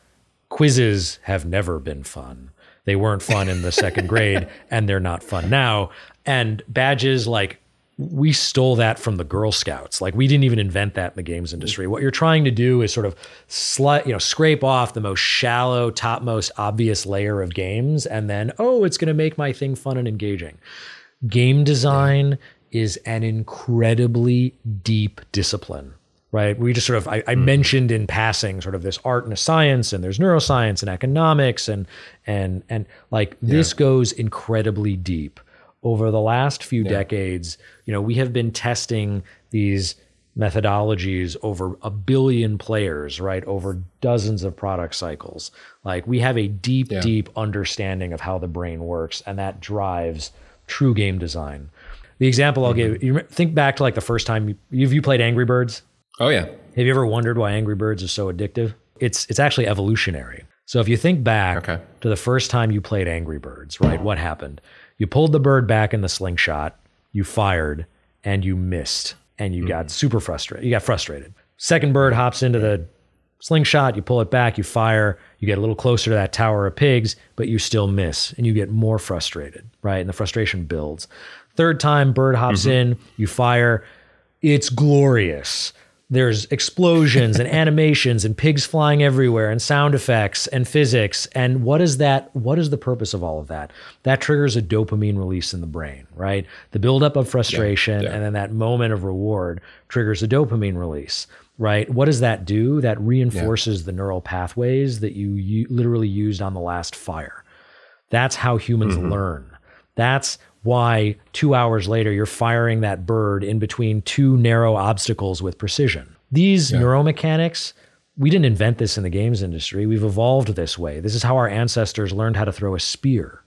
quizzes 0.49 1.17
have 1.23 1.43
never 1.43 1.79
been 1.79 2.03
fun. 2.03 2.51
They 2.86 2.96
weren't 2.96 3.22
fun 3.22 3.50
in 3.50 3.62
the 3.62 3.72
second 3.72 4.08
grade 4.08 4.48
and 4.72 4.88
they're 4.88 5.00
not 5.00 5.24
fun 5.24 5.50
now. 5.50 5.91
And 6.26 6.63
badges 6.67 7.28
like 7.28 7.60
we 7.98 8.34
stole 8.34 8.76
that 8.78 8.98
from 8.98 9.17
the 9.17 9.24
Girl 9.24 9.52
Scouts. 9.52 10.02
Like 10.02 10.15
we 10.15 10.28
didn't 10.28 10.44
even 10.44 10.60
invent 10.60 10.96
that 10.96 11.12
in 11.12 11.15
the 11.15 11.24
games 11.24 11.54
industry. 11.54 11.88
What 11.88 12.02
you're 12.02 12.10
trying 12.10 12.44
to 12.46 12.52
do 12.52 12.82
is 12.82 12.91
sort 12.91 13.06
of 13.06 13.15
slut, 13.48 14.06
you 14.06 14.12
know, 14.12 14.17
scrape 14.17 14.63
off 14.63 14.94
the 14.94 15.02
most 15.02 15.20
shallow, 15.20 15.91
topmost 15.91 16.52
obvious 16.58 17.06
layer 17.06 17.41
of 17.41 17.54
games 17.54 18.06
and 18.06 18.30
then, 18.30 18.52
oh, 18.58 18.84
it's 18.84 18.98
going 18.98 19.08
to 19.08 19.13
make 19.13 19.38
my 19.38 19.54
thing 19.54 19.76
fun 19.76 19.98
and 19.98 20.08
engaging. 20.08 20.58
Game 21.28 21.63
design 21.63 22.39
is 22.72 22.98
an 23.06 23.24
incredibly 23.24 24.56
deep 24.82 25.22
discipline 25.32 25.94
right? 26.32 26.58
We 26.58 26.74
just 26.74 26.88
sort 26.88 26.98
of, 26.98 27.08
I, 27.08 27.24
I 27.28 27.36
mm. 27.36 27.44
mentioned 27.44 27.91
in 27.91 28.08
passing 28.08 28.62
sort 28.62 28.76
of 28.76 28.84
this 28.84 29.00
art 29.04 29.26
and 29.26 29.34
a 29.34 29.38
science 29.38 29.91
and 29.91 30.04
there's 30.04 30.20
neuroscience 30.20 30.82
and 30.82 30.89
economics 30.89 31.67
and, 31.67 31.88
and, 32.26 32.63
and 32.70 32.86
like 33.12 33.38
yeah. 33.41 33.56
this 33.56 33.74
goes 33.74 34.12
incredibly 34.13 34.96
deep 34.96 35.39
over 35.84 36.12
the 36.12 36.22
last 36.22 36.63
few 36.63 36.84
yeah. 36.84 36.89
decades. 36.89 37.58
You 37.86 37.94
know, 37.94 38.02
we 38.02 38.15
have 38.15 38.32
been 38.32 38.52
testing 38.52 39.24
these 39.50 39.96
methodologies 40.38 41.36
over 41.41 41.78
a 41.82 41.89
billion 41.89 42.58
players, 42.58 43.20
right? 43.20 43.44
Over 43.44 43.82
dozens 44.00 44.44
of 44.44 44.56
product 44.56 44.96
cycles. 44.96 45.52
Like 45.84 46.08
we 46.08 46.20
have 46.20 46.38
a 46.38 46.48
deep, 46.48 46.91
yeah. 46.91 47.02
deep 47.02 47.30
understanding 47.36 48.13
of 48.13 48.22
how 48.22 48.38
the 48.38 48.48
brain 48.48 48.80
works 48.80 49.22
and 49.26 49.38
that 49.38 49.60
drives 49.60 50.32
true 50.67 50.94
game 50.94 51.20
design. 51.20 51.70
The 52.20 52.28
example 52.28 52.65
I'll 52.65 52.74
mm-hmm. 52.74 52.94
give 52.94 53.04
you 53.04 53.20
think 53.22 53.54
back 53.54 53.78
to 53.78 53.84
like 53.84 53.96
the 53.96 54.02
first 54.02 54.28
time 54.28 54.48
you, 54.48 54.88
you 54.88 55.02
played 55.02 55.20
Angry 55.20 55.44
Birds? 55.44 55.82
Oh 56.19 56.30
yeah. 56.30 56.45
Have 56.76 56.86
you 56.86 56.91
ever 56.91 57.06
wondered 57.06 57.38
why 57.38 57.52
Angry 57.52 57.76
Birds 57.76 58.04
is 58.04 58.12
so 58.12 58.32
addictive? 58.32 58.74
It's 59.00 59.26
it's 59.28 59.39
actually 59.39 59.67
evolutionary. 59.67 60.45
So 60.65 60.80
if 60.80 60.88
you 60.88 60.95
think 60.95 61.24
back 61.24 61.58
okay. 61.58 61.82
to 62.02 62.10
the 62.10 62.15
first 62.15 62.50
time 62.50 62.71
you 62.71 62.80
played 62.80 63.08
Angry 63.08 63.39
Birds, 63.39 63.82
right? 63.82 64.02
What 64.02 64.17
happened? 64.17 64.62
You 64.97 65.08
pulled 65.08 65.32
the 65.32 65.39
bird 65.39 65.67
back 65.67 65.93
in 65.93 66.02
the 66.02 66.08
slingshot, 66.08 66.80
you 67.12 67.24
fired, 67.24 67.86
and 68.24 68.45
you 68.45 68.56
missed, 68.56 69.15
and 69.38 69.54
you 69.54 69.65
mm 69.65 69.67
got 69.67 69.91
super 69.91 70.19
frustrated. 70.19 70.63
You 70.63 70.71
got 70.71 70.84
frustrated. 70.84 71.34
Second 71.58 71.91
bird 71.91 72.13
hops 72.13 72.41
into 72.41 72.60
the 72.60 72.86
slingshot, 73.39 73.95
you 73.95 74.02
pull 74.02 74.21
it 74.21 74.32
back, 74.32 74.58
you 74.58 74.63
fire, 74.63 75.17
you 75.39 75.45
get 75.45 75.58
a 75.58 75.62
little 75.62 75.76
closer 75.76 76.12
to 76.12 76.15
that 76.15 76.32
tower 76.32 76.67
of 76.67 76.76
pigs, 76.76 77.15
but 77.36 77.47
you 77.47 77.60
still 77.60 77.88
miss, 77.88 78.32
and 78.34 78.45
you 78.45 78.54
get 78.54 78.69
more 78.69 79.00
frustrated, 79.00 79.67
right? 79.82 79.97
And 79.97 80.08
the 80.08 80.13
frustration 80.13 80.65
builds. 80.65 81.08
Third 81.56 81.80
time, 81.80 82.13
bird 82.13 82.36
hops 82.36 82.62
mm-hmm. 82.62 82.71
in, 82.71 82.97
you 83.17 83.28
fire, 83.28 83.84
it's 84.41 84.69
glorious 84.69 85.74
there's 86.12 86.45
explosions 86.45 87.39
and 87.39 87.50
animations 87.62 88.24
and 88.24 88.38
pigs 88.38 88.65
flying 88.65 89.02
everywhere 89.02 89.50
and 89.50 89.62
sound 89.62 89.95
effects 89.95 90.45
and 90.47 90.67
physics. 90.67 91.26
And 91.28 91.63
what 91.63 91.82
is 91.82 91.97
that 91.97 92.36
what 92.36 92.60
is 92.60 92.69
the 92.69 92.78
purpose 92.78 93.15
of 93.15 93.24
all 93.24 93.39
of 93.39 93.47
that? 93.47 93.71
That 94.04 94.21
triggers 94.21 94.56
a 94.56 94.62
dopamine 94.62 95.17
release 95.17 95.54
in 95.54 95.62
the 95.62 95.67
brain 95.67 96.06
right? 96.15 96.45
The 96.71 96.80
buildup 96.80 97.15
of 97.15 97.28
frustration 97.28 98.04
yeah, 98.04 98.10
yeah. 98.10 98.15
and 98.15 98.24
then 98.24 98.34
that 98.34 98.52
moment 98.52 98.93
of 98.93 99.04
reward 99.04 99.62
triggers 99.88 100.21
a 100.21 100.28
dopamine 100.28 100.78
release 100.78 101.26
right? 101.58 101.88
What 101.91 102.06
does 102.06 102.21
that 102.21 102.45
do? 102.45 102.82
That 102.82 103.00
reinforces 103.00 103.82
yeah. 103.82 103.86
the 103.86 103.91
neural 103.91 104.19
pathways 104.19 105.00
that 105.02 105.13
you, 105.13 105.34
you, 105.34 105.67
literally 105.69 106.08
used 106.08 106.41
on 106.41 106.56
the 106.56 106.60
last 106.60 106.95
fire. 106.95 107.43
That's 108.10 108.36
how 108.36 108.58
humans 108.58 108.95
mm-hmm. 108.95 109.12
learn. 109.12 109.58
That's 109.93 110.39
why 110.63 111.15
two 111.34 111.56
hours 111.56 111.88
later 111.88 112.12
you're 112.12 112.26
firing 112.26 112.82
that 112.82 113.06
bird 113.06 113.43
in 113.43 113.60
between 113.60 114.02
two 114.04 114.38
narrow 114.38 114.76
obstacles 114.76 115.41
with 115.41 115.58
precision. 115.58 116.15
These 116.32 116.71
yeah. 116.71 116.80
neuromechanics, 116.80 117.74
we 118.17 118.30
didn't 118.30 118.45
invent 118.45 118.78
this 118.78 118.97
in 118.97 119.04
the 119.04 119.10
games 119.10 119.41
industry. 119.41 119.86
We've 119.86 120.04
evolved 120.04 120.50
this 120.50 120.78
way. 120.78 121.00
This 121.00 121.15
is 121.15 121.24
how 121.24 121.38
our 121.38 121.47
ancestors 121.47 122.13
learned 122.13 122.38
how 122.38 122.45
to 122.45 122.52
throw 122.52 122.76
a 122.76 122.80
spear, 122.80 123.41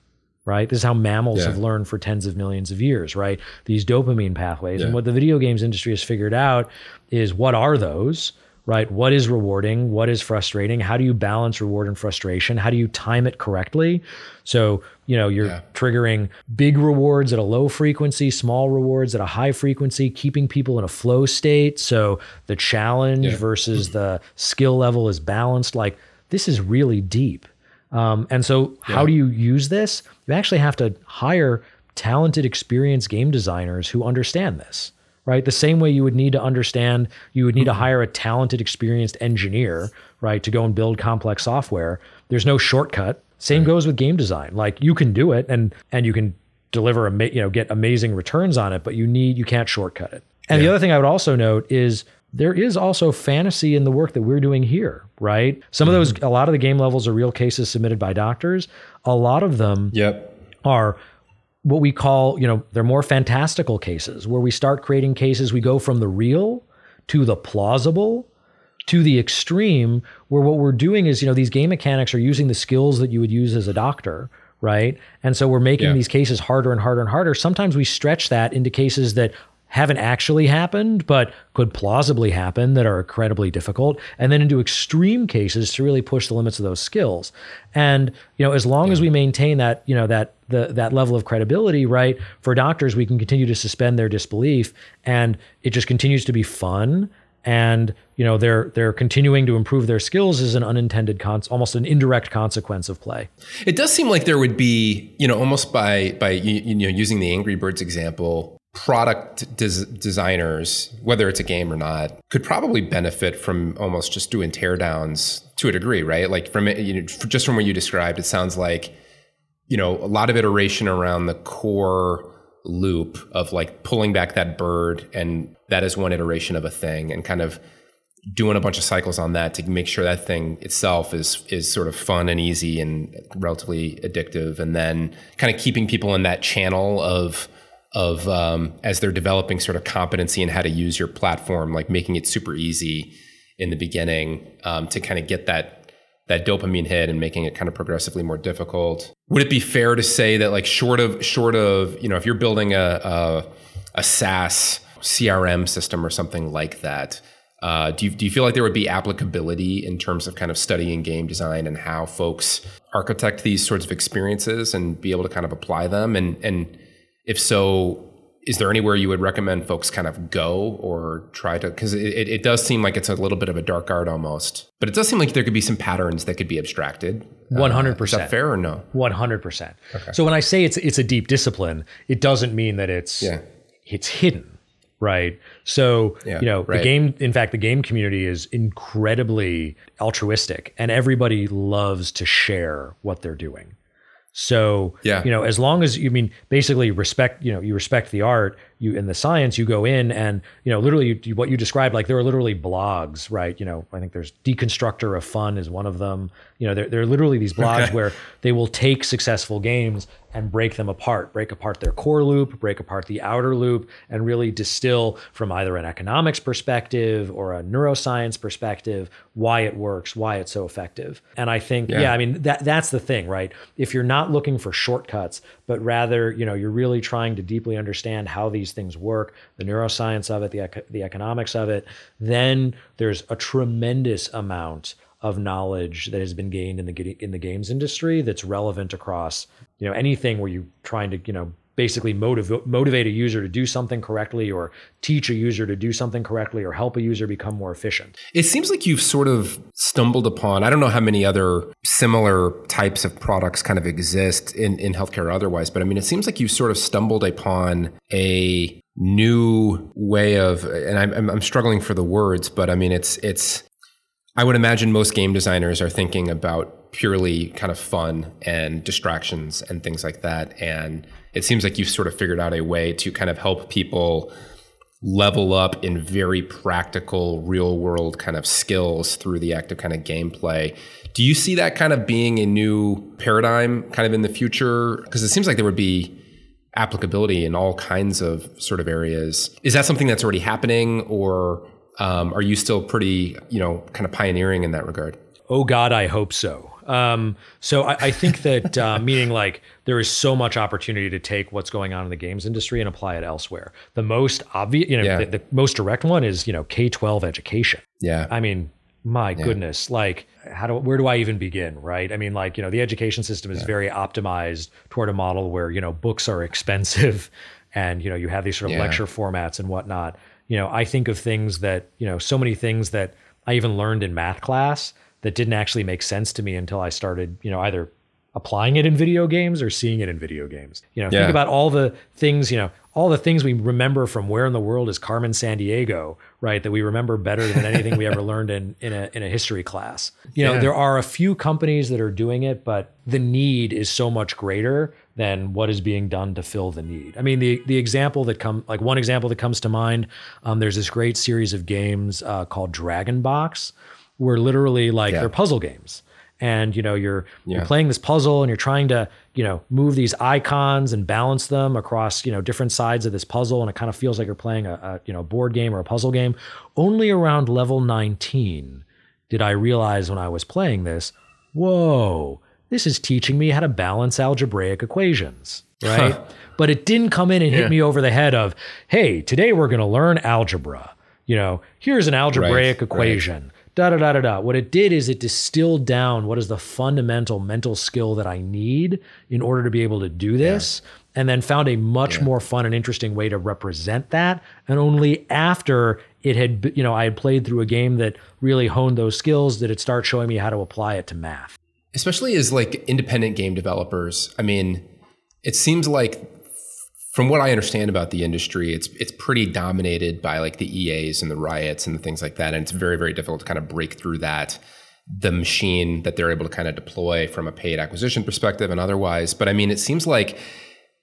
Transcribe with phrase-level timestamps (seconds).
[0.45, 0.69] right?
[0.69, 1.47] This is how mammals yeah.
[1.47, 3.39] have learned for tens of millions of years, right?
[3.67, 4.81] These dopamine pathways.
[4.81, 4.87] Yeah.
[4.87, 6.71] And what the video games industry has figured out
[7.11, 8.33] is what are those?
[8.67, 8.91] Right?
[8.91, 9.93] What is rewarding?
[9.93, 10.81] What is frustrating?
[10.81, 12.57] How do you balance reward and frustration?
[12.57, 14.03] How do you time it correctly?
[14.45, 15.61] So, you know, you're yeah.
[15.75, 20.79] triggering big rewards at a low frequency, small rewards at a high frequency, keeping people
[20.79, 21.79] in a flow state.
[21.79, 23.37] So the challenge yeah.
[23.37, 25.75] versus the skill level is balanced.
[25.75, 25.99] Like
[26.31, 27.47] this is really deep.
[27.93, 28.97] Um, and so, yeah.
[28.97, 30.03] how do you use this?
[30.27, 31.63] You actually have to hire
[31.95, 34.91] talented, experienced game designers who understand this
[35.27, 35.45] right?
[35.45, 37.81] The same way you would need to understand, you would need to mm-hmm.
[37.81, 42.01] hire a talented, experienced engineer, right, to go and build complex software.
[42.29, 43.23] There's no shortcut.
[43.39, 43.67] Same right.
[43.67, 44.55] goes with game design.
[44.55, 46.35] Like you can do it and and you can
[46.73, 50.13] deliver a you know get amazing returns on it, but you need you can't shortcut
[50.13, 50.23] it.
[50.49, 50.67] And yeah.
[50.67, 54.13] the other thing I would also note is there is also fantasy in the work
[54.13, 55.63] that we're doing here, right?
[55.71, 55.97] Some mm-hmm.
[55.97, 58.67] of those, a lot of the game levels are real cases submitted by doctors.
[59.05, 60.37] A lot of them yep.
[60.65, 60.97] are
[61.65, 65.61] what we call, you know, they're more fantastical cases where we start creating cases, we
[65.61, 66.63] go from the real
[67.09, 68.29] to the plausible
[68.87, 72.49] to the extreme where what we're doing is, you know, these game mechanics are using
[72.49, 74.99] the skills that you would use as a doctor, right?
[75.23, 75.95] And so we're making yeah.
[75.95, 77.35] these cases harder and harder and harder.
[77.35, 79.33] Sometimes we stretch that into cases that
[79.69, 85.27] haven't actually happened, but could plausibly happen that are incredibly difficult, and then into extreme
[85.27, 87.33] cases to really push the limits of those skills.
[87.75, 88.93] And you know, as long yeah.
[88.93, 92.95] as we maintain that, you know, that the that level of credibility, right, for doctors,
[92.95, 94.73] we can continue to suspend their disbelief,
[95.05, 97.11] and it just continues to be fun.
[97.47, 101.75] And you know they're they're continuing to improve their skills as an unintended cons- almost
[101.75, 103.29] an indirect consequence of play.
[103.67, 106.89] It does seem like there would be you know almost by by you, you know
[106.89, 112.45] using the Angry Birds example, product des- designers, whether it's a game or not, could
[112.45, 116.29] probably benefit from almost just doing teardowns to a degree, right?
[116.29, 118.93] Like from you know, just from what you described, it sounds like,
[119.69, 122.31] you know, a lot of iteration around the core
[122.65, 127.13] loop of like pulling back that bird, and that is one iteration of a thing,
[127.13, 127.61] and kind of
[128.33, 131.71] doing a bunch of cycles on that to make sure that thing itself is is
[131.71, 136.25] sort of fun and easy and relatively addictive, and then kind of keeping people in
[136.25, 137.49] that channel of
[137.95, 141.89] of um, as they're developing sort of competency in how to use your platform, like
[141.89, 143.15] making it super easy
[143.59, 145.81] in the beginning um, to kind of get that
[146.27, 149.13] that dopamine hit and making it kind of progressively more difficult.
[149.29, 152.27] Would it be fair to say that like short of short of you know if
[152.27, 153.47] you're building a a,
[153.95, 157.21] a SaaS CRM system or something like that,
[157.63, 160.51] uh, do you do you feel like there would be applicability in terms of kind
[160.51, 162.61] of studying game design and how folks
[162.93, 166.79] architect these sorts of experiences and be able to kind of apply them and and
[167.25, 168.15] if so,
[168.47, 172.29] is there anywhere you would recommend folks kind of go or try to because it,
[172.29, 174.95] it does seem like it's a little bit of a dark art almost but it
[174.95, 178.11] does seem like there could be some patterns that could be abstracted 100% uh, is
[178.13, 180.13] that fair or no 100% okay.
[180.13, 183.41] so when i say it's it's a deep discipline it doesn't mean that it's yeah.
[183.87, 184.59] it's hidden
[185.01, 186.79] right so yeah, you know right.
[186.79, 192.95] the game in fact the game community is incredibly altruistic and everybody loves to share
[193.03, 193.75] what they're doing
[194.37, 195.23] so, yeah.
[195.23, 198.59] you know, as long as you mean basically respect, you know, you respect the art,
[198.81, 201.95] you in the science, you go in and, you know, literally you, what you described,
[201.95, 203.59] like there are literally blogs, right?
[203.61, 206.33] You know, I think there's Deconstructor of Fun is one of them.
[206.59, 207.95] You know, there, there are literally these blogs okay.
[207.95, 212.59] where they will take successful games and break them apart, break apart their core loop,
[212.59, 217.63] break apart the outer loop, and really distill from either an economics perspective or a
[217.63, 221.23] neuroscience perspective why it works, why it's so effective.
[221.37, 223.53] And I think, yeah, yeah I mean, that that's the thing, right?
[223.77, 227.77] If you're not looking for shortcuts, but rather, you know, you're really trying to deeply
[227.77, 231.87] understand how these things work, the neuroscience of it, the, the economics of it,
[232.21, 234.95] then there's a tremendous amount
[235.25, 239.47] of knowledge that has been gained in the in the games industry that's relevant across
[239.79, 243.49] you know anything where you're trying to you know basically motivate motivate a user to
[243.49, 244.71] do something correctly or
[245.01, 248.17] teach a user to do something correctly or help a user become more efficient.
[248.35, 252.53] It seems like you've sort of stumbled upon I don't know how many other similar
[252.69, 256.05] types of products kind of exist in in healthcare or otherwise but I mean it
[256.05, 261.81] seems like you've sort of stumbled upon a new way of and I'm I'm struggling
[261.81, 263.65] for the words but I mean it's it's
[264.37, 269.63] I would imagine most game designers are thinking about purely kind of fun and distractions
[269.63, 270.61] and things like that.
[270.61, 273.71] And it seems like you've sort of figured out a way to kind of help
[273.71, 274.33] people
[275.03, 280.01] level up in very practical, real world kind of skills through the active kind of
[280.01, 280.77] gameplay.
[281.13, 284.97] Do you see that kind of being a new paradigm kind of in the future?
[285.05, 286.21] Because it seems like there would be
[286.75, 289.55] applicability in all kinds of sort of areas.
[289.63, 291.69] Is that something that's already happening or
[291.99, 295.17] um, are you still pretty, you know, kind of pioneering in that regard?
[295.49, 296.71] Oh God, I hope so.
[296.87, 301.19] Um, so I, I, think that uh, meaning like there is so much opportunity to
[301.19, 303.73] take what's going on in the games industry and apply it elsewhere.
[303.95, 305.19] The most obvious, you know, yeah.
[305.19, 307.81] the, the, most direct one is you know K twelve education.
[308.01, 308.71] Yeah, I mean,
[309.03, 309.45] my yeah.
[309.45, 311.81] goodness, like how do where do I even begin?
[311.81, 312.13] Right?
[312.13, 313.67] I mean, like you know, the education system is yeah.
[313.67, 317.31] very optimized toward a model where you know books are expensive,
[317.75, 320.19] and you know you have these sort of lecture formats and whatnot
[320.55, 323.77] you know, I think of things that, you know, so many things that I even
[323.77, 327.51] learned in math class that didn't actually make sense to me until I started, you
[327.51, 327.91] know, either
[328.37, 330.85] applying it in video games or seeing it in video games.
[330.95, 331.23] You know, yeah.
[331.23, 334.53] think about all the things, you know, all the things we remember from where in
[334.53, 336.63] the world is Carmen Sandiego, right?
[336.63, 339.65] That we remember better than anything we ever learned in in a in a history
[339.65, 340.13] class.
[340.35, 340.61] You know, yeah.
[340.61, 344.37] there are a few companies that are doing it, but the need is so much
[344.37, 347.17] greater than what is being done to fill the need.
[347.17, 350.09] I mean, the the example that come like one example that comes to mind.
[350.43, 353.73] Um, there's this great series of games uh, called Dragon Box,
[354.17, 355.21] where literally like yeah.
[355.21, 356.03] they're puzzle games,
[356.41, 357.59] and you know you're yeah.
[357.59, 361.47] you're playing this puzzle and you're trying to you know move these icons and balance
[361.47, 364.27] them across you know different sides of this puzzle, and it kind of feels like
[364.27, 366.35] you're playing a, a you know board game or a puzzle game.
[366.77, 368.85] Only around level 19
[369.29, 371.13] did I realize when I was playing this,
[371.53, 372.41] whoa
[372.71, 376.19] this is teaching me how to balance algebraic equations, right?
[376.57, 377.59] but it didn't come in and yeah.
[377.59, 378.55] hit me over the head of,
[378.89, 380.95] hey, today we're going to learn algebra.
[381.27, 383.45] You know, here's an algebraic right, equation.
[383.45, 383.51] Right.
[383.75, 384.41] Da da da da da.
[384.41, 388.41] What it did is it distilled down what is the fundamental mental skill that I
[388.41, 389.01] need
[389.31, 390.81] in order to be able to do this.
[390.83, 392.25] Yeah and then found a much yeah.
[392.25, 394.43] more fun and interesting way to represent that.
[394.67, 398.67] And only after it had, you know, I had played through a game that really
[398.67, 401.59] honed those skills did it start showing me how to apply it to math
[401.95, 404.35] especially as like independent game developers.
[404.39, 404.87] I mean,
[405.43, 406.31] it seems like
[407.13, 411.23] from what I understand about the industry, it's it's pretty dominated by like the EAs
[411.23, 413.59] and the riots and the things like that, and it's very very difficult to kind
[413.59, 414.59] of break through that
[415.07, 418.81] the machine that they're able to kind of deploy from a paid acquisition perspective and
[418.81, 419.35] otherwise.
[419.35, 420.39] But I mean, it seems like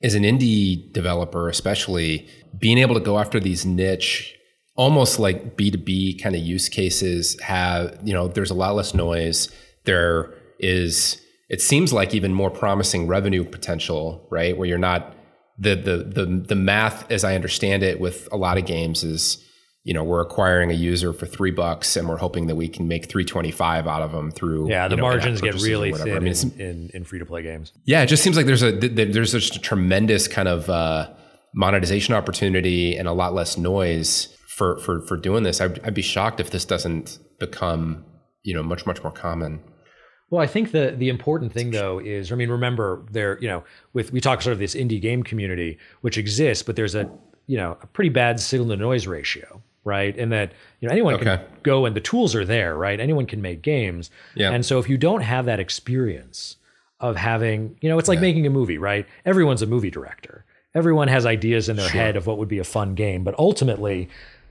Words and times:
as 0.01 0.15
an 0.15 0.23
indie 0.23 0.91
developer, 0.91 1.47
especially 1.47 2.27
being 2.57 2.79
able 2.79 2.95
to 2.95 2.99
go 2.99 3.19
after 3.19 3.39
these 3.39 3.65
niche 3.65 4.35
almost 4.75 5.19
like 5.19 5.55
B2B 5.55 6.21
kind 6.21 6.35
of 6.35 6.41
use 6.41 6.69
cases 6.69 7.39
have, 7.41 7.99
you 8.03 8.13
know, 8.13 8.27
there's 8.27 8.49
a 8.49 8.55
lot 8.55 8.73
less 8.73 8.95
noise. 8.95 9.49
There 9.85 10.33
is 10.61 11.21
it 11.49 11.59
seems 11.59 11.91
like 11.91 12.15
even 12.15 12.33
more 12.33 12.49
promising 12.49 13.07
revenue 13.07 13.43
potential, 13.43 14.25
right? 14.31 14.57
Where 14.57 14.67
you're 14.67 14.77
not 14.77 15.13
the 15.57 15.75
the 15.75 15.97
the 15.97 16.25
the 16.47 16.55
math, 16.55 17.11
as 17.11 17.25
I 17.25 17.35
understand 17.35 17.83
it, 17.83 17.99
with 17.99 18.29
a 18.31 18.37
lot 18.37 18.57
of 18.57 18.65
games 18.65 19.03
is 19.03 19.45
you 19.83 19.93
know 19.93 20.03
we're 20.03 20.21
acquiring 20.21 20.71
a 20.71 20.75
user 20.75 21.11
for 21.11 21.25
three 21.25 21.51
bucks 21.51 21.95
and 21.95 22.07
we're 22.07 22.17
hoping 22.17 22.47
that 22.47 22.55
we 22.55 22.67
can 22.67 22.87
make 22.87 23.09
325 23.09 23.87
out 23.87 24.03
of 24.03 24.11
them 24.11 24.31
through 24.31 24.69
yeah 24.69 24.87
the 24.87 24.95
know, 24.95 25.01
margins 25.01 25.41
get 25.41 25.55
really 25.55 25.91
thin 25.91 26.17
I 26.17 26.19
mean, 26.19 26.33
in, 26.33 26.61
in, 26.61 26.89
in, 26.93 27.03
free 27.03 27.17
to 27.17 27.25
play 27.25 27.41
games. 27.41 27.73
Yeah 27.83 28.03
it 28.03 28.05
just 28.05 28.21
seems 28.21 28.37
like 28.37 28.45
there's 28.45 28.61
a 28.61 28.71
there's 28.71 29.31
just 29.31 29.55
a 29.55 29.59
tremendous 29.59 30.27
kind 30.27 30.47
of 30.47 30.69
uh, 30.69 31.09
monetization 31.55 32.13
opportunity 32.13 32.95
and 32.95 33.07
a 33.07 33.11
lot 33.11 33.33
less 33.33 33.57
noise 33.57 34.27
for 34.47 34.77
for 34.79 35.01
for 35.07 35.17
doing 35.17 35.41
this. 35.41 35.59
I'd, 35.59 35.83
I'd 35.83 35.95
be 35.95 36.03
shocked 36.03 36.39
if 36.39 36.51
this 36.51 36.63
doesn't 36.63 37.17
become 37.39 38.05
you 38.43 38.53
know 38.53 38.61
much 38.61 38.85
much 38.85 39.01
more 39.01 39.11
common 39.11 39.61
well, 40.31 40.41
I 40.41 40.47
think 40.47 40.71
the 40.71 40.95
the 40.97 41.09
important 41.09 41.53
thing 41.53 41.69
though 41.69 41.99
is, 41.99 42.31
I 42.31 42.35
mean, 42.35 42.49
remember 42.49 43.03
there, 43.11 43.37
you 43.39 43.47
know, 43.47 43.63
with 43.93 44.11
we 44.11 44.19
talk 44.19 44.41
sort 44.41 44.53
of 44.53 44.59
this 44.59 44.73
indie 44.73 44.99
game 44.99 45.21
community 45.21 45.77
which 46.01 46.17
exists, 46.17 46.63
but 46.63 46.75
there's 46.75 46.95
a 46.95 47.07
you 47.47 47.57
know 47.57 47.77
a 47.81 47.87
pretty 47.87 48.09
bad 48.09 48.39
signal 48.39 48.69
to 48.69 48.77
noise 48.77 49.05
ratio 49.07 49.61
right 49.83 50.17
and 50.17 50.31
that 50.31 50.53
you 50.79 50.87
know 50.87 50.91
anyone 50.91 51.15
okay. 51.15 51.23
can 51.23 51.41
go 51.63 51.85
and 51.85 51.95
the 51.95 52.01
tools 52.01 52.35
are 52.35 52.45
there 52.45 52.77
right 52.77 52.99
anyone 52.99 53.25
can 53.25 53.41
make 53.41 53.61
games 53.61 54.09
yeah. 54.35 54.51
and 54.51 54.65
so 54.65 54.79
if 54.79 54.87
you 54.87 54.97
don't 54.97 55.21
have 55.21 55.45
that 55.45 55.59
experience 55.59 56.57
of 56.99 57.15
having 57.15 57.75
you 57.81 57.89
know 57.89 57.97
it's 57.97 58.07
like 58.07 58.17
yeah. 58.17 58.21
making 58.21 58.45
a 58.45 58.49
movie 58.49 58.77
right 58.77 59.07
everyone's 59.25 59.61
a 59.61 59.65
movie 59.65 59.89
director 59.89 60.45
everyone 60.75 61.07
has 61.07 61.25
ideas 61.25 61.67
in 61.67 61.75
their 61.75 61.89
sure. 61.89 61.99
head 61.99 62.15
of 62.15 62.27
what 62.27 62.37
would 62.37 62.47
be 62.47 62.59
a 62.59 62.63
fun 62.63 62.93
game 62.93 63.23
but 63.23 63.37
ultimately 63.39 64.07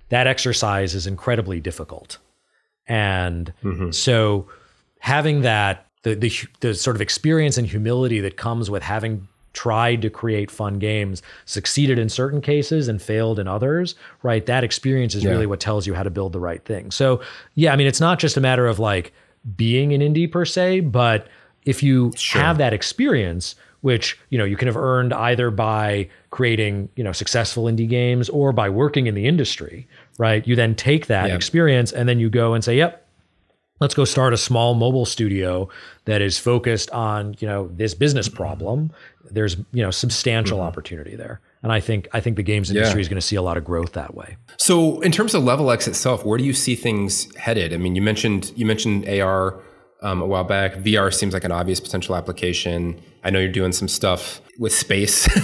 that 0.08 0.26
exercise 0.26 0.94
is 0.94 1.06
incredibly 1.06 1.60
difficult 1.60 2.18
and 2.88 3.52
mm-hmm. 3.62 3.92
so 3.92 4.48
having 5.00 5.42
that 5.42 5.86
the, 6.02 6.14
the 6.14 6.32
the 6.60 6.74
sort 6.74 6.96
of 6.96 7.02
experience 7.02 7.58
and 7.58 7.66
humility 7.66 8.20
that 8.20 8.36
comes 8.36 8.70
with 8.70 8.82
having 8.82 9.28
tried 9.52 10.00
to 10.02 10.10
create 10.10 10.50
fun 10.50 10.78
games, 10.78 11.22
succeeded 11.44 11.98
in 11.98 12.08
certain 12.08 12.40
cases 12.40 12.88
and 12.88 13.02
failed 13.02 13.38
in 13.38 13.48
others, 13.48 13.94
right? 14.22 14.46
That 14.46 14.62
experience 14.62 15.14
is 15.14 15.24
yeah. 15.24 15.30
really 15.30 15.46
what 15.46 15.60
tells 15.60 15.86
you 15.86 15.94
how 15.94 16.04
to 16.04 16.10
build 16.10 16.32
the 16.32 16.40
right 16.40 16.64
thing. 16.64 16.90
So, 16.90 17.20
yeah, 17.56 17.72
I 17.72 17.76
mean, 17.76 17.88
it's 17.88 18.00
not 18.00 18.18
just 18.18 18.36
a 18.36 18.40
matter 18.40 18.66
of 18.66 18.78
like 18.78 19.12
being 19.56 19.92
an 19.92 20.00
indie 20.00 20.30
per 20.30 20.44
se, 20.44 20.80
but 20.80 21.26
if 21.64 21.82
you 21.82 22.12
sure. 22.16 22.40
have 22.40 22.58
that 22.58 22.72
experience, 22.72 23.56
which 23.80 24.18
you 24.28 24.38
know 24.38 24.44
you 24.44 24.56
can 24.56 24.66
have 24.68 24.76
earned 24.76 25.12
either 25.12 25.50
by 25.50 26.08
creating 26.30 26.88
you 26.96 27.04
know 27.04 27.12
successful 27.12 27.64
indie 27.64 27.88
games 27.88 28.28
or 28.28 28.52
by 28.52 28.68
working 28.68 29.06
in 29.06 29.14
the 29.14 29.26
industry 29.26 29.88
right 30.18 30.46
you 30.46 30.54
then 30.54 30.74
take 30.74 31.06
that 31.06 31.28
yeah. 31.28 31.34
experience 31.34 31.90
and 31.90 32.08
then 32.08 32.20
you 32.20 32.28
go 32.28 32.52
and 32.52 32.62
say 32.62 32.76
yep 32.76 33.06
let's 33.80 33.94
go 33.94 34.04
start 34.04 34.32
a 34.32 34.36
small 34.36 34.74
mobile 34.74 35.06
studio 35.06 35.68
that 36.04 36.22
is 36.22 36.38
focused 36.38 36.90
on 36.90 37.34
you 37.40 37.48
know 37.48 37.68
this 37.72 37.94
business 37.94 38.28
problem. 38.28 38.92
There's 39.30 39.56
you 39.72 39.82
know 39.82 39.90
substantial 39.90 40.58
mm-hmm. 40.58 40.66
opportunity 40.66 41.16
there. 41.16 41.40
And 41.62 41.72
i 41.72 41.80
think 41.80 42.08
i 42.14 42.20
think 42.20 42.36
the 42.36 42.42
games 42.42 42.70
industry 42.70 43.00
yeah. 43.00 43.02
is 43.02 43.08
going 43.08 43.20
to 43.20 43.26
see 43.26 43.36
a 43.36 43.42
lot 43.42 43.56
of 43.58 43.64
growth 43.64 43.92
that 43.92 44.14
way. 44.14 44.36
So 44.56 45.00
in 45.00 45.12
terms 45.12 45.34
of 45.34 45.44
Level 45.44 45.70
Ex 45.70 45.86
itself 45.86 46.24
where 46.24 46.38
do 46.38 46.44
you 46.44 46.54
see 46.54 46.74
things 46.74 47.34
headed? 47.36 47.74
I 47.74 47.76
mean 47.76 47.94
you 47.94 48.02
mentioned 48.02 48.52
you 48.56 48.64
mentioned 48.64 49.08
ar 49.08 49.60
um, 50.02 50.22
a 50.22 50.26
while 50.26 50.44
back. 50.44 50.74
Vr 50.76 51.12
seems 51.12 51.34
like 51.34 51.44
an 51.44 51.52
obvious 51.52 51.80
potential 51.80 52.16
application. 52.16 53.00
I 53.22 53.28
know 53.28 53.38
you're 53.38 53.52
doing 53.52 53.72
some 53.72 53.88
stuff 53.88 54.40
with 54.58 54.72
space. 54.72 55.28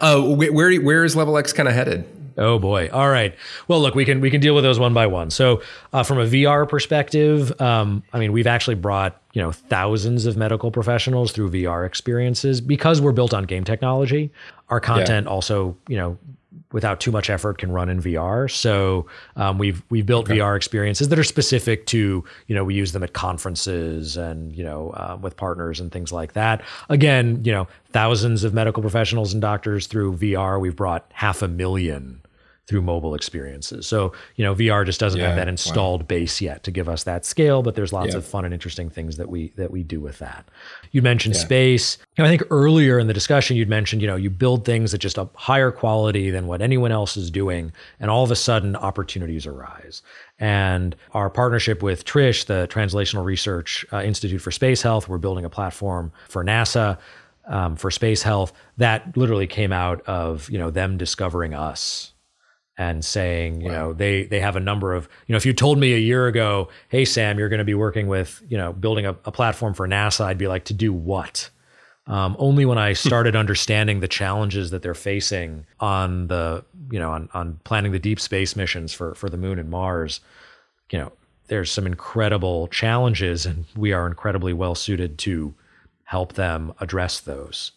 Uh, 0.00 0.22
where, 0.22 0.80
where 0.80 1.04
is 1.04 1.16
Level 1.16 1.36
Ex 1.36 1.52
kind 1.52 1.68
of 1.68 1.74
headed 1.74 2.06
Oh 2.38 2.58
boy. 2.58 2.88
All 2.92 3.08
right. 3.08 3.34
Well, 3.66 3.80
look, 3.80 3.94
we 3.96 4.04
can 4.04 4.20
we 4.20 4.30
can 4.30 4.40
deal 4.40 4.54
with 4.54 4.62
those 4.62 4.78
one 4.78 4.94
by 4.94 5.06
one. 5.08 5.30
So, 5.30 5.60
uh, 5.92 6.04
from 6.04 6.18
a 6.18 6.24
VR 6.24 6.68
perspective, 6.68 7.60
um, 7.60 8.04
I 8.12 8.20
mean, 8.20 8.32
we've 8.32 8.46
actually 8.46 8.76
brought 8.76 9.20
you 9.32 9.42
know 9.42 9.50
thousands 9.50 10.24
of 10.24 10.36
medical 10.36 10.70
professionals 10.70 11.32
through 11.32 11.50
VR 11.50 11.84
experiences 11.84 12.60
because 12.60 13.00
we're 13.00 13.12
built 13.12 13.34
on 13.34 13.44
game 13.44 13.64
technology. 13.64 14.30
Our 14.68 14.80
content 14.80 15.26
yeah. 15.26 15.32
also, 15.32 15.76
you 15.88 15.96
know, 15.96 16.16
without 16.72 17.00
too 17.00 17.10
much 17.10 17.30
effort 17.30 17.58
can 17.58 17.72
run 17.72 17.88
in 17.88 18.00
VR. 18.00 18.50
So 18.50 19.06
um, 19.36 19.58
we've 19.58 19.82
we've 19.90 20.06
built 20.06 20.26
okay. 20.26 20.38
VR 20.38 20.56
experiences 20.56 21.08
that 21.08 21.18
are 21.18 21.24
specific 21.24 21.86
to 21.86 22.24
you 22.46 22.54
know 22.54 22.64
we 22.64 22.74
use 22.74 22.92
them 22.92 23.02
at 23.02 23.12
conferences 23.14 24.16
and 24.16 24.54
you 24.54 24.62
know 24.62 24.90
uh, 24.90 25.18
with 25.20 25.36
partners 25.36 25.80
and 25.80 25.90
things 25.90 26.12
like 26.12 26.34
that. 26.34 26.62
Again, 26.88 27.40
you 27.44 27.52
know 27.52 27.66
thousands 27.90 28.44
of 28.44 28.54
medical 28.54 28.82
professionals 28.82 29.32
and 29.32 29.42
doctors 29.42 29.86
through 29.86 30.16
VR. 30.16 30.60
We've 30.60 30.76
brought 30.76 31.10
half 31.12 31.42
a 31.42 31.48
million 31.48 32.20
through 32.68 32.82
mobile 32.82 33.14
experiences. 33.14 33.86
So, 33.86 34.12
you 34.36 34.44
know, 34.44 34.54
VR 34.54 34.84
just 34.84 35.00
doesn't 35.00 35.18
yeah, 35.18 35.28
have 35.28 35.36
that 35.36 35.48
installed 35.48 36.02
wow. 36.02 36.06
base 36.06 36.38
yet 36.42 36.64
to 36.64 36.70
give 36.70 36.86
us 36.86 37.04
that 37.04 37.24
scale, 37.24 37.62
but 37.62 37.74
there's 37.74 37.94
lots 37.94 38.12
yeah. 38.12 38.18
of 38.18 38.26
fun 38.26 38.44
and 38.44 38.52
interesting 38.52 38.90
things 38.90 39.16
that 39.16 39.30
we 39.30 39.48
that 39.56 39.70
we 39.70 39.82
do 39.82 40.00
with 40.00 40.18
that. 40.18 40.46
You 40.92 41.00
mentioned 41.00 41.34
yeah. 41.34 41.40
space. 41.40 41.96
You 42.16 42.22
know, 42.22 42.28
I 42.28 42.36
think 42.36 42.42
earlier 42.50 42.98
in 42.98 43.06
the 43.06 43.14
discussion 43.14 43.56
you'd 43.56 43.70
mentioned, 43.70 44.02
you 44.02 44.06
know, 44.06 44.16
you 44.16 44.28
build 44.28 44.66
things 44.66 44.92
at 44.92 45.00
just 45.00 45.16
a 45.16 45.30
higher 45.34 45.72
quality 45.72 46.30
than 46.30 46.46
what 46.46 46.60
anyone 46.60 46.92
else 46.92 47.16
is 47.16 47.30
doing, 47.30 47.72
and 48.00 48.10
all 48.10 48.22
of 48.22 48.30
a 48.30 48.36
sudden 48.36 48.76
opportunities 48.76 49.46
arise. 49.46 50.02
And 50.38 50.94
our 51.12 51.30
partnership 51.30 51.82
with 51.82 52.04
TRISH, 52.04 52.44
the 52.44 52.68
Translational 52.70 53.24
Research 53.24 53.86
uh, 53.94 54.02
Institute 54.02 54.42
for 54.42 54.50
Space 54.50 54.82
Health, 54.82 55.08
we're 55.08 55.18
building 55.18 55.46
a 55.46 55.50
platform 55.50 56.12
for 56.28 56.44
NASA 56.44 56.98
um, 57.46 57.76
for 57.76 57.90
space 57.90 58.22
health. 58.22 58.52
That 58.76 59.16
literally 59.16 59.46
came 59.46 59.72
out 59.72 60.02
of 60.02 60.50
you 60.50 60.58
know 60.58 60.70
them 60.70 60.98
discovering 60.98 61.54
us 61.54 62.12
and 62.78 63.04
saying, 63.04 63.60
you 63.60 63.68
wow. 63.68 63.74
know, 63.74 63.92
they 63.92 64.24
they 64.24 64.38
have 64.38 64.54
a 64.54 64.60
number 64.60 64.94
of, 64.94 65.08
you 65.26 65.32
know, 65.32 65.36
if 65.36 65.44
you 65.44 65.52
told 65.52 65.78
me 65.78 65.92
a 65.94 65.98
year 65.98 66.28
ago, 66.28 66.68
hey 66.88 67.04
Sam, 67.04 67.38
you're 67.38 67.48
going 67.48 67.58
to 67.58 67.64
be 67.64 67.74
working 67.74 68.06
with, 68.06 68.40
you 68.48 68.56
know, 68.56 68.72
building 68.72 69.04
a, 69.04 69.10
a, 69.24 69.32
platform 69.32 69.74
for 69.74 69.86
NASA, 69.88 70.24
I'd 70.24 70.38
be 70.38 70.46
like, 70.46 70.64
to 70.66 70.74
do 70.74 70.92
what? 70.92 71.50
Um, 72.06 72.36
only 72.38 72.64
when 72.64 72.78
I 72.78 72.92
started 72.94 73.34
understanding 73.34 73.98
the 73.98 74.08
challenges 74.08 74.70
that 74.70 74.82
they're 74.82 74.94
facing 74.94 75.66
on 75.80 76.28
the, 76.28 76.64
you 76.90 77.00
know, 77.00 77.10
on 77.10 77.28
on 77.34 77.60
planning 77.64 77.90
the 77.90 77.98
deep 77.98 78.20
space 78.20 78.54
missions 78.54 78.92
for 78.92 79.14
for 79.16 79.28
the 79.28 79.36
moon 79.36 79.58
and 79.58 79.68
Mars, 79.68 80.20
you 80.90 81.00
know, 81.00 81.12
there's 81.48 81.72
some 81.72 81.86
incredible 81.86 82.68
challenges, 82.68 83.44
and 83.44 83.64
we 83.76 83.92
are 83.92 84.06
incredibly 84.06 84.52
well 84.52 84.76
suited 84.76 85.18
to 85.18 85.52
help 86.04 86.34
them 86.34 86.72
address 86.78 87.20
those. 87.20 87.72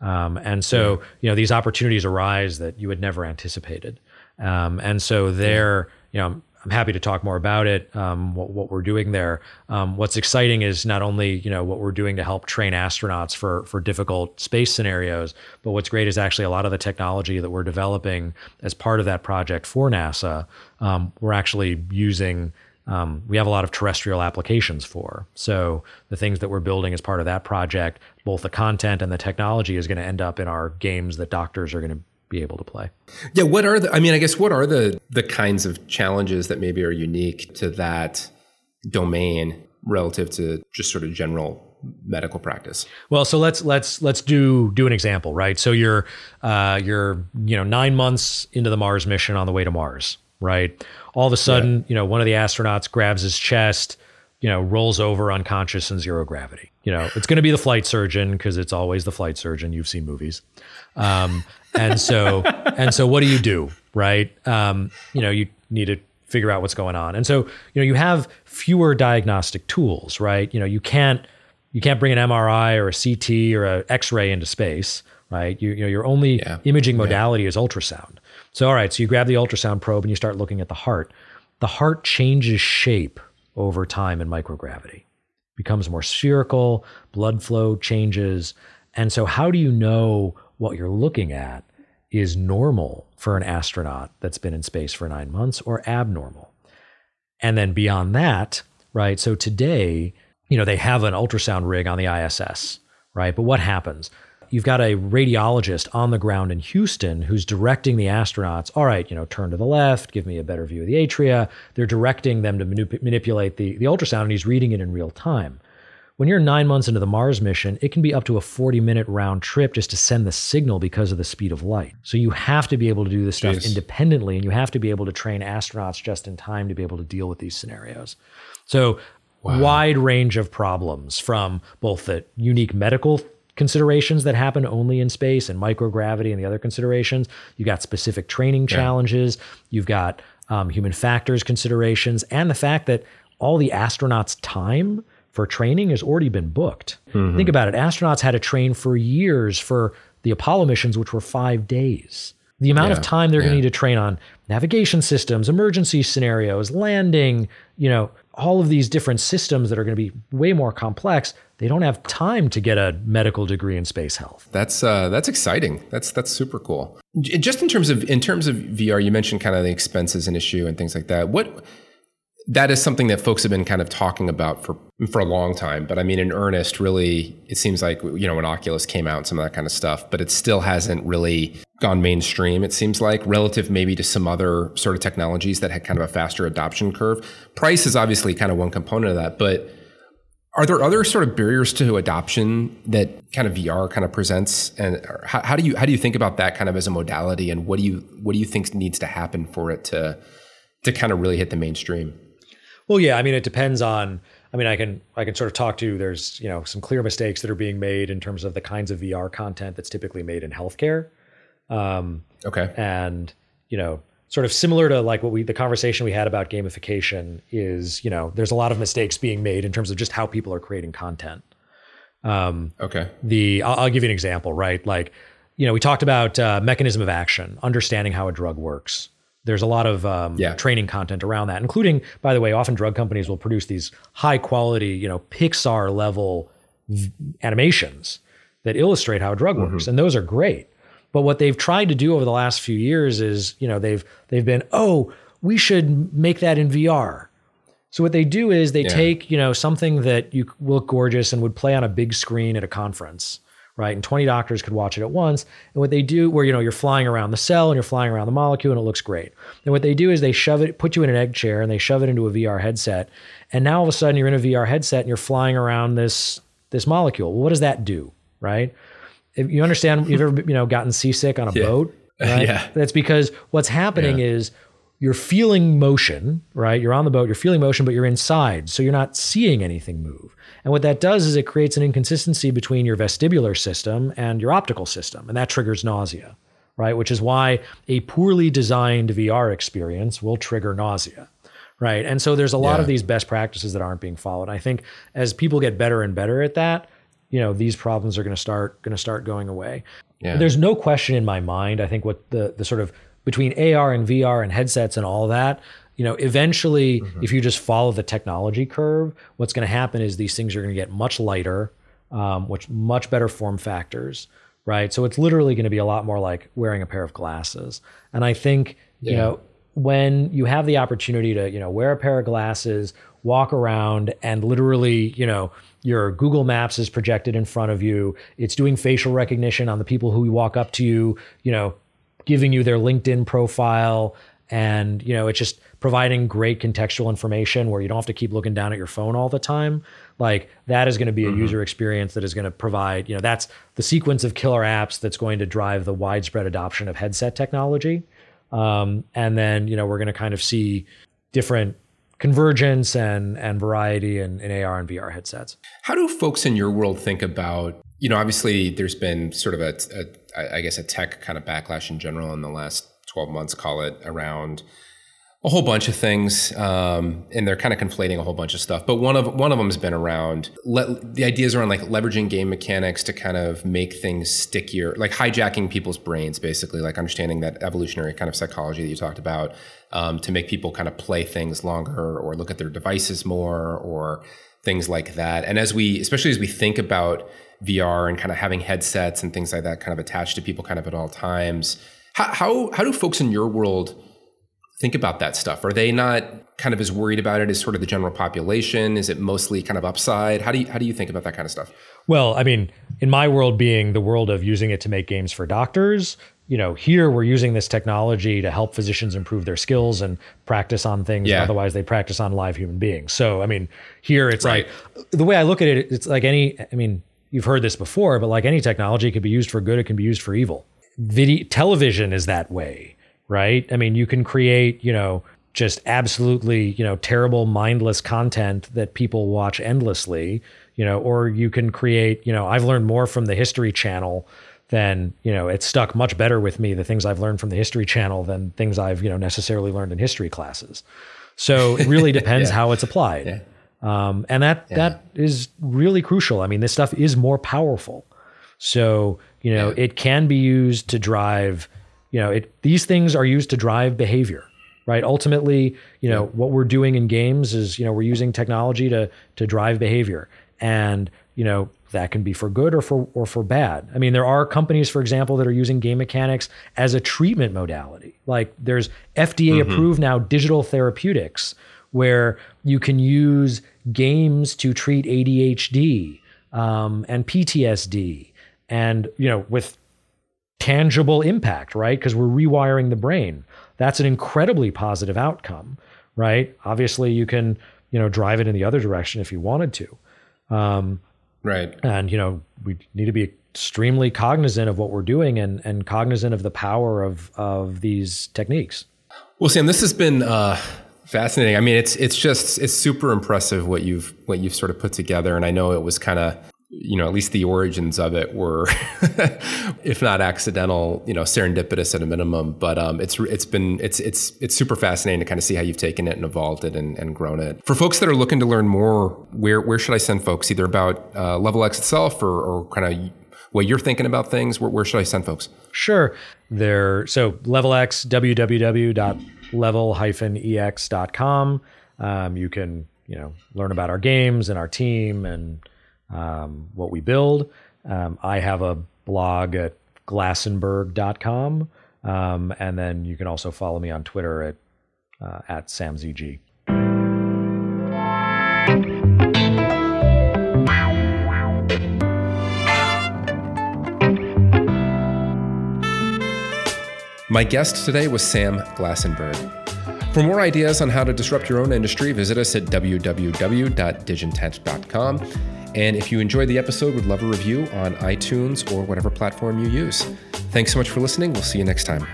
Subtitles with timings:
[0.00, 4.00] Um, and so, you know, these opportunities arise that you had never anticipated.
[4.40, 7.94] Um, and so there, you know, I'm happy to talk more about it.
[7.96, 9.40] Um, what, what, we're doing there.
[9.68, 13.34] Um, what's exciting is not only you know what we're doing to help train astronauts
[13.34, 17.38] for for difficult space scenarios, but what's great is actually a lot of the technology
[17.38, 20.46] that we're developing as part of that project for NASA.
[20.80, 22.52] Um, we're actually using.
[22.86, 25.24] Um, we have a lot of terrestrial applications for.
[25.34, 29.12] So the things that we're building as part of that project, both the content and
[29.12, 32.00] the technology, is going to end up in our games that doctors are going to
[32.30, 32.88] be able to play.
[33.34, 36.48] Yeah, what are the I mean, I guess what are the the kinds of challenges
[36.48, 38.30] that maybe are unique to that
[38.88, 41.66] domain relative to just sort of general
[42.04, 46.04] medical practice well so let's let's let's do do an example right so you're
[46.42, 50.18] uh you're you know nine months into the mars mission on the way to mars
[50.40, 51.84] right all of a sudden yeah.
[51.88, 53.96] you know one of the astronauts grabs his chest
[54.40, 57.58] you know rolls over unconscious in zero gravity you know it's going to be the
[57.58, 60.42] flight surgeon because it's always the flight surgeon you've seen movies
[60.96, 62.42] um, and so
[62.76, 64.32] and so what do you do, right?
[64.46, 67.14] Um, you know, you need to figure out what's going on.
[67.14, 67.42] And so,
[67.74, 70.52] you know, you have fewer diagnostic tools, right?
[70.52, 71.26] You know, you can't
[71.72, 75.60] you can't bring an MRI or a CT or an X-ray into space, right?
[75.62, 76.58] You, you know, your only yeah.
[76.64, 77.48] imaging modality yeah.
[77.48, 78.18] is ultrasound.
[78.52, 80.74] So, all right, so you grab the ultrasound probe and you start looking at the
[80.74, 81.12] heart.
[81.60, 83.20] The heart changes shape
[83.56, 85.04] over time in microgravity,
[85.56, 88.54] becomes more spherical, blood flow changes.
[88.94, 91.64] And so, how do you know what you're looking at
[92.10, 96.52] is normal for an astronaut that's been in space for nine months or abnormal.
[97.40, 99.18] And then beyond that, right?
[99.18, 100.12] So today,
[100.48, 102.80] you know, they have an ultrasound rig on the ISS,
[103.14, 103.34] right?
[103.34, 104.10] But what happens?
[104.50, 108.70] You've got a radiologist on the ground in Houston who's directing the astronauts.
[108.74, 110.94] All right, you know, turn to the left, give me a better view of the
[110.94, 111.48] atria.
[111.74, 115.10] They're directing them to manip- manipulate the, the ultrasound, and he's reading it in real
[115.10, 115.60] time.
[116.16, 118.78] When you're nine months into the Mars mission, it can be up to a 40
[118.80, 121.94] minute round trip just to send the signal because of the speed of light.
[122.02, 124.78] So you have to be able to do this stuff independently and you have to
[124.78, 127.56] be able to train astronauts just in time to be able to deal with these
[127.56, 128.16] scenarios.
[128.66, 129.00] So,
[129.42, 129.60] wow.
[129.60, 133.22] wide range of problems from both the unique medical
[133.60, 137.28] considerations that happen only in space and microgravity and the other considerations.
[137.58, 139.36] You've got specific training challenges.
[139.36, 139.42] Yeah.
[139.68, 143.04] You've got um, human factors considerations, and the fact that
[143.38, 146.96] all the astronauts' time for training has already been booked.
[147.12, 147.36] Mm-hmm.
[147.36, 147.74] Think about it.
[147.74, 149.92] Astronauts had to train for years for
[150.22, 152.32] the Apollo missions, which were five days.
[152.60, 153.48] The amount yeah, of time they're yeah.
[153.48, 157.46] going to need to train on navigation systems, emergency scenarios, landing,
[157.76, 158.10] you know,
[158.40, 161.34] all of these different systems that are going to be way more complex.
[161.58, 164.48] They don't have time to get a medical degree in space health.
[164.50, 165.84] That's uh, that's exciting.
[165.90, 166.98] That's that's super cool.
[167.20, 170.36] Just in terms of in terms of VR, you mentioned kind of the expenses and
[170.36, 171.28] issue and things like that.
[171.28, 171.64] What
[172.48, 174.76] that is something that folks have been kind of talking about for
[175.10, 175.86] for a long time.
[175.86, 179.18] But I mean, in earnest, really, it seems like you know when Oculus came out,
[179.18, 182.62] and some of that kind of stuff, but it still hasn't really gone mainstream.
[182.62, 186.08] It seems like relative maybe to some other sort of technologies that had kind of
[186.08, 187.26] a faster adoption curve.
[187.54, 189.70] Price is obviously kind of one component of that, but
[190.54, 194.72] are there other sort of barriers to adoption that kind of VR kind of presents,
[194.78, 196.90] and how, how do you how do you think about that kind of as a
[196.90, 200.18] modality, and what do you what do you think needs to happen for it to
[200.82, 202.18] to kind of really hit the mainstream?
[202.90, 204.20] Well, yeah, I mean, it depends on.
[204.52, 205.86] I mean, I can I can sort of talk to.
[205.86, 208.60] You, there's you know some clear mistakes that are being made in terms of the
[208.60, 211.06] kinds of VR content that's typically made in healthcare.
[211.68, 212.74] Um, okay.
[212.76, 213.32] And
[213.68, 217.42] you know, sort of similar to like what we the conversation we had about gamification
[217.52, 220.26] is you know there's a lot of mistakes being made in terms of just how
[220.26, 221.44] people are creating content.
[222.24, 223.08] Um, okay.
[223.22, 224.84] The I'll, I'll, give you an example, right?
[224.84, 225.12] Like
[225.56, 229.10] you know we talked about uh, mechanism of action, understanding how a drug works
[229.44, 230.54] there's a lot of um, yeah.
[230.54, 234.38] training content around that, including, by the way, often drug companies will produce these high
[234.38, 236.50] quality, you know, Pixar level
[236.88, 237.10] v-
[237.42, 238.18] animations
[238.64, 239.72] that illustrate how a drug mm-hmm.
[239.72, 240.68] works, and those are great.
[241.12, 244.04] But what they've tried to do over the last few years is, you know, they've
[244.28, 245.12] they've been, oh,
[245.42, 247.26] we should make that in VR.
[247.90, 248.88] So what they do is they yeah.
[248.94, 252.56] take, you know, something that you look gorgeous and would play on a big screen
[252.56, 253.40] at a conference
[253.80, 253.94] right?
[253.94, 255.46] And 20 doctors could watch it at once.
[255.72, 258.12] And what they do, where you know you're flying around the cell and you're flying
[258.12, 259.32] around the molecule, and it looks great.
[259.64, 261.70] And what they do is they shove it, put you in an egg chair, and
[261.70, 263.08] they shove it into a VR headset.
[263.54, 265.94] And now all of a sudden you're in a VR headset and you're flying around
[265.94, 267.32] this this molecule.
[267.32, 268.74] Well, what does that do, right?
[269.34, 271.62] If you understand, you've ever you know gotten seasick on a yeah.
[271.62, 272.46] boat, right?
[272.46, 272.68] yeah.
[272.74, 274.26] That's because what's happening yeah.
[274.26, 274.50] is
[275.00, 276.80] you're feeling motion, right?
[276.80, 280.02] You're on the boat, you're feeling motion, but you're inside, so you're not seeing anything
[280.02, 280.36] move.
[280.62, 284.52] And what that does is it creates an inconsistency between your vestibular system and your
[284.52, 286.36] optical system, and that triggers nausea,
[286.76, 286.96] right?
[286.96, 291.28] Which is why a poorly designed VR experience will trigger nausea.
[291.80, 292.04] Right.
[292.04, 292.82] And so there's a lot yeah.
[292.82, 294.50] of these best practices that aren't being followed.
[294.50, 294.82] I think
[295.14, 296.90] as people get better and better at that,
[297.30, 299.84] you know, these problems are going to start going to start going away.
[300.20, 300.36] Yeah.
[300.36, 301.80] There's no question in my mind.
[301.80, 302.92] I think what the the sort of
[303.24, 305.60] between AR and VR and headsets and all that,
[306.00, 307.22] you know, eventually, mm-hmm.
[307.22, 310.62] if you just follow the technology curve, what's going to happen is these things are
[310.62, 311.72] going to get much lighter,
[312.10, 314.26] um, which much better form factors,
[314.64, 314.92] right?
[314.94, 317.82] So it's literally going to be a lot more like wearing a pair of glasses.
[318.14, 319.10] And I think, yeah.
[319.10, 319.40] you know,
[319.74, 324.14] when you have the opportunity to, you know, wear a pair of glasses, walk around,
[324.22, 325.52] and literally, you know,
[325.82, 328.16] your Google Maps is projected in front of you.
[328.38, 331.74] It's doing facial recognition on the people who walk up to you, you know,
[332.30, 334.14] giving you their LinkedIn profile
[334.50, 338.32] and you know it's just providing great contextual information where you don't have to keep
[338.32, 339.82] looking down at your phone all the time.
[340.20, 341.40] Like that is going to be a mm-hmm.
[341.40, 345.00] user experience that is going to provide you know that's the sequence of killer apps
[345.00, 348.04] that's going to drive the widespread adoption of headset technology.
[348.52, 350.86] Um, and then you know we're going to kind of see
[351.32, 351.76] different
[352.20, 355.56] convergence and and variety in, in ar and vr headsets.
[355.82, 359.60] How do folks in your world think about you know obviously there's been sort of
[359.60, 360.04] a, a
[360.36, 363.82] i guess a tech kind of backlash in general in the last 12 months, call
[363.82, 364.62] it, around
[365.42, 368.60] a whole bunch of things, um, and they're kind of conflating a whole bunch of
[368.60, 368.84] stuff.
[368.84, 372.28] But one of one of them has been around le- the ideas around like leveraging
[372.28, 377.40] game mechanics to kind of make things stickier, like hijacking people's brains, basically, like understanding
[377.40, 379.54] that evolutionary kind of psychology that you talked about,
[379.92, 383.78] um, to make people kind of play things longer or look at their devices more
[383.78, 384.22] or
[384.62, 385.44] things like that.
[385.46, 387.26] And as we, especially as we think about
[387.64, 390.64] VR and kind of having headsets and things like that, kind of attached to people,
[390.64, 391.82] kind of at all times
[392.14, 394.00] how, how, how do folks in your world
[394.80, 395.64] think about that stuff?
[395.64, 398.96] Are they not kind of as worried about it as sort of the general population?
[398.96, 400.42] Is it mostly kind of upside?
[400.42, 401.72] How do you, how do you think about that kind of stuff?
[402.06, 405.32] Well, I mean, in my world being the world of using it to make games
[405.32, 406.16] for doctors,
[406.48, 410.84] you know, here we're using this technology to help physicians improve their skills and practice
[410.84, 411.28] on things.
[411.28, 411.44] Yeah.
[411.44, 413.12] Otherwise, they practice on live human beings.
[413.12, 413.68] So, I mean,
[414.02, 414.66] here it's right.
[414.96, 416.58] like the way I look at it, it's like any.
[416.60, 419.60] I mean, you've heard this before, but like any technology, it can be used for
[419.60, 420.66] good, it can be used for evil
[421.00, 422.96] video television is that way,
[423.28, 423.66] right?
[423.72, 425.22] I mean, you can create, you know,
[425.52, 430.42] just absolutely, you know, terrible mindless content that people watch endlessly,
[430.76, 434.28] you know, or you can create, you know, I've learned more from the History Channel
[434.68, 437.56] than, you know, it's stuck much better with me, the things I've learned from the
[437.56, 440.84] History Channel than things I've, you know, necessarily learned in history classes.
[441.34, 442.54] So it really depends yeah.
[442.54, 443.26] how it's applied.
[443.26, 443.40] Yeah.
[443.82, 444.76] Um, and that yeah.
[444.76, 446.42] that is really crucial.
[446.42, 448.06] I mean, this stuff is more powerful.
[448.58, 451.66] So, you know, it can be used to drive,
[452.10, 454.44] you know, it these things are used to drive behavior
[454.86, 455.04] right?
[455.04, 456.30] Ultimately, you know, yeah.
[456.30, 460.28] what we're doing in games is, you know, we're using technology to to drive behavior.
[460.60, 463.88] And, you know, that can be for good or for or for bad.
[463.94, 467.54] I mean, there are companies, for example, that are using game mechanics as a treatment
[467.54, 468.18] modality.
[468.26, 469.70] Like there's FDA mm-hmm.
[469.70, 471.54] approved now digital therapeutics
[471.92, 473.62] where you can use
[473.92, 476.20] games to treat ADHD
[476.52, 478.30] um, and PTSD,
[478.68, 479.76] and you know, with
[480.58, 481.98] tangible impact, right?
[481.98, 483.44] Because we're rewiring the brain
[483.80, 485.78] that's an incredibly positive outcome,
[486.14, 486.54] right?
[486.66, 487.56] Obviously, you can
[487.90, 489.96] you know drive it in the other direction if you wanted to,
[490.54, 491.00] um,
[491.42, 491.74] right?
[491.82, 495.86] And you know we need to be extremely cognizant of what we're doing and and
[495.86, 498.84] cognizant of the power of of these techniques.
[499.38, 500.22] Well, Sam, this has been.
[500.22, 500.60] Uh
[501.10, 501.56] fascinating.
[501.56, 504.92] I mean, it's it's just it's super impressive what you've what you've sort of put
[504.92, 506.38] together, and I know it was kind of
[506.72, 508.64] you know, at least the origins of it were,
[509.82, 512.52] if not accidental, you know, serendipitous at a minimum.
[512.52, 515.62] But um, it's it's been it's it's it's super fascinating to kind of see how
[515.62, 517.60] you've taken it and evolved it and, and grown it.
[517.66, 520.50] For folks that are looking to learn more, where where should I send folks?
[520.50, 523.10] Either about uh, Level Ex itself or, or kind of
[523.50, 524.60] what you're thinking about things.
[524.60, 525.48] Where, where should I send folks?
[525.72, 526.14] Sure,
[526.52, 527.04] there.
[527.08, 528.04] So Level Ex
[529.52, 531.60] www.level-ex.com.
[531.98, 535.60] Um, you can you know learn about our games and our team and
[536.12, 537.50] um, what we build.
[537.84, 539.76] Um, I have a blog at
[540.06, 541.68] glassenberg.com.
[542.02, 544.56] Um, and then you can also follow me on Twitter at,
[545.20, 546.38] uh, at SamZG.
[557.30, 559.36] My guest today was Sam Glassenberg.
[560.12, 565.32] For more ideas on how to disrupt your own industry, visit us at www.digintent.com.
[565.76, 569.64] And if you enjoyed the episode, would love a review on iTunes or whatever platform
[569.64, 570.02] you use.
[570.50, 571.32] Thanks so much for listening.
[571.32, 572.04] We'll see you next time.